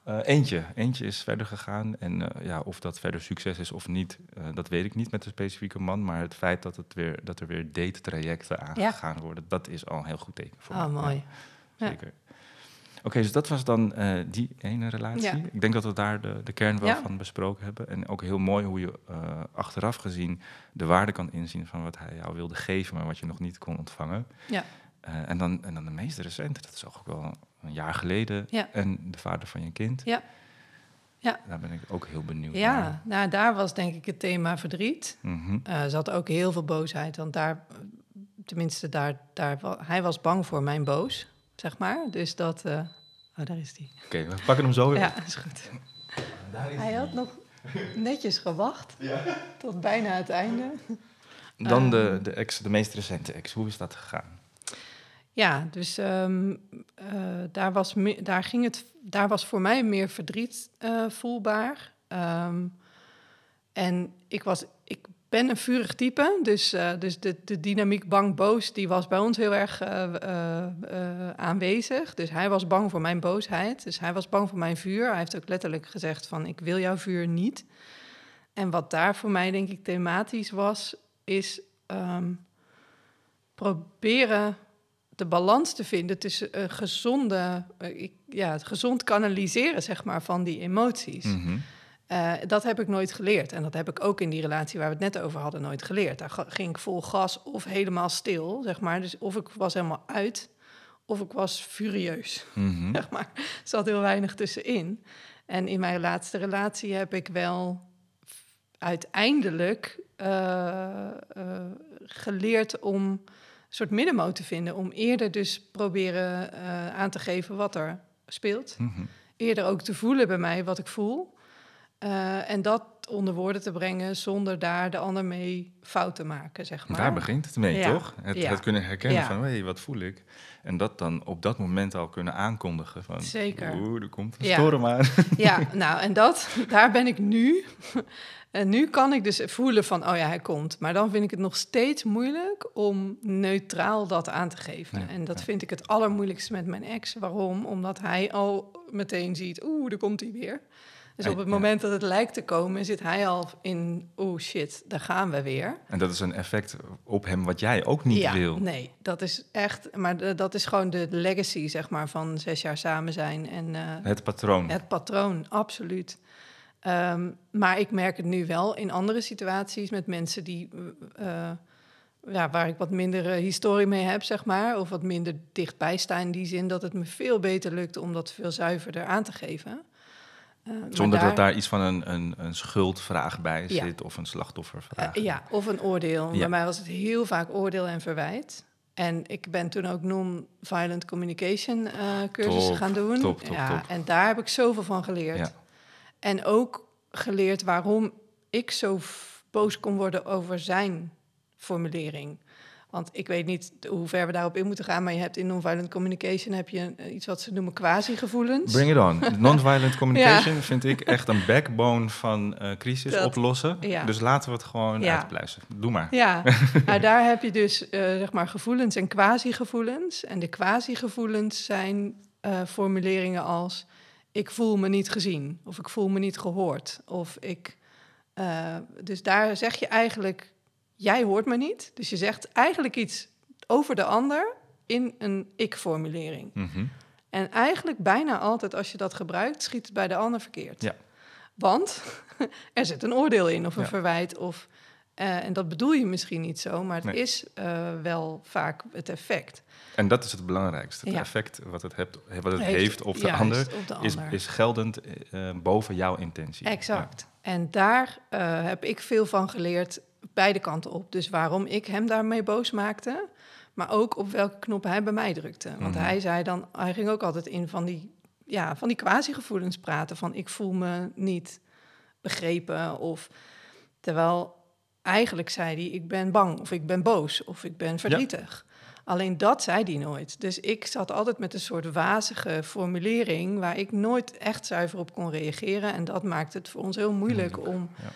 eh, 0.05 0.19
eentje. 0.23 0.65
Eentje 0.75 1.07
is 1.07 1.23
verder 1.23 1.47
gegaan. 1.47 1.97
En 1.99 2.33
eh, 2.35 2.47
ja, 2.47 2.61
of 2.61 2.81
dat 2.81 3.01
verder 3.01 3.21
succes 3.21 3.59
is 3.59 3.73
of 3.73 3.89
niet, 3.89 4.19
eh, 4.35 4.45
dat 4.55 4.69
weet 4.69 4.85
ik 4.85 4.95
niet 4.95 5.11
met 5.11 5.23
de 5.23 5.29
specifieke 5.31 5.79
man. 5.79 6.05
Maar 6.05 6.21
het 6.21 6.35
feit 6.35 6.63
dat, 6.63 6.77
het 6.77 6.95
weer, 6.95 7.19
dat 7.23 7.41
er 7.41 7.47
weer 7.47 7.73
date-trajecten 7.73 8.61
aangegaan 8.61 9.19
worden, 9.21 9.45
dat 9.49 9.69
is 9.69 9.87
al 9.87 9.99
een 9.99 10.05
heel 10.05 10.17
goed 10.17 10.35
teken 10.35 10.57
voor 10.59 10.77
Oh, 10.77 10.83
mij. 10.83 11.03
mooi. 11.03 11.15
Ja, 11.15 11.23
Ja. 11.77 11.87
zeker. 11.87 12.13
Oké, 13.05 13.21
dus 13.21 13.33
dat 13.33 13.49
was 13.49 13.65
dan 13.65 13.95
die 14.31 14.51
ene 14.59 14.89
relatie. 14.89 15.43
Ik 15.53 15.61
denk 15.61 15.73
dat 15.73 15.85
we 15.85 15.93
daar 15.93 16.21
de, 16.21 16.41
de 16.45 16.53
kern 16.53 16.79
wel 16.79 16.97
van 16.97 17.17
besproken 17.17 17.65
hebben. 17.65 17.89
En 17.89 18.09
ook 18.09 18.23
heel 18.23 18.39
mooi 18.39 18.65
hoe 18.65 18.81
je 18.81 18.93
achteraf 19.53 19.97
gezien 19.97 20.41
de 20.73 20.85
waarde 20.85 21.13
kan 21.13 21.33
inzien 21.33 21.67
van 21.67 21.83
wat 21.83 21.99
hij 21.99 22.17
jou 22.17 22.35
wilde 22.35 22.55
geven, 22.55 22.97
maar 22.97 23.07
wat 23.07 23.19
je 23.19 23.27
nog 23.27 23.39
niet 23.39 23.59
kon 23.59 23.79
ontvangen. 23.79 24.27
Ja. 24.49 24.65
En, 25.01 25.39
dan, 25.39 25.65
en 25.65 25.75
dan 25.75 25.85
de 25.85 25.91
meest 25.91 26.19
recente, 26.19 26.61
dat 26.61 26.73
is 26.73 26.87
ook 26.87 27.07
wel 27.07 27.35
een 27.63 27.73
jaar 27.73 27.95
geleden. 27.95 28.47
Ja. 28.51 28.69
En 28.73 28.99
de 29.11 29.19
vader 29.19 29.49
van 29.49 29.65
je 29.65 29.73
kind. 29.73 30.03
Ja. 30.05 30.23
Ja. 31.19 31.41
Daar 31.49 31.59
ben 31.61 31.73
ik 31.73 31.81
ook 31.89 32.07
heel 32.07 32.23
benieuwd 32.23 32.53
naar. 32.53 32.61
Ja, 32.63 33.03
nou, 33.05 33.29
daar 33.29 33.55
was 33.55 33.75
denk 33.75 33.95
ik 33.95 34.05
het 34.07 34.19
thema 34.19 34.59
verdriet. 34.59 35.19
Mhm. 35.21 35.59
Eh 35.63 35.87
ze 35.87 35.97
had 35.97 36.11
ook 36.11 36.29
heel 36.29 36.53
veel 36.53 36.65
boosheid, 36.65 37.17
want 37.17 37.33
daar, 37.33 37.65
eh, 37.71 37.77
tenminste, 38.45 38.89
daar, 38.89 39.21
daar, 39.33 39.59
hij 39.87 40.03
was 40.03 40.21
bang 40.21 40.47
voor 40.47 40.63
mijn 40.63 40.85
boos, 40.85 41.27
zeg 41.57 41.79
maar. 41.79 42.07
Dus 42.11 42.37
dat, 42.37 42.65
eh, 42.65 42.79
oh, 43.37 43.45
daar 43.47 43.59
is 43.59 43.75
hij. 43.77 43.89
Oké, 44.05 44.25
we 44.29 44.35
pakken 44.47 44.65
hem 44.65 44.73
zo 44.73 44.89
weer. 44.89 44.99
Ja, 44.99 45.25
is 45.25 45.35
goed. 45.35 45.71
Hij 46.53 46.93
had 46.93 47.13
nog 47.13 47.39
netjes 47.97 48.39
gewacht 48.39 48.97
tot 49.59 49.81
bijna 49.81 50.11
het 50.11 50.29
einde. 50.29 50.73
Dan 51.57 51.91
de, 51.91 52.09
Ehm. 52.15 52.23
de, 52.23 52.31
ex, 52.33 52.59
de 52.59 52.71
meest 52.71 52.95
recente 52.95 53.33
ex. 53.33 53.53
Hoe 53.53 53.67
is 53.67 53.77
dat 53.77 53.95
gegaan? 53.95 54.41
Ja, 55.33 55.69
dus 55.71 55.99
ehm, 55.99 56.57
eh, 56.95 57.07
daar, 57.53 57.73
was 57.73 57.95
daar, 58.23 58.45
ging 58.45 58.65
het, 58.65 58.85
daar 59.03 59.29
was 59.29 59.47
voor 59.47 59.61
mij 59.61 59.85
meer 59.85 60.09
verdriet 60.09 60.71
eh, 60.79 61.09
voelbaar. 61.09 61.93
Ehm, 62.09 62.67
en 63.73 64.13
ik, 64.29 64.43
was, 64.43 64.65
ik 64.85 65.07
ben 65.29 65.49
een 65.49 65.57
vurig 65.57 65.95
type, 65.95 66.39
dus, 66.43 66.73
eh, 66.73 66.91
dus 66.99 67.21
de, 67.21 67.37
de 67.45 67.61
dynamiek 67.61 68.09
bang-boos... 68.09 68.73
die 68.73 68.89
was 68.89 69.09
bij 69.09 69.19
ons 69.19 69.37
heel 69.37 69.55
erg 69.55 69.83
aanwezig. 71.37 72.15
Dus 72.15 72.31
hij 72.31 72.49
was 72.49 72.67
bang 72.67 72.91
voor 72.91 73.01
mijn 73.01 73.21
boosheid. 73.21 73.85
Dus 73.85 74.01
hij 74.01 74.13
was 74.13 74.29
bang 74.29 74.49
voor 74.49 74.59
mijn 74.59 74.77
vuur. 74.77 75.09
Hij 75.09 75.19
heeft 75.19 75.37
ook 75.37 75.49
letterlijk 75.49 75.87
gezegd 75.87 76.27
van, 76.27 76.47
ik 76.47 76.61
wil 76.61 76.79
jouw 76.79 76.97
vuur 76.97 77.27
niet. 77.27 77.65
En 78.53 78.71
wat 78.71 78.91
daar 78.91 79.17
voor 79.17 79.31
mij 79.31 79.51
denk 79.51 79.69
ik 79.69 79.85
thematisch 79.85 80.51
was, 80.51 80.97
is 81.25 81.61
ehm, 81.87 82.33
proberen 83.55 84.57
de 85.23 85.29
balans 85.29 85.75
te 85.75 85.85
vinden 85.85 86.19
tussen 86.19 86.61
een 86.63 86.71
gezonde, 86.71 87.65
eh, 87.79 88.09
ja, 88.29 88.53
het 88.53 88.65
gezond 88.67 89.05
kanaliseren 89.05 89.83
zeg 89.83 90.05
maar, 90.05 90.23
van 90.23 90.45
die 90.45 90.61
emoties. 90.61 91.25
Mhm. 91.25 91.57
Eh, 92.07 92.33
dat 92.47 92.63
heb 92.63 92.81
ik 92.81 92.89
nooit 92.89 93.13
geleerd. 93.13 93.53
En 93.53 93.63
dat 93.63 93.75
heb 93.75 93.89
ik 93.89 94.05
ook 94.05 94.21
in 94.21 94.31
die 94.31 94.41
relatie 94.41 94.79
waar 94.79 94.89
we 94.89 95.05
het 95.05 95.15
net 95.15 95.23
over 95.23 95.41
hadden 95.41 95.61
nooit 95.61 95.83
geleerd. 95.83 96.19
Daar 96.19 96.45
ging 96.49 96.69
ik 96.69 96.79
vol 96.79 97.03
gas 97.03 97.43
of 97.43 97.65
helemaal 97.65 98.09
stil, 98.09 98.63
zeg 98.63 98.81
maar. 98.81 99.01
Dus 99.01 99.19
of 99.19 99.37
ik 99.37 99.49
was 99.49 99.75
helemaal 99.75 100.03
uit, 100.07 100.49
of 101.07 101.21
ik 101.21 101.33
was 101.33 101.61
furieus, 101.61 102.45
Mhm. 102.55 102.93
zeg 102.97 103.11
maar. 103.11 103.31
Er 103.35 103.43
zat 103.65 103.87
heel 103.87 104.01
weinig 104.01 104.35
tussenin. 104.35 105.05
En 105.47 105.69
in 105.69 105.81
mijn 105.81 106.01
laatste 106.01 106.39
relatie 106.39 106.95
heb 106.95 107.15
ik 107.15 107.29
wel 107.29 107.81
uiteindelijk 108.79 110.01
eh, 110.17 111.07
eh, 111.29 111.71
geleerd 112.05 112.79
om 112.79 113.21
soort 113.75 113.91
middenmoot 113.91 114.35
te 114.37 114.45
vinden. 114.45 114.77
Om 114.77 114.91
eerder 114.91 115.31
dus 115.31 115.61
proberen 115.61 116.53
eh, 116.53 116.95
aan 116.95 117.11
te 117.11 117.19
geven 117.19 117.57
wat 117.57 117.75
er 117.75 118.01
speelt 118.27 118.75
Mhm. 118.79 119.01
eerder 119.37 119.65
ook 119.65 119.83
te 119.83 119.95
voelen 119.95 120.27
bij 120.29 120.39
mij 120.39 120.65
wat 120.65 120.79
ik 120.79 120.87
voel. 120.87 121.35
Eh, 121.99 122.51
en 122.51 122.63
dat 122.63 122.83
onder 123.11 123.35
woorden 123.35 123.63
te 123.63 123.73
brengen 123.73 124.17
zonder 124.17 124.59
daar 124.59 124.91
de 124.91 124.99
ander 124.99 125.25
mee 125.25 125.73
fout 125.83 126.15
te 126.17 126.25
maken, 126.25 126.67
zeg 126.67 126.89
maar. 126.89 126.99
Daar 126.99 127.13
begint 127.13 127.47
het 127.47 127.57
mee, 127.57 127.77
Ja. 127.77 127.93
toch? 127.93 128.15
Het, 128.23 128.37
Ja. 128.37 128.51
het 128.51 128.61
kunnen 128.61 128.85
herkennen 128.85 129.21
Ja. 129.21 129.27
van, 129.27 129.45
hé, 129.45 129.63
wat 129.63 129.81
voel 129.81 129.99
ik? 129.99 130.25
En 130.63 130.77
dat 130.77 130.99
dan 130.99 131.27
op 131.27 131.43
dat 131.43 131.59
moment 131.59 131.95
al 131.95 132.09
kunnen 132.09 132.35
aankondigen 132.35 133.05
van... 133.05 133.21
Zeker. 133.23 133.75
Oeh, 133.75 134.03
er 134.03 134.09
komt 134.09 134.37
een 134.39 134.47
Ja. 134.47 134.55
storm 134.55 134.87
aan. 134.87 135.05
Ja, 135.37 135.59
nou, 135.73 136.01
en 136.01 136.13
dat, 136.13 136.49
daar 136.69 136.91
ben 136.91 137.07
ik 137.07 137.19
nu. 137.19 137.65
En 138.51 138.69
nu 138.69 138.87
kan 138.89 139.13
ik 139.13 139.25
dus 139.25 139.41
voelen 139.47 139.85
van, 139.85 140.09
oh 140.09 140.17
ja, 140.17 140.27
hij 140.27 140.39
komt. 140.41 140.77
Maar 140.79 140.93
dan 140.93 141.11
vind 141.11 141.25
ik 141.25 141.31
het 141.31 141.41
nog 141.41 141.57
steeds 141.57 142.05
moeilijk 142.05 142.71
om 142.75 143.17
neutraal 143.21 144.07
dat 144.07 144.29
aan 144.29 144.49
te 144.49 144.57
geven. 144.57 145.01
Ja, 145.01 145.09
en 145.09 145.25
dat 145.25 145.39
ja. 145.39 145.45
vind 145.45 145.63
ik 145.63 145.71
het 145.71 145.87
allermoeilijkste 145.89 146.53
met 146.53 146.67
mijn 146.67 146.85
ex. 146.85 147.15
Waarom? 147.15 147.67
Omdat 147.67 148.01
hij 148.01 148.33
al 148.33 148.71
meteen 148.91 149.37
ziet, 149.37 149.63
oeh, 149.65 149.89
daar 149.91 149.99
komt 149.99 150.21
hij 150.21 150.33
weer. 150.33 150.61
Dus 151.17 151.25
En- 151.25 151.31
op 151.33 151.39
het 151.39 151.47
ja. 151.47 151.53
moment 151.53 151.81
dat 151.81 151.91
het 151.93 152.03
lijkt 152.03 152.35
te 152.35 152.45
komen, 152.45 152.85
zit 152.85 153.01
hij 153.03 153.29
al 153.29 153.49
in, 153.63 154.11
oeh 154.17 154.41
shit, 154.41 154.83
daar 154.87 155.01
gaan 155.01 155.31
we 155.31 155.43
weer. 155.43 155.79
En 155.89 155.99
dat 155.99 156.11
is 156.11 156.21
een 156.21 156.35
effect 156.35 156.77
op 157.05 157.25
hem 157.25 157.45
wat 157.45 157.61
jij 157.61 157.85
ook 157.85 158.05
niet 158.05 158.19
ja, 158.19 158.33
wil. 158.33 158.57
nee, 158.59 158.91
dat 158.99 159.23
is 159.23 159.45
echt, 159.53 159.97
maar 159.97 160.37
dat 160.37 160.55
is 160.55 160.67
gewoon 160.67 160.91
de 160.91 161.07
legacy, 161.11 161.69
zeg 161.69 161.91
maar, 161.91 162.09
van 162.09 162.39
zes 162.39 162.63
jaar 162.63 162.77
samen 162.79 163.13
zijn 163.13 163.49
en... 163.49 163.75
eh, 163.75 163.83
Het 164.03 164.23
patroon. 164.25 164.69
het 164.71 164.89
patroon, 164.89 165.47
absoluut. 165.49 166.19
Ehm, 166.81 167.31
maar 167.51 167.79
ik 167.79 167.91
merk 167.91 168.17
het 168.17 168.27
nu 168.27 168.47
wel 168.47 168.77
in 168.77 168.91
andere 168.91 169.21
situaties 169.21 169.91
met 169.91 170.07
mensen 170.07 170.45
die, 170.45 170.69
eh, 171.17 171.51
eh, 171.51 171.57
ja, 172.33 172.51
waar 172.51 172.69
ik 172.69 172.77
wat 172.79 172.91
minder 172.91 173.25
historie 173.25 173.87
mee 173.87 174.03
heb, 174.05 174.23
zeg 174.23 174.45
maar, 174.45 174.79
of 174.79 174.89
wat 174.89 175.03
minder 175.03 175.35
dichtbij 175.53 175.97
sta 175.97 176.19
in 176.19 176.31
die 176.31 176.47
zin 176.47 176.69
dat 176.69 176.83
het 176.83 176.93
me 176.93 177.05
veel 177.05 177.39
beter 177.39 177.73
lukt 177.73 177.97
om 177.97 178.13
dat 178.13 178.33
veel 178.33 178.51
zuiverder 178.53 179.05
aan 179.05 179.23
te 179.23 179.33
geven. 179.33 179.83
Eh, 180.65 180.73
Zonder 180.91 181.19
daar- 181.19 181.29
dat 181.29 181.37
daar 181.37 181.55
iets 181.55 181.69
van 181.69 181.81
een, 181.81 182.13
een, 182.13 182.35
een 182.37 182.55
schuldvraag 182.55 183.41
bij 183.41 183.65
Ja. 183.69 183.85
zit 183.85 184.03
of 184.03 184.17
een 184.17 184.27
slachtoffervraag. 184.27 185.17
Eh, 185.17 185.23
ja, 185.23 185.43
of 185.51 185.67
een 185.67 185.81
oordeel. 185.81 186.33
Ja. 186.33 186.39
Bij 186.39 186.49
mij 186.49 186.65
was 186.65 186.79
het 186.79 186.87
heel 186.87 187.27
vaak 187.27 187.49
oordeel 187.55 187.87
en 187.87 188.01
verwijt. 188.01 188.65
En 188.95 189.23
ik 189.27 189.51
ben 189.51 189.69
toen 189.69 189.87
ook 189.87 190.03
non-violent 190.03 191.05
communication 191.05 191.87
eh, 191.87 192.09
cursussen 192.33 192.71
Top, 192.71 192.77
gaan 192.81 192.93
doen. 192.93 193.21
top, 193.21 193.41
top, 193.43 193.55
ja, 193.55 193.69
top. 193.69 193.89
En 193.89 194.05
daar 194.05 194.27
heb 194.27 194.39
ik 194.39 194.49
zoveel 194.49 194.83
van 194.83 195.05
geleerd. 195.05 195.39
Ja. 195.39 195.53
En 196.19 196.45
ook 196.45 196.89
geleerd 197.11 197.63
waarom 197.63 198.13
ik 198.51 198.71
zo 198.71 198.99
boos 199.51 199.81
kon 199.81 199.97
worden 199.97 200.25
over 200.25 200.59
zijn 200.59 201.13
formulering. 201.57 202.39
Want 202.93 203.09
ik 203.13 203.27
weet 203.27 203.47
niet 203.47 203.73
hoe 203.89 204.09
ver 204.09 204.27
we 204.27 204.33
daarop 204.33 204.57
in 204.57 204.67
moeten 204.67 204.85
gaan, 204.85 205.03
maar 205.05 205.13
je 205.13 205.19
hebt 205.19 205.37
in 205.37 205.47
non-violent 205.47 205.89
communication 205.91 206.55
heb 206.55 206.69
je 206.69 206.93
eh, 206.97 207.15
iets 207.15 207.27
wat 207.27 207.41
ze 207.41 207.53
noemen 207.53 207.73
quasi-gevoelens. 207.73 208.73
Bring 208.73 208.91
it 208.91 208.97
on. 208.97 209.23
Non-violent 209.49 209.97
communication 209.97 210.55
vind 210.55 210.85
ik 210.85 211.01
echt 211.01 211.29
een 211.29 211.43
backbone 211.47 212.09
van 212.09 212.59
eh, 212.59 212.77
crisis 212.77 213.13
Dat- 213.13 213.25
oplossen. 213.25 213.77
ja. 213.81 214.05
Dus 214.05 214.21
laten 214.21 214.49
we 214.51 214.55
het 214.57 214.65
gewoon 214.65 215.01
Ja. 215.01 215.17
uitpluizen. 215.17 215.63
Doe 215.77 215.91
maar. 215.91 216.09
Ja, 216.11 216.43
nou, 216.87 217.01
daar 217.01 217.25
heb 217.25 217.43
je 217.43 217.51
dus 217.51 217.89
eh, 217.89 218.01
zeg 218.01 218.33
maar 218.33 218.49
gevoelens 218.49 218.97
en 218.97 219.09
quasi-gevoelens. 219.09 220.25
En 220.25 220.39
de 220.39 220.49
quasi-gevoelens 220.49 221.65
zijn 221.65 222.15
formuleringen 222.67 223.45
als... 223.45 223.87
ik 224.33 224.51
voel 224.51 224.77
me 224.77 224.89
niet 224.89 225.11
gezien 225.11 225.61
of 225.65 225.79
ik 225.79 225.89
voel 225.89 226.09
me 226.09 226.19
niet 226.19 226.39
gehoord. 226.39 227.01
Of 227.07 227.37
ik... 227.41 227.77
dus 229.01 229.23
daar 229.23 229.57
zeg 229.57 229.75
je 229.75 229.87
eigenlijk, 229.87 230.53
jij 231.03 231.23
hoort 231.23 231.47
me 231.47 231.57
niet. 231.57 231.91
Dus 231.95 232.11
je 232.11 232.17
zegt 232.17 232.49
eigenlijk 232.53 232.97
iets 232.97 233.29
over 233.67 233.95
de 233.95 234.05
ander 234.05 234.53
in 234.87 235.15
een 235.19 235.53
ik-formulering. 235.57 236.51
Mhm. 236.55 236.85
En 237.31 237.51
eigenlijk 237.51 237.99
bijna 237.99 238.39
altijd 238.39 238.75
als 238.75 238.93
je 238.93 238.97
dat 238.99 239.15
gebruikt, 239.15 239.63
schiet 239.63 239.85
het 239.85 239.95
bij 239.95 240.09
de 240.09 240.17
ander 240.17 240.41
verkeerd. 240.41 240.83
Ja. 240.83 240.95
Want 241.55 242.03
er 242.73 242.87
zit 242.87 243.03
een 243.03 243.15
oordeel 243.15 243.49
in 243.49 243.67
of 243.67 243.77
een 243.77 243.83
Ja. 243.83 243.89
verwijt. 243.89 244.39
Of, 244.39 244.69
eh, 245.15 245.45
en 245.45 245.53
dat 245.53 245.69
bedoel 245.69 245.93
je 245.93 246.07
misschien 246.07 246.41
niet 246.41 246.61
zo, 246.61 246.85
maar 246.85 246.97
het 246.97 247.05
Nee. 247.05 247.15
is 247.17 247.45
eh, 247.55 247.89
wel 248.03 248.41
vaak 248.45 248.83
het 248.93 249.09
effect. 249.09 249.63
En 249.95 250.09
dat 250.09 250.25
is 250.25 250.33
het 250.33 250.47
belangrijkste. 250.47 251.05
Het 251.05 251.15
Ja. 251.15 251.21
effect 251.21 251.61
wat 251.65 251.83
het, 251.83 251.97
hebt, 251.97 252.19
wat 252.43 252.53
het 252.53 252.63
Heeft- 252.63 252.77
heeft 252.79 253.03
op 253.03 253.15
de 253.15 253.21
juist, 253.21 253.41
ander, 253.41 253.59
op 253.81 253.87
de 253.87 253.97
is, 254.01 254.17
ander. 254.17 254.33
is 254.33 254.47
geldend 254.47 255.01
eh, 255.31 255.51
boven 255.63 255.95
jouw 255.95 256.17
intentie. 256.17 256.67
Exact. 256.67 257.27
En 257.41 257.71
daar 257.71 258.19
heb 258.65 258.85
ik 258.85 259.01
veel 259.01 259.27
van 259.27 259.51
geleerd, 259.51 260.01
beide 260.35 260.59
kanten 260.59 260.91
op. 260.91 261.13
Dus 261.13 261.29
waarom 261.29 261.67
ik 261.67 261.87
hem 261.87 262.07
daarmee 262.07 262.43
boos 262.43 262.71
maakte, 262.71 263.29
maar 263.75 263.91
ook 263.91 264.17
op 264.17 264.31
welke 264.31 264.59
knop 264.59 264.85
hij 264.85 265.03
bij 265.03 265.13
mij 265.13 265.33
drukte. 265.33 265.75
Want 265.79 265.95
Mhm. 265.95 266.05
hij 266.05 266.21
zei 266.21 266.43
dan, 266.43 266.69
hij 266.73 266.95
ging 266.95 267.09
ook 267.09 267.23
altijd 267.23 267.47
in 267.47 267.69
van 267.69 267.85
die, 267.85 268.15
ja, 268.45 268.77
van 268.77 268.89
die 268.89 268.97
quasi-gevoelens 268.97 269.79
praten. 269.79 270.17
Van 270.17 270.35
ik 270.35 270.49
voel 270.49 270.73
me 270.73 271.11
niet 271.15 271.61
begrepen. 272.21 272.99
Of 272.99 273.29
terwijl 274.01 274.55
eigenlijk 275.03 275.49
zei 275.51 275.75
hij, 275.75 275.85
ik 275.85 276.09
ben 276.09 276.31
bang 276.31 276.61
of 276.61 276.71
ik 276.71 276.87
ben 276.87 277.03
boos 277.03 277.45
of 277.45 277.65
ik 277.65 277.77
ben 277.77 277.99
verdrietig. 277.99 278.67
Alleen 279.05 279.39
dat 279.39 279.63
zei 279.63 279.83
hij 279.85 279.97
nooit. 279.97 280.41
Dus 280.41 280.61
ik 280.61 280.87
zat 280.87 281.11
altijd 281.13 281.39
met 281.39 281.55
een 281.55 281.61
soort 281.61 281.93
wazige 281.93 282.63
formulering 282.63 283.59
waar 283.59 283.79
ik 283.79 283.93
nooit 283.93 284.39
echt 284.39 284.67
zuiver 284.67 284.99
op 284.99 285.13
kon 285.15 285.31
reageren. 285.31 285.93
En 285.95 286.05
dat 286.05 286.23
maakt 286.23 286.53
het 286.55 286.69
voor 286.69 286.83
ons 286.83 286.97
heel 286.97 287.13
moeilijk 287.13 287.57
Moeilijk, 287.57 287.77
om, 287.77 287.91
ja. 288.03 288.09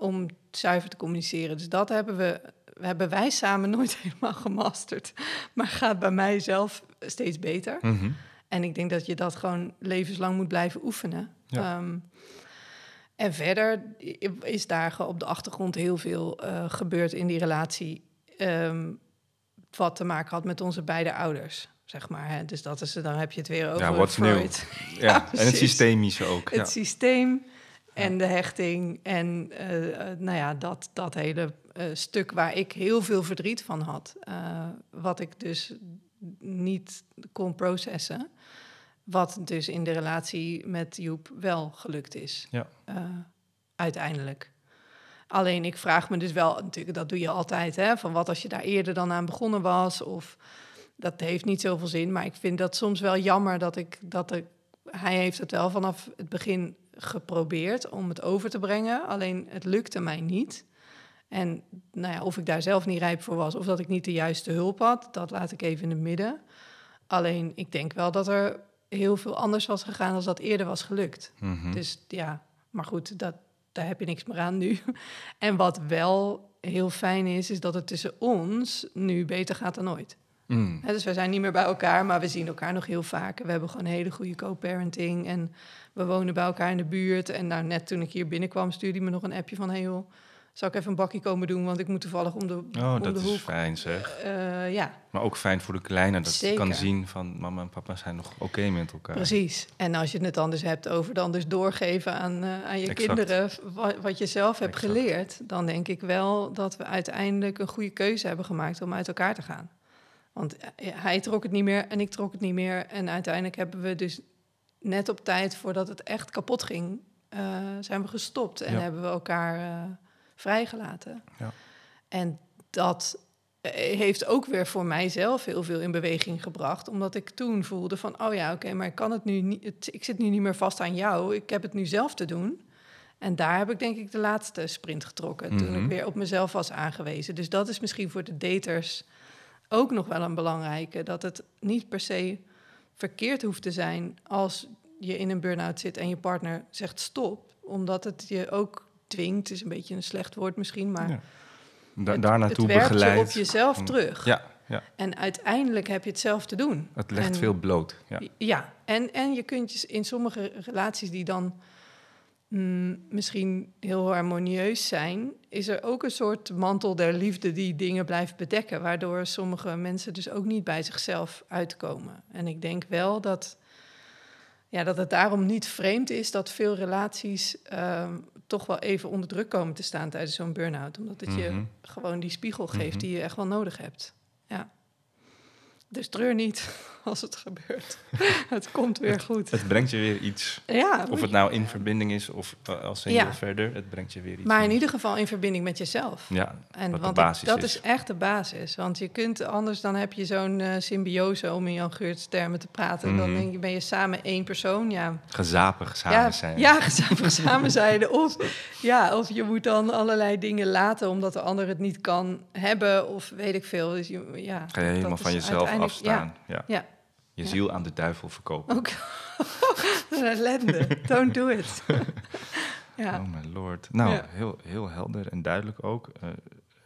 Om 0.00 0.26
zuiver 0.50 0.88
te 0.90 0.96
communiceren. 0.96 1.56
Dus 1.56 1.68
dat 1.68 1.88
hebben 1.88 2.16
we, 2.16 2.40
hebben 2.80 3.08
wij 3.08 3.30
samen 3.30 3.70
nooit 3.76 3.96
helemaal 3.96 4.32
gemasterd. 4.34 5.12
Maar 5.52 5.66
gaat 5.66 5.98
bij 5.98 6.10
mij 6.10 6.40
zelf 6.40 6.84
steeds 7.00 7.38
beter. 7.38 7.78
Mhm. 7.80 8.10
En 8.48 8.64
ik 8.64 8.74
denk 8.74 8.90
dat 8.90 9.06
je 9.06 9.14
dat 9.14 9.36
gewoon 9.36 9.74
levenslang 9.78 10.36
moet 10.36 10.48
blijven 10.48 10.84
oefenen. 10.84 11.30
Ja. 11.46 11.76
Ehm, 11.76 11.96
en 13.16 13.34
verder 13.34 13.82
is 14.42 14.66
daar 14.66 14.94
op 15.06 15.18
de 15.18 15.24
achtergrond 15.24 15.74
heel 15.74 15.96
veel 15.96 16.38
eh, 16.38 16.64
gebeurd 16.70 17.12
in 17.12 17.26
die 17.26 17.38
relatie. 17.38 18.04
ehm, 18.36 18.90
wat 19.76 19.96
te 19.96 20.04
maken 20.04 20.30
had 20.30 20.44
met 20.44 20.60
onze 20.60 20.82
beide 20.82 21.14
ouders, 21.14 21.68
zeg 21.84 22.08
maar. 22.08 22.28
Hè. 22.28 22.44
Dus 22.44 22.62
dat 22.62 22.80
is, 22.80 22.92
dan 22.92 23.14
heb 23.14 23.32
je 23.32 23.38
het 23.40 23.48
weer 23.48 23.72
over 23.72 23.92
what's 23.94 24.14
Freud. 24.14 24.66
new? 24.92 25.00
Ja, 25.02 25.28
en 25.32 25.46
het 25.46 25.56
systemische 25.56 26.24
ook. 26.24 26.50
Het 26.50 26.58
Ja. 26.58 26.64
systeem 26.64 27.44
en 27.94 28.18
de 28.18 28.24
hechting 28.24 29.00
en 29.02 29.50
eh, 29.50 30.10
eh, 30.10 30.18
nou 30.18 30.36
ja, 30.36 30.54
dat, 30.54 30.90
dat 30.92 31.14
hele 31.14 31.54
eh, 31.72 31.84
stuk 31.92 32.32
waar 32.32 32.54
ik 32.54 32.72
heel 32.72 33.02
veel 33.02 33.22
verdriet 33.22 33.62
van 33.62 33.80
had. 33.80 34.14
wat 34.90 35.20
ik 35.20 35.40
dus 35.40 35.74
niet 36.38 37.04
kon 37.32 37.54
processen. 37.54 38.30
Wat 39.04 39.38
dus 39.40 39.68
in 39.68 39.84
de 39.84 39.90
relatie 39.90 40.66
met 40.66 40.96
Joep 40.96 41.32
wel 41.40 41.70
gelukt 41.70 42.14
is. 42.14 42.48
Ja. 42.50 42.66
uiteindelijk. 43.76 44.52
Alleen 45.26 45.64
ik 45.64 45.76
vraag 45.76 46.10
me 46.10 46.16
dus 46.16 46.32
wel, 46.32 46.54
natuurlijk, 46.54 46.96
dat 46.96 47.08
doe 47.08 47.18
je 47.18 47.28
altijd, 47.28 47.76
hè, 47.76 47.96
van 47.96 48.12
wat 48.12 48.28
als 48.28 48.42
je 48.42 48.48
daar 48.48 48.60
eerder 48.60 48.94
dan 48.94 49.12
aan 49.12 49.24
begonnen 49.24 49.62
was, 49.62 50.02
of 50.02 50.36
dat 50.96 51.20
heeft 51.20 51.44
niet 51.44 51.60
zoveel 51.60 51.86
zin. 51.86 52.12
Maar 52.12 52.24
ik 52.24 52.34
vind 52.34 52.58
dat 52.58 52.76
soms 52.76 53.00
wel 53.00 53.16
jammer 53.16 53.58
dat 53.58 53.76
ik 53.76 53.98
dat 54.00 54.32
ik, 54.32 54.44
hij 54.90 55.16
heeft 55.16 55.38
het 55.38 55.50
wel 55.50 55.70
vanaf 55.70 56.10
het 56.16 56.28
begin 56.28 56.76
geprobeerd 57.02 57.88
om 57.88 58.08
het 58.08 58.22
over 58.22 58.50
te 58.50 58.58
brengen, 58.58 59.06
alleen 59.06 59.46
het 59.48 59.64
lukte 59.64 60.00
mij 60.00 60.20
niet. 60.20 60.64
En 61.28 61.62
nou 61.92 62.14
ja, 62.14 62.22
of 62.22 62.38
ik 62.38 62.46
daar 62.46 62.62
zelf 62.62 62.86
niet 62.86 62.98
rijp 62.98 63.22
voor 63.22 63.36
was, 63.36 63.54
of 63.54 63.66
dat 63.66 63.78
ik 63.78 63.88
niet 63.88 64.04
de 64.04 64.12
juiste 64.12 64.52
hulp 64.52 64.78
had, 64.78 65.08
dat 65.12 65.30
laat 65.30 65.52
ik 65.52 65.62
even 65.62 65.84
in 65.84 65.90
het 65.90 65.98
midden. 65.98 66.40
Alleen 67.06 67.52
ik 67.54 67.72
denk 67.72 67.92
wel 67.92 68.10
dat 68.10 68.28
er 68.28 68.60
heel 68.88 69.16
veel 69.16 69.36
anders 69.36 69.66
was 69.66 69.82
gegaan 69.82 70.14
als 70.14 70.24
dat 70.24 70.38
eerder 70.38 70.66
was 70.66 70.82
gelukt. 70.82 71.32
Mhm. 71.38 71.72
Dus 71.72 72.04
ja, 72.08 72.42
maar 72.70 72.84
goed, 72.84 73.18
dat, 73.18 73.34
daar 73.72 73.86
heb 73.86 74.00
je 74.00 74.06
niks 74.06 74.24
meer 74.24 74.38
aan 74.38 74.58
nu. 74.58 74.78
En 75.38 75.56
wat 75.56 75.80
wel 75.88 76.50
heel 76.60 76.90
fijn 76.90 77.26
is, 77.26 77.50
is 77.50 77.60
dat 77.60 77.74
het 77.74 77.86
tussen 77.86 78.20
ons 78.20 78.86
nu 78.94 79.24
beter 79.24 79.54
gaat 79.54 79.74
dan 79.74 79.90
ooit. 79.90 80.16
Mm. 80.56 80.80
Dus 80.86 81.04
we 81.04 81.12
zijn 81.12 81.30
niet 81.30 81.40
meer 81.40 81.52
bij 81.52 81.62
elkaar, 81.64 82.06
maar 82.06 82.20
we 82.20 82.28
zien 82.28 82.46
elkaar 82.46 82.72
nog 82.72 82.86
heel 82.86 83.02
vaak. 83.02 83.40
We 83.44 83.50
hebben 83.50 83.70
gewoon 83.70 83.86
een 83.86 83.92
hele 83.92 84.10
goede 84.10 84.34
co-parenting 84.34 85.26
en 85.26 85.52
we 85.92 86.04
wonen 86.04 86.34
bij 86.34 86.44
elkaar 86.44 86.70
in 86.70 86.76
de 86.76 86.84
buurt. 86.84 87.28
En 87.28 87.46
nou, 87.46 87.64
net 87.64 87.86
toen 87.86 88.02
ik 88.02 88.12
hier 88.12 88.28
binnenkwam, 88.28 88.70
stuurde 88.70 88.96
hij 88.96 89.04
me 89.06 89.10
nog 89.12 89.22
een 89.22 89.32
appje 89.32 89.56
van... 89.56 89.70
hey 89.70 89.80
joh, 89.80 90.10
zou 90.52 90.70
ik 90.70 90.76
even 90.78 90.90
een 90.90 90.96
bakje 90.96 91.20
komen 91.20 91.46
doen, 91.46 91.64
want 91.64 91.78
ik 91.78 91.88
moet 91.88 92.00
toevallig 92.00 92.34
om 92.34 92.46
de, 92.46 92.54
Oh, 92.54 92.94
om 92.94 93.02
dat 93.02 93.14
de 93.22 93.32
is 93.32 93.40
fijn 93.40 93.76
zeg. 93.76 94.16
Eh, 94.16 94.72
ja, 94.72 94.94
Maar 95.10 95.22
ook 95.22 95.36
fijn 95.36 95.60
voor 95.60 95.74
de 95.74 95.80
kleine 95.80 96.20
dat 96.20 96.32
ze 96.32 96.52
kan 96.52 96.74
zien 96.74 97.06
van 97.06 97.40
mama 97.40 97.60
en 97.62 97.68
papa 97.68 97.96
zijn 97.96 98.16
nog 98.16 98.32
oké 98.38 98.68
met 98.70 98.92
elkaar. 98.92 99.16
Precies. 99.16 99.66
En 99.76 99.94
als 99.94 100.12
je 100.12 100.18
het 100.24 100.36
anders 100.36 100.62
hebt 100.62 100.88
over 100.88 101.14
dan 101.14 101.32
dus 101.32 101.46
doorgeven 101.46 102.12
aan, 102.12 102.42
eh, 102.42 102.64
aan 102.64 102.80
je 102.80 102.88
Exact. 102.88 103.06
kinderen 103.06 103.50
wat, 103.72 103.96
wat 104.00 104.18
je 104.18 104.26
zelf 104.26 104.58
hebt 104.58 104.74
Exact. 104.74 104.92
geleerd, 104.92 105.40
dan 105.42 105.66
denk 105.66 105.88
ik 105.88 106.00
wel 106.00 106.52
dat 106.52 106.76
we 106.76 106.84
uiteindelijk 106.84 107.58
een 107.58 107.68
goede 107.68 107.90
keuze 107.90 108.26
hebben 108.26 108.44
gemaakt 108.44 108.82
om 108.82 108.94
uit 108.94 109.08
elkaar 109.08 109.34
te 109.34 109.42
gaan. 109.42 109.70
Want 110.32 110.56
eh, 110.56 110.88
hij 110.94 111.20
trok 111.20 111.42
het 111.42 111.52
niet 111.52 111.64
meer 111.64 111.86
en 111.88 112.00
ik 112.00 112.10
trok 112.10 112.32
het 112.32 112.40
niet 112.40 112.54
meer. 112.54 112.86
En 112.86 113.10
uiteindelijk 113.10 113.56
hebben 113.56 113.80
we 113.82 113.94
dus 113.94 114.20
net 114.78 115.08
op 115.08 115.24
tijd 115.24 115.56
voordat 115.56 115.88
het 115.88 116.02
echt 116.02 116.30
kapot 116.30 116.62
ging, 116.62 117.00
eh, 117.28 117.58
zijn 117.80 118.02
we 118.02 118.08
gestopt 118.08 118.60
en 118.60 118.72
Ja. 118.72 118.80
hebben 118.80 119.00
we 119.02 119.06
elkaar 119.08 119.58
eh, 119.58 119.90
vrijgelaten. 120.34 121.22
Ja. 121.38 121.52
En 122.08 122.38
dat 122.70 123.18
heeft 123.62 124.24
ook 124.26 124.46
weer 124.46 124.66
voor 124.66 124.84
mijzelf 124.84 125.44
heel 125.44 125.62
veel 125.62 125.80
in 125.80 125.90
beweging 125.90 126.42
gebracht. 126.42 126.88
Omdat 126.88 127.14
ik 127.14 127.30
toen 127.30 127.64
voelde 127.64 127.96
van, 127.96 128.22
oh 128.22 128.34
ja, 128.34 128.52
oké, 128.52 128.72
maar 128.72 128.86
ik 128.86 128.94
kan 128.94 129.10
het 129.10 129.24
nu 129.24 129.40
niet. 129.40 129.64
Het, 129.64 129.88
ik 129.92 130.04
zit 130.04 130.18
nu 130.18 130.28
niet 130.28 130.40
meer 130.40 130.54
vast 130.54 130.80
aan 130.80 130.94
jou. 130.94 131.34
Ik 131.34 131.50
heb 131.50 131.62
het 131.62 131.72
nu 131.72 131.86
zelf 131.86 132.14
te 132.14 132.24
doen. 132.24 132.60
En 133.18 133.36
daar 133.36 133.58
heb 133.58 133.70
ik 133.70 133.78
denk 133.78 133.96
ik 133.96 134.12
de 134.12 134.18
laatste 134.18 134.66
sprint 134.66 135.04
getrokken. 135.04 135.56
Toen 135.56 135.70
Mhm. 135.70 135.82
ik 135.82 135.88
weer 135.88 136.06
op 136.06 136.14
mezelf 136.14 136.52
was 136.52 136.70
aangewezen. 136.72 137.34
Dus 137.34 137.48
dat 137.48 137.68
is 137.68 137.80
misschien 137.80 138.10
voor 138.10 138.24
de 138.24 138.36
daters 138.36 139.04
ook 139.72 139.90
nog 139.90 140.06
wel 140.06 140.22
een 140.22 140.34
belangrijke. 140.34 141.02
Dat 141.02 141.22
het 141.22 141.42
niet 141.60 141.88
per 141.88 142.00
se 142.00 142.38
verkeerd 142.94 143.42
hoeft 143.42 143.62
te 143.62 143.70
zijn 143.70 144.18
als 144.22 144.66
je 144.98 145.18
in 145.18 145.30
een 145.30 145.40
burn-out 145.40 145.80
zit 145.80 145.96
en 145.96 146.08
je 146.08 146.16
partner 146.16 146.64
zegt 146.70 147.00
stop. 147.00 147.48
Omdat 147.60 148.04
het 148.04 148.24
je 148.28 148.50
ook 148.50 148.86
dwingt, 149.06 149.50
is 149.50 149.62
een 149.62 149.68
beetje 149.68 149.94
een 149.94 150.02
slecht 150.02 150.34
woord 150.34 150.56
misschien, 150.56 150.92
maar 150.92 151.08
Ja. 151.10 151.20
Da 151.94 152.12
het, 152.12 152.22
daar 152.22 152.38
naartoe 152.38 152.70
het 152.72 152.78
begeleid. 152.78 153.14
je 153.18 153.24
op 153.24 153.30
jezelf 153.30 153.82
terug. 153.82 154.24
Ja, 154.24 154.42
ja, 154.68 154.82
En 154.96 155.16
uiteindelijk 155.16 155.88
heb 155.88 156.04
je 156.04 156.10
het 156.10 156.18
zelf 156.18 156.46
te 156.46 156.56
doen. 156.56 156.88
het 156.94 157.10
legt 157.10 157.28
En- 157.28 157.34
veel 157.34 157.52
bloot. 157.54 157.96
Ja. 158.06 158.20
Ja, 158.36 158.72
en, 158.84 159.12
en 159.12 159.32
je 159.32 159.42
kunt 159.42 159.72
je 159.80 159.86
in 159.86 160.04
sommige 160.04 160.52
relaties 160.60 161.10
die 161.10 161.24
dan 161.24 161.54
mm, 162.50 163.06
misschien 163.10 163.72
heel 163.80 164.12
harmonieus 164.12 164.88
zijn, 164.88 165.32
is 165.48 165.68
er 165.68 165.82
ook 165.82 166.02
een 166.02 166.10
soort 166.10 166.52
mantel 166.52 166.94
der 166.94 167.12
liefde 167.12 167.52
die 167.52 167.76
dingen 167.76 168.04
blijft 168.04 168.36
bedekken, 168.36 168.82
waardoor 168.82 169.26
sommige 169.26 169.76
mensen 169.76 170.12
dus 170.12 170.30
ook 170.30 170.44
niet 170.44 170.64
bij 170.64 170.82
zichzelf 170.82 171.44
uitkomen. 171.48 172.22
En 172.32 172.46
ik 172.46 172.62
denk 172.62 172.84
wel 172.88 173.20
dat, 173.20 173.56
ja, 174.68 174.84
dat 174.84 174.96
het 174.96 175.10
daarom 175.10 175.46
niet 175.46 175.66
vreemd 175.66 176.10
is 176.10 176.30
dat 176.30 176.50
veel 176.50 176.74
relaties 176.74 177.62
ehm, 177.62 178.18
toch 178.46 178.66
wel 178.66 178.78
even 178.78 179.08
onder 179.10 179.28
druk 179.28 179.48
komen 179.48 179.74
te 179.74 179.82
staan 179.82 180.10
tijdens 180.10 180.34
zo'n 180.34 180.52
burn-out, 180.52 180.98
omdat 180.98 181.20
het 181.20 181.34
je 181.34 181.50
Mhm. 181.50 181.62
gewoon 181.82 182.20
die 182.20 182.30
spiegel 182.30 182.66
geeft 182.66 182.94
Mhm. 182.94 182.98
die 182.98 183.10
je 183.10 183.22
echt 183.22 183.36
wel 183.36 183.46
nodig 183.46 183.76
hebt. 183.78 184.14
Ja. 184.46 184.70
Dus 185.88 186.08
treur 186.08 186.34
niet 186.34 186.68
als 187.04 187.20
het 187.20 187.36
gebeurt. 187.36 187.98
het 188.48 188.70
komt 188.70 188.98
weer 188.98 189.20
goed. 189.20 189.50
Het 189.50 189.68
brengt 189.68 189.90
je 189.90 189.96
weer 189.96 190.16
iets. 190.18 190.60
Ja, 190.66 191.06
Of 191.10 191.20
het 191.20 191.30
nou 191.30 191.52
in 191.52 191.66
verbinding 191.66 192.12
is 192.12 192.28
of 192.30 192.56
uh, 192.70 192.80
als 192.84 193.00
single 193.00 193.22
Ja. 193.24 193.32
verder, 193.34 193.74
het 193.74 193.90
brengt 193.90 194.12
je 194.12 194.20
weer 194.20 194.32
iets. 194.38 194.42
maar 194.44 194.64
in 194.64 194.70
ieder 194.70 194.88
geval 194.88 195.16
in 195.16 195.26
verbinding 195.26 195.64
met 195.64 195.78
jezelf. 195.78 196.26
Ja, 196.28 196.54
En 196.70 196.90
wat 196.90 197.00
de 197.00 197.04
want 197.04 197.14
basis 197.16 197.48
dat 197.48 197.62
is. 197.62 197.74
is 197.76 197.80
echt 197.80 198.06
de 198.06 198.14
basis. 198.14 198.76
Want 198.76 198.98
je 198.98 199.08
kunt 199.08 199.42
anders, 199.42 199.80
dan 199.80 199.94
heb 199.94 200.12
je 200.12 200.24
zo'n 200.24 200.60
eh, 200.60 200.68
symbiose, 200.78 201.52
om 201.52 201.66
in 201.66 201.72
Jan 201.72 201.92
Geurts 201.92 202.26
termen 202.26 202.58
te 202.58 202.66
praten. 202.66 203.16
Dan 203.16 203.30
Mhm. 203.30 203.38
denk 203.40 203.52
je, 203.52 203.58
ben 203.58 203.70
je 203.70 203.80
samen 203.80 204.22
één 204.24 204.44
persoon. 204.44 204.90
Ja, 204.90 205.16
gezapig 205.26 205.96
samen 205.96 206.18
ja, 206.18 206.30
zijn. 206.30 206.58
ja 206.58 206.80
gezamenlijk 206.80 207.32
samen 207.32 207.70
zijn. 207.70 208.08
Of, 208.10 208.36
ja, 208.82 209.16
of 209.16 209.28
je 209.32 209.42
moet 209.42 209.62
dan 209.64 209.90
allerlei 209.90 210.38
dingen 210.38 210.66
laten 210.66 211.08
omdat 211.08 211.32
de 211.32 211.40
ander 211.40 211.68
het 211.68 211.78
niet 211.78 212.00
kan 212.00 212.40
hebben. 212.52 213.08
Of 213.08 213.32
weet 213.36 213.54
ik 213.54 213.64
veel. 213.64 213.90
Dus 213.90 214.08
je, 214.08 214.30
ja, 214.34 214.58
Ga 214.72 214.80
je 214.80 214.86
dat 214.86 214.96
helemaal 214.96 215.16
van 215.16 215.32
jezelf 215.32 215.78
afstaan. 215.78 216.34
Ja. 216.46 216.64
Ja, 216.66 216.84
Je 217.40 217.46
Ja. 217.46 217.52
ziel 217.52 217.70
aan 217.72 217.82
de 217.82 217.92
duivel 217.92 218.28
verkopen. 218.28 218.76
ook. 218.76 218.88
Een 220.10 220.24
ellende. 220.24 220.98
Don't 221.06 221.34
do 221.34 221.48
it. 221.48 221.82
ja. 222.96 223.20
Oh 223.20 223.26
my 223.28 223.50
lord. 223.52 223.88
Nou, 223.92 224.10
Ja. 224.12 224.24
heel, 224.28 224.58
heel 224.64 224.88
helder 224.90 225.28
en 225.28 225.42
duidelijk 225.42 225.84
ook. 225.84 226.08
Eh 226.20 226.28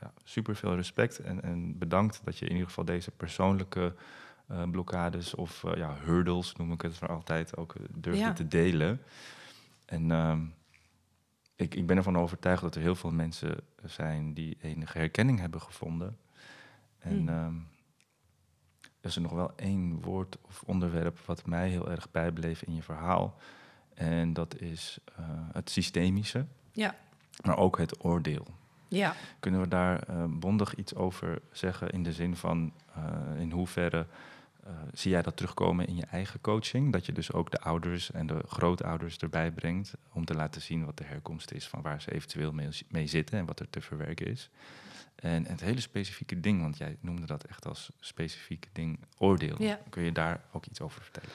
ja, 0.00 0.12
super 0.24 0.56
veel 0.56 0.74
respect 0.74 1.18
en, 1.18 1.42
en 1.42 1.78
bedankt 1.78 2.20
dat 2.24 2.38
je 2.38 2.44
in 2.44 2.50
ieder 2.52 2.66
geval 2.68 2.84
deze 2.84 3.10
persoonlijke 3.10 3.94
eh, 4.48 4.62
blokkades 4.70 5.34
of 5.34 5.64
eh, 5.64 5.76
ja, 5.76 5.94
hurdles, 6.04 6.56
noem 6.56 6.72
ik 6.72 6.82
het 6.82 6.96
voor 6.96 7.08
altijd, 7.08 7.56
ook 7.56 7.74
eh, 7.74 7.82
durfde 7.94 8.32
te 8.32 8.48
delen. 8.48 9.02
En 9.86 10.10
ehm, 10.10 10.40
ik, 11.56 11.74
ik 11.74 11.86
ben 11.86 11.96
ervan 11.96 12.18
overtuigd 12.18 12.62
dat 12.62 12.74
er 12.74 12.80
heel 12.80 12.94
veel 12.94 13.10
mensen 13.10 13.56
zijn 13.84 14.34
die 14.34 14.56
enige 14.60 14.98
herkenning 14.98 15.38
hebben 15.40 15.60
gevonden. 15.62 16.18
En 16.98 17.16
Hmm. 17.16 17.28
ehm, 17.28 17.54
is 19.04 19.16
er 19.16 19.22
nog 19.22 19.32
wel 19.32 19.52
één 19.56 20.00
woord 20.00 20.36
of 20.48 20.62
onderwerp 20.66 21.18
wat 21.24 21.46
mij 21.46 21.68
heel 21.68 21.90
erg 21.90 22.10
bijbleef 22.10 22.62
in 22.62 22.74
je 22.74 22.82
verhaal. 22.82 23.36
En 23.94 24.32
dat 24.32 24.60
is 24.60 24.98
eh, 25.16 25.24
het 25.52 25.70
systemische, 25.70 26.46
Ja. 26.72 26.94
maar 27.44 27.56
ook 27.58 27.78
het 27.78 28.04
oordeel. 28.04 28.46
ja. 28.88 29.14
Kunnen 29.40 29.60
we 29.60 29.68
daar 29.68 30.02
eh, 30.02 30.24
bondig 30.28 30.74
iets 30.74 30.94
over 30.94 31.40
zeggen 31.52 31.90
in 31.90 32.02
de 32.02 32.12
zin 32.12 32.36
van 32.36 32.72
eh, 32.94 33.40
in 33.40 33.50
hoeverre 33.50 34.06
zie 34.92 35.10
jij 35.10 35.22
dat 35.22 35.36
terugkomen 35.36 35.86
in 35.86 35.96
je 35.96 36.06
eigen 36.10 36.40
coaching? 36.40 36.92
Dat 36.92 37.06
je 37.06 37.12
dus 37.12 37.32
ook 37.32 37.50
de 37.50 37.60
ouders 37.60 38.10
en 38.10 38.26
de 38.26 38.42
grootouders 38.48 39.16
erbij 39.18 39.50
brengt 39.50 39.94
om 40.12 40.24
te 40.24 40.34
laten 40.34 40.60
zien 40.62 40.84
wat 40.84 40.96
de 40.96 41.04
herkomst 41.04 41.50
is 41.50 41.68
van 41.68 41.82
waar 41.82 42.00
ze 42.00 42.12
eventueel 42.14 42.52
mee, 42.52 42.68
mee 42.88 43.06
zitten 43.06 43.38
en 43.38 43.44
wat 43.44 43.60
er 43.60 43.70
te 43.70 43.80
verwerken 43.80 44.26
is. 44.26 44.50
En 45.14 45.46
het 45.46 45.60
hele 45.60 45.80
specifieke 45.80 46.40
ding, 46.40 46.60
want 46.60 46.78
jij 46.78 46.96
noemde 47.00 47.26
dat 47.26 47.44
echt 47.44 47.66
als 47.66 47.90
specifiek 48.00 48.68
ding, 48.72 48.98
oordeel. 49.18 49.62
Ja. 49.62 49.80
Kun 49.88 50.02
je 50.02 50.12
daar 50.12 50.44
ook 50.52 50.66
iets 50.66 50.80
over 50.80 51.02
vertellen? 51.02 51.30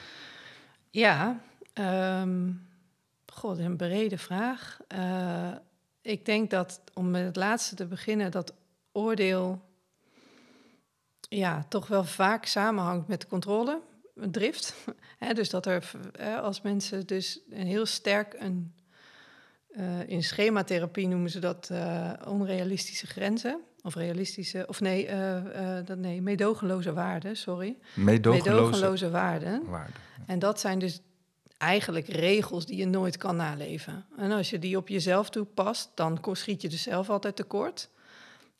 Ja, 0.90 1.40
ehm 1.72 2.48
god, 3.40 3.58
een 3.58 3.76
brede 3.76 4.18
vraag. 4.18 4.78
Eh, 4.88 5.52
ik 6.02 6.24
denk 6.24 6.50
dat, 6.50 6.80
om 6.94 7.10
met 7.10 7.24
het 7.24 7.36
laatste 7.36 7.74
te 7.74 7.86
beginnen, 7.86 8.30
dat 8.30 8.54
oordeel 8.92 9.60
ja, 11.28 11.64
toch 11.68 11.86
wel 11.86 12.04
vaak 12.04 12.44
samenhangt 12.44 13.08
met 13.08 13.26
controle, 13.26 13.80
drift. 14.14 14.74
Dus 15.34 15.50
dat 15.50 15.66
er, 15.66 15.90
eh, 16.12 16.40
als 16.40 16.60
mensen 16.60 17.06
dus 17.06 17.40
een 17.50 17.66
heel 17.66 17.86
sterk 17.86 18.34
een, 18.38 18.74
eh, 19.70 20.08
in 20.08 20.22
schematherapie 20.22 21.08
noemen 21.08 21.30
ze 21.30 21.38
dat 21.38 21.70
onrealistische 22.26 23.06
grenzen. 23.06 23.60
Of 23.82 23.94
realistische, 23.94 24.64
of 24.68 24.80
nee, 24.80 25.06
eh, 25.06 25.78
eh, 25.78 25.86
dat, 25.86 25.98
nee 25.98 26.22
meedogenloze 26.22 26.92
waarden, 26.92 27.36
sorry. 27.36 27.76
Meedogenloze 27.94 28.50
Meedogenloze 28.50 29.10
waarden. 29.10 29.70
waarde. 29.70 29.92
En 30.26 30.38
dat 30.38 30.60
zijn 30.60 30.78
dus 30.78 31.00
eigenlijk 31.58 32.08
regels 32.08 32.66
die 32.66 32.76
je 32.76 32.86
nooit 32.86 33.16
kan 33.16 33.36
naleven. 33.36 34.06
En 34.16 34.30
als 34.30 34.50
je 34.50 34.58
die 34.58 34.76
op 34.76 34.88
jezelf 34.88 35.30
toepast, 35.30 35.90
dan 35.94 36.20
schiet 36.32 36.62
je 36.62 36.68
dus 36.68 36.82
zelf 36.82 37.10
altijd 37.10 37.36
tekort. 37.36 37.90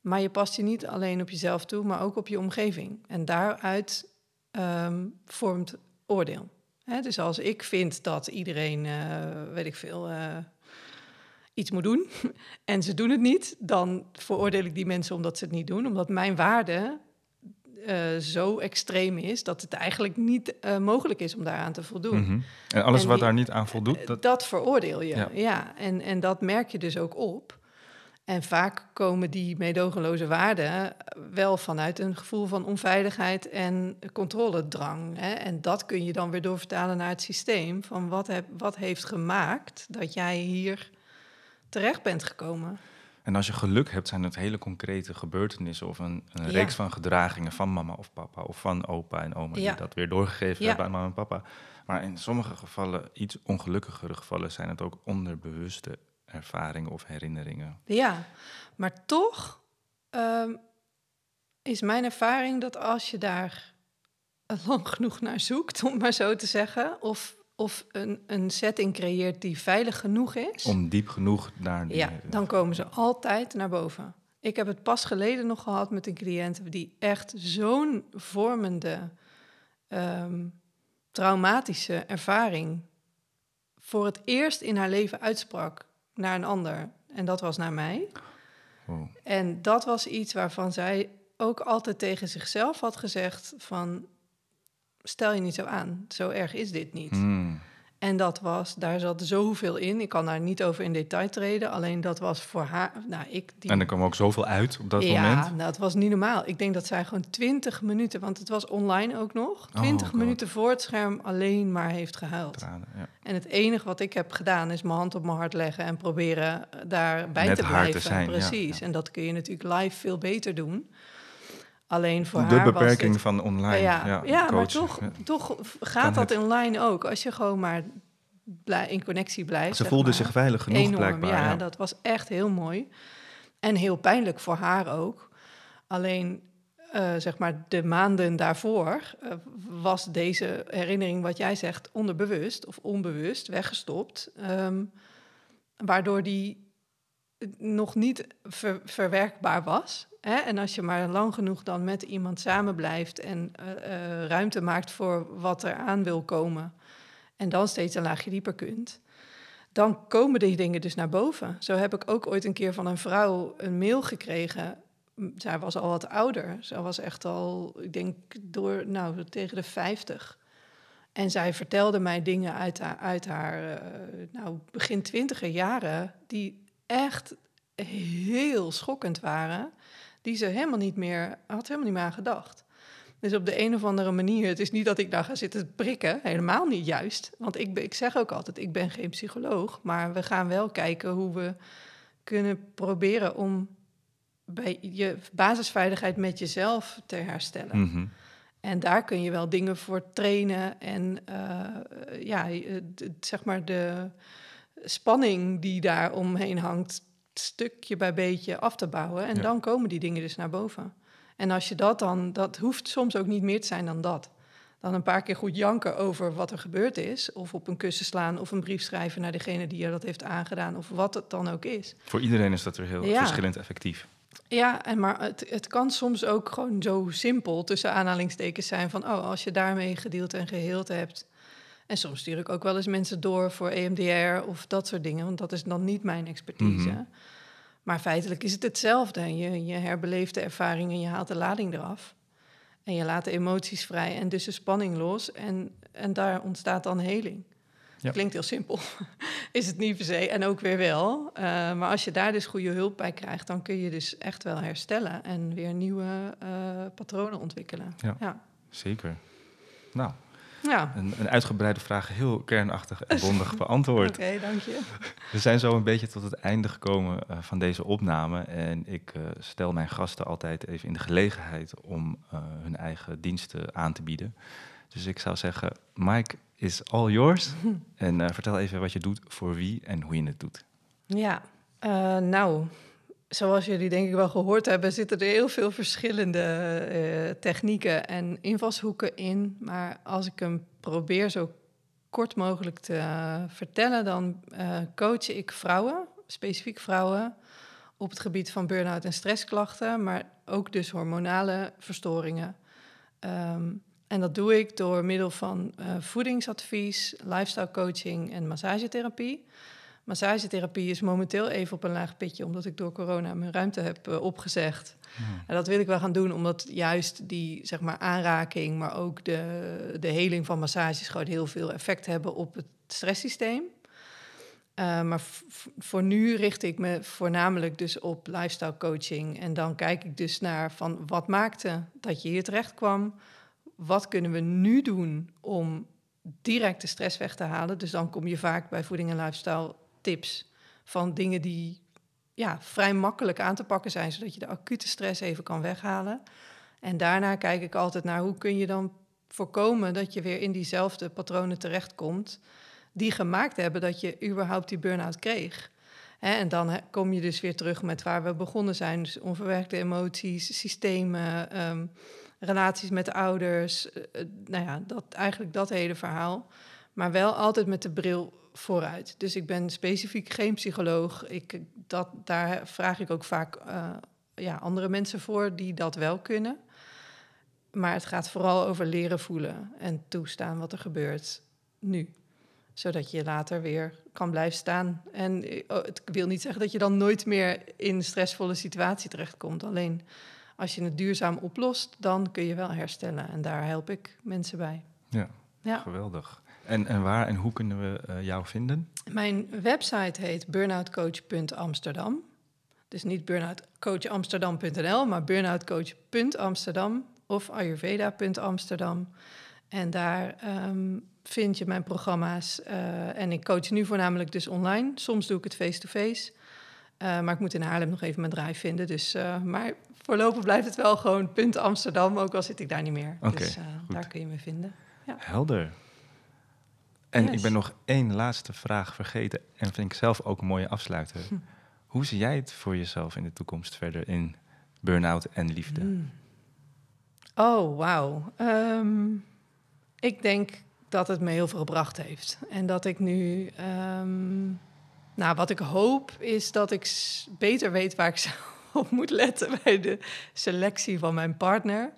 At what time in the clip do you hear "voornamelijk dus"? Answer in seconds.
327.03-327.99, 413.85-414.49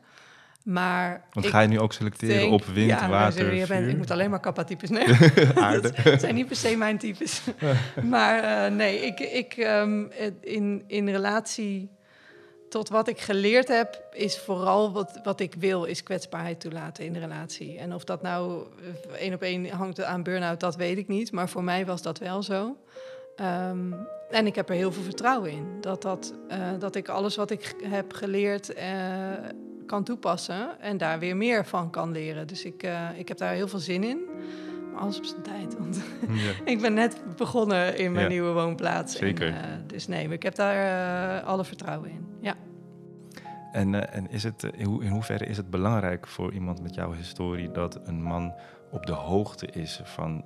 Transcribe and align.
Maar 0.65 1.25
Want 1.33 1.47
ga 1.47 1.61
je 1.61 1.69
nu 1.69 1.81
ook 1.81 1.93
selecteren 1.93 2.37
denk, 2.37 2.53
op 2.53 2.65
wind, 2.65 2.89
ja, 2.89 3.09
water, 3.09 3.49
bent, 3.49 3.67
vuur? 3.67 3.89
Ik 3.89 3.97
moet 3.97 4.11
alleen 4.11 4.31
maar 4.31 4.41
kappa-types 4.41 4.91
nemen. 4.99 5.57
Aarde. 5.57 5.93
dat 6.05 6.21
zijn 6.21 6.35
niet 6.35 6.47
per 6.47 6.57
se 6.57 6.77
mijn 6.77 6.99
types. 6.99 7.43
maar 8.11 8.69
uh, 8.71 8.77
nee, 8.77 8.99
ik, 8.99 9.21
ik 9.21 9.57
um, 9.57 10.11
in, 10.41 10.85
in 10.87 11.09
relatie 11.09 11.91
tot 12.69 12.89
wat 12.89 13.09
ik 13.09 13.21
geleerd 13.21 13.69
heb, 13.69 14.05
is 14.13 14.39
vooral 14.39 14.93
wat, 14.93 15.21
wat 15.23 15.41
ik 15.41 15.55
wil, 15.59 15.85
is 15.85 16.03
kwetsbaarheid 16.03 16.61
toelaten 16.61 17.05
in 17.05 17.13
de 17.13 17.19
relatie. 17.19 17.79
En 17.79 17.95
of 17.95 18.05
dat 18.05 18.23
nou 18.23 18.67
één 19.19 19.35
op 19.35 19.43
één 19.43 19.69
hangt 19.69 20.03
aan 20.03 20.23
burn-out, 20.23 20.61
dat 20.61 20.77
weet 20.77 20.99
ik 20.99 21.09
niet. 21.09 21.33
Maar 21.33 21.49
voor 21.49 21.65
mij 21.65 21.87
was 21.87 22.03
dat 22.03 22.19
wel 22.19 22.43
zo. 22.43 22.77
Um, 23.41 24.07
en 24.31 24.47
ik 24.47 24.55
heb 24.55 24.69
er 24.69 24.75
heel 24.75 24.93
veel 24.93 25.03
vertrouwen 25.03 25.51
in. 25.51 25.67
Dat, 25.81 26.03
dat, 26.03 26.35
uh, 26.51 26.57
dat 26.79 26.95
ik 26.95 27.09
alles 27.09 27.37
wat 27.37 27.51
ik 27.51 27.75
heb 27.83 28.13
geleerd 28.13 28.77
uh, 28.77 28.83
kan 29.93 30.05
toepassen 30.05 30.80
en 30.80 30.97
daar 30.97 31.18
weer 31.18 31.36
meer 31.36 31.66
van 31.66 31.90
kan 31.90 32.12
leren. 32.12 32.47
Dus 32.47 32.64
ik, 32.64 32.82
uh, 32.82 33.18
ik 33.18 33.28
heb 33.28 33.38
daar 33.38 33.53
heel 33.53 33.68
veel 33.68 33.78
zin 33.78 34.05
in. 34.05 34.20
Maar 34.93 35.01
alles 35.01 35.18
op 35.18 35.24
zijn 35.24 35.43
tijd. 35.43 35.78
Want 35.78 36.03
ja. 36.28 36.53
ik 36.72 36.80
ben 36.80 36.95
net 36.95 37.22
begonnen 37.36 37.99
in 37.99 38.12
mijn 38.12 38.24
ja. 38.24 38.30
nieuwe 38.30 38.53
woonplaats. 38.53 39.16
Zeker. 39.16 39.55
En, 39.55 39.84
dus 39.86 40.07
nee, 40.07 40.28
ik 40.28 40.43
heb 40.43 40.55
daar 40.55 41.43
alle 41.43 41.64
vertrouwen 41.64 42.11
in. 42.11 42.26
Ja. 42.40 42.55
En, 43.72 44.12
en 44.12 44.30
is 44.30 44.43
het, 44.43 44.62
in, 44.76 44.86
ho 44.86 44.99
in 44.99 45.11
hoeverre 45.11 45.47
is 45.47 45.57
het 45.57 45.70
belangrijk 45.70 46.26
voor 46.26 46.53
iemand 46.53 46.82
met 46.82 46.95
jouw 46.95 47.12
historie 47.12 47.70
dat 47.70 48.01
een 48.05 48.22
man 48.22 48.55
op 48.90 49.07
de 49.07 49.12
hoogte 49.12 49.66
is 49.66 50.01
van 50.05 50.45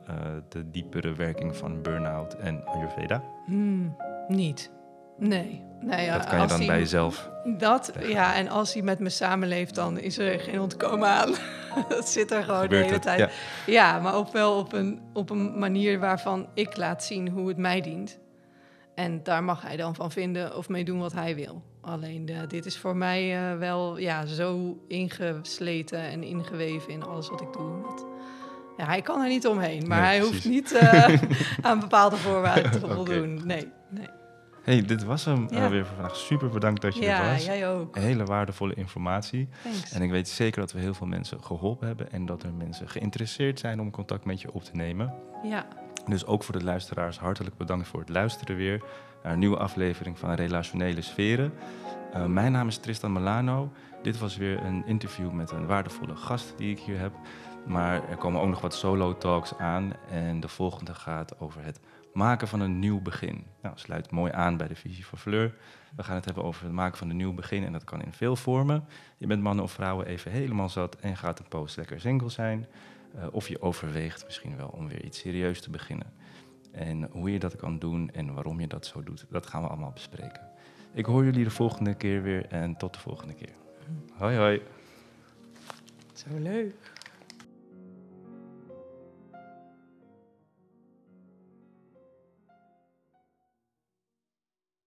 de 0.48 0.70
diepere 0.70 1.14
werking 1.14 1.56
van 1.56 1.82
burn-out 1.82 2.34
en 2.34 2.64
Ayurveda? 2.64 3.22
Hmm, 3.46 3.96
niet. 4.28 4.70
Nee. 5.18 5.64
nee 5.80 6.10
dat 6.10 6.24
kan 6.24 6.40
je 6.40 6.46
dan 6.46 6.58
hij, 6.58 6.66
bij 6.66 6.78
jezelf. 6.78 7.30
Dat, 7.58 7.92
ja, 8.00 8.34
en 8.34 8.48
als 8.48 8.72
hij 8.72 8.82
met 8.82 8.98
me 8.98 9.08
samenleeft, 9.08 9.74
dan 9.74 9.98
is 9.98 10.18
er 10.18 10.40
geen 10.40 10.60
ontkomen 10.60 11.08
aan. 11.08 11.34
dat 11.88 12.08
zit 12.08 12.30
er 12.30 12.44
gewoon 12.44 12.60
Gebeurt 12.60 12.70
de 12.70 12.76
hele 12.76 12.92
het, 12.92 13.02
tijd. 13.02 13.18
ja. 13.18 13.28
Ja. 13.66 14.00
maar 14.00 14.14
ook 14.14 14.32
wel 14.32 14.58
op 14.58 14.72
een, 14.72 15.00
op 15.12 15.30
een 15.30 15.58
manier 15.58 15.98
waarvan 15.98 16.48
ik 16.54 16.76
laat 16.76 17.04
zien 17.04 17.28
hoe 17.28 17.48
het 17.48 17.56
mij 17.56 17.80
dient. 17.80 18.18
En 18.94 19.22
daar 19.22 19.44
mag 19.44 19.62
hij 19.62 19.76
dan 19.76 19.94
van 19.94 20.10
vinden 20.10 20.56
of 20.56 20.68
mee 20.68 20.84
doen 20.84 20.98
wat 20.98 21.12
hij 21.12 21.34
wil. 21.34 21.62
Alleen 21.80 22.30
uh, 22.30 22.38
dit 22.48 22.66
is 22.66 22.78
voor 22.78 22.96
mij 22.96 23.50
uh, 23.52 23.58
wel 23.58 23.98
ja, 23.98 24.26
zo 24.26 24.78
ingesleten 24.88 25.98
en 25.98 26.22
ingeweven 26.22 26.92
in 26.92 27.02
alles 27.02 27.28
wat 27.28 27.40
ik 27.40 27.52
doe. 27.52 27.82
Dat, 27.82 28.06
ja, 28.76 28.84
hij 28.86 29.02
kan 29.02 29.20
er 29.22 29.28
niet 29.28 29.46
omheen, 29.46 29.86
maar 29.86 30.00
Nee, 30.00 30.06
hij 30.08 30.20
hoeft 30.20 30.44
niet 30.44 30.72
uh, 30.72 31.08
aan 31.68 31.80
bepaalde 31.80 32.16
voorwaarden 32.16 32.70
te 32.70 32.80
voldoen. 32.80 33.40
Nee, 33.44 33.68
nee. 33.88 34.08
Hey, 34.66 34.82
dit 34.82 35.04
was 35.04 35.24
hem 35.24 35.46
Ja. 35.50 35.68
weer 35.70 35.86
voor 35.86 35.94
vandaag. 35.94 36.16
Super 36.16 36.48
bedankt 36.48 36.80
dat 36.80 36.94
je 36.94 37.02
Ja, 37.02 37.22
er 37.24 37.32
was. 37.32 37.44
jij 37.44 37.68
ook. 37.70 37.96
Hele 37.98 38.24
waardevolle 38.24 38.74
informatie. 38.74 39.48
Thanks. 39.62 39.92
En 39.92 40.02
ik 40.02 40.10
weet 40.10 40.28
zeker 40.28 40.60
dat 40.60 40.72
we 40.72 40.80
heel 40.80 40.94
veel 40.94 41.06
mensen 41.06 41.42
geholpen 41.44 41.86
hebben 41.86 42.12
en 42.12 42.26
dat 42.26 42.42
er 42.42 42.52
mensen 42.52 42.88
geïnteresseerd 42.88 43.58
zijn 43.58 43.80
om 43.80 43.90
contact 43.90 44.24
met 44.24 44.40
je 44.40 44.52
op 44.52 44.64
te 44.64 44.70
nemen. 44.76 45.14
Ja, 45.42 45.66
Dus 46.06 46.26
ook 46.26 46.42
voor 46.44 46.58
de 46.58 46.64
luisteraars 46.64 47.18
hartelijk 47.18 47.56
bedankt 47.56 47.88
voor 47.88 48.00
het 48.00 48.08
luisteren 48.08 48.56
weer 48.56 48.82
naar 49.22 49.32
een 49.32 49.38
nieuwe 49.38 49.56
aflevering 49.58 50.18
van 50.18 50.32
Relationele 50.34 51.00
Sferen. 51.02 51.52
Uh, 52.16 52.24
mijn 52.24 52.52
naam 52.52 52.68
is 52.68 52.78
Tristan 52.78 53.12
Milano. 53.12 53.72
Dit 54.02 54.18
was 54.18 54.36
weer 54.36 54.64
een 54.64 54.86
interview 54.86 55.30
met 55.32 55.50
een 55.50 55.66
waardevolle 55.66 56.16
gast 56.16 56.54
die 56.56 56.70
ik 56.70 56.78
hier 56.78 56.98
heb. 56.98 57.12
Maar 57.66 58.08
er 58.08 58.16
komen 58.16 58.40
ook 58.40 58.48
nog 58.48 58.60
wat 58.60 58.74
solo 58.74 59.16
talks 59.18 59.58
aan 59.58 59.92
en 60.10 60.40
de 60.40 60.48
volgende 60.48 60.94
gaat 60.94 61.40
over 61.40 61.64
het 61.64 61.80
maken 62.16 62.48
van 62.48 62.60
een 62.60 62.78
nieuw 62.78 63.00
begin. 63.00 63.46
Nou, 63.62 63.78
sluit 63.78 64.10
mooi 64.10 64.32
aan 64.32 64.56
bij 64.56 64.68
de 64.68 64.74
visie 64.74 65.06
van 65.06 65.18
Fleur. 65.18 65.54
We 65.96 66.02
gaan 66.02 66.14
het 66.14 66.24
hebben 66.24 66.44
over 66.44 66.64
het 66.64 66.72
maken 66.72 66.98
van 66.98 67.10
een 67.10 67.16
nieuw 67.16 67.34
begin 67.34 67.64
en 67.64 67.72
dat 67.72 67.84
kan 67.84 68.02
in 68.02 68.12
veel 68.12 68.36
vormen. 68.36 68.84
Je 69.16 69.26
bent 69.26 69.42
mannen 69.42 69.64
of 69.64 69.72
vrouwen 69.72 70.06
even 70.06 70.30
helemaal 70.30 70.68
zat 70.68 70.96
en 70.96 71.16
gaat 71.16 71.38
een 71.38 71.48
post 71.48 71.76
lekker 71.76 72.00
single 72.00 72.28
zijn. 72.28 72.66
Uh, 73.16 73.26
of 73.30 73.48
je 73.48 73.62
overweegt 73.62 74.24
misschien 74.24 74.56
wel 74.56 74.68
om 74.68 74.88
weer 74.88 75.04
iets 75.04 75.18
serieus 75.18 75.60
te 75.60 75.70
beginnen. 75.70 76.12
En 76.72 77.08
hoe 77.10 77.32
je 77.32 77.38
dat 77.38 77.56
kan 77.56 77.78
doen 77.78 78.10
en 78.10 78.34
waarom 78.34 78.60
je 78.60 78.66
dat 78.66 78.86
zo 78.86 79.02
doet, 79.02 79.26
dat 79.30 79.46
gaan 79.46 79.62
we 79.62 79.68
allemaal 79.68 79.92
bespreken. 79.92 80.48
Ik 80.92 81.04
hoor 81.04 81.24
jullie 81.24 81.44
de 81.44 81.50
volgende 81.50 81.94
keer 81.94 82.22
weer 82.22 82.46
en 82.46 82.76
tot 82.76 82.94
de 82.94 83.00
volgende 83.00 83.34
keer. 83.34 83.54
Hoi 84.12 84.36
hoi. 84.36 84.62
zo 86.12 86.38
leuk. 86.38 86.95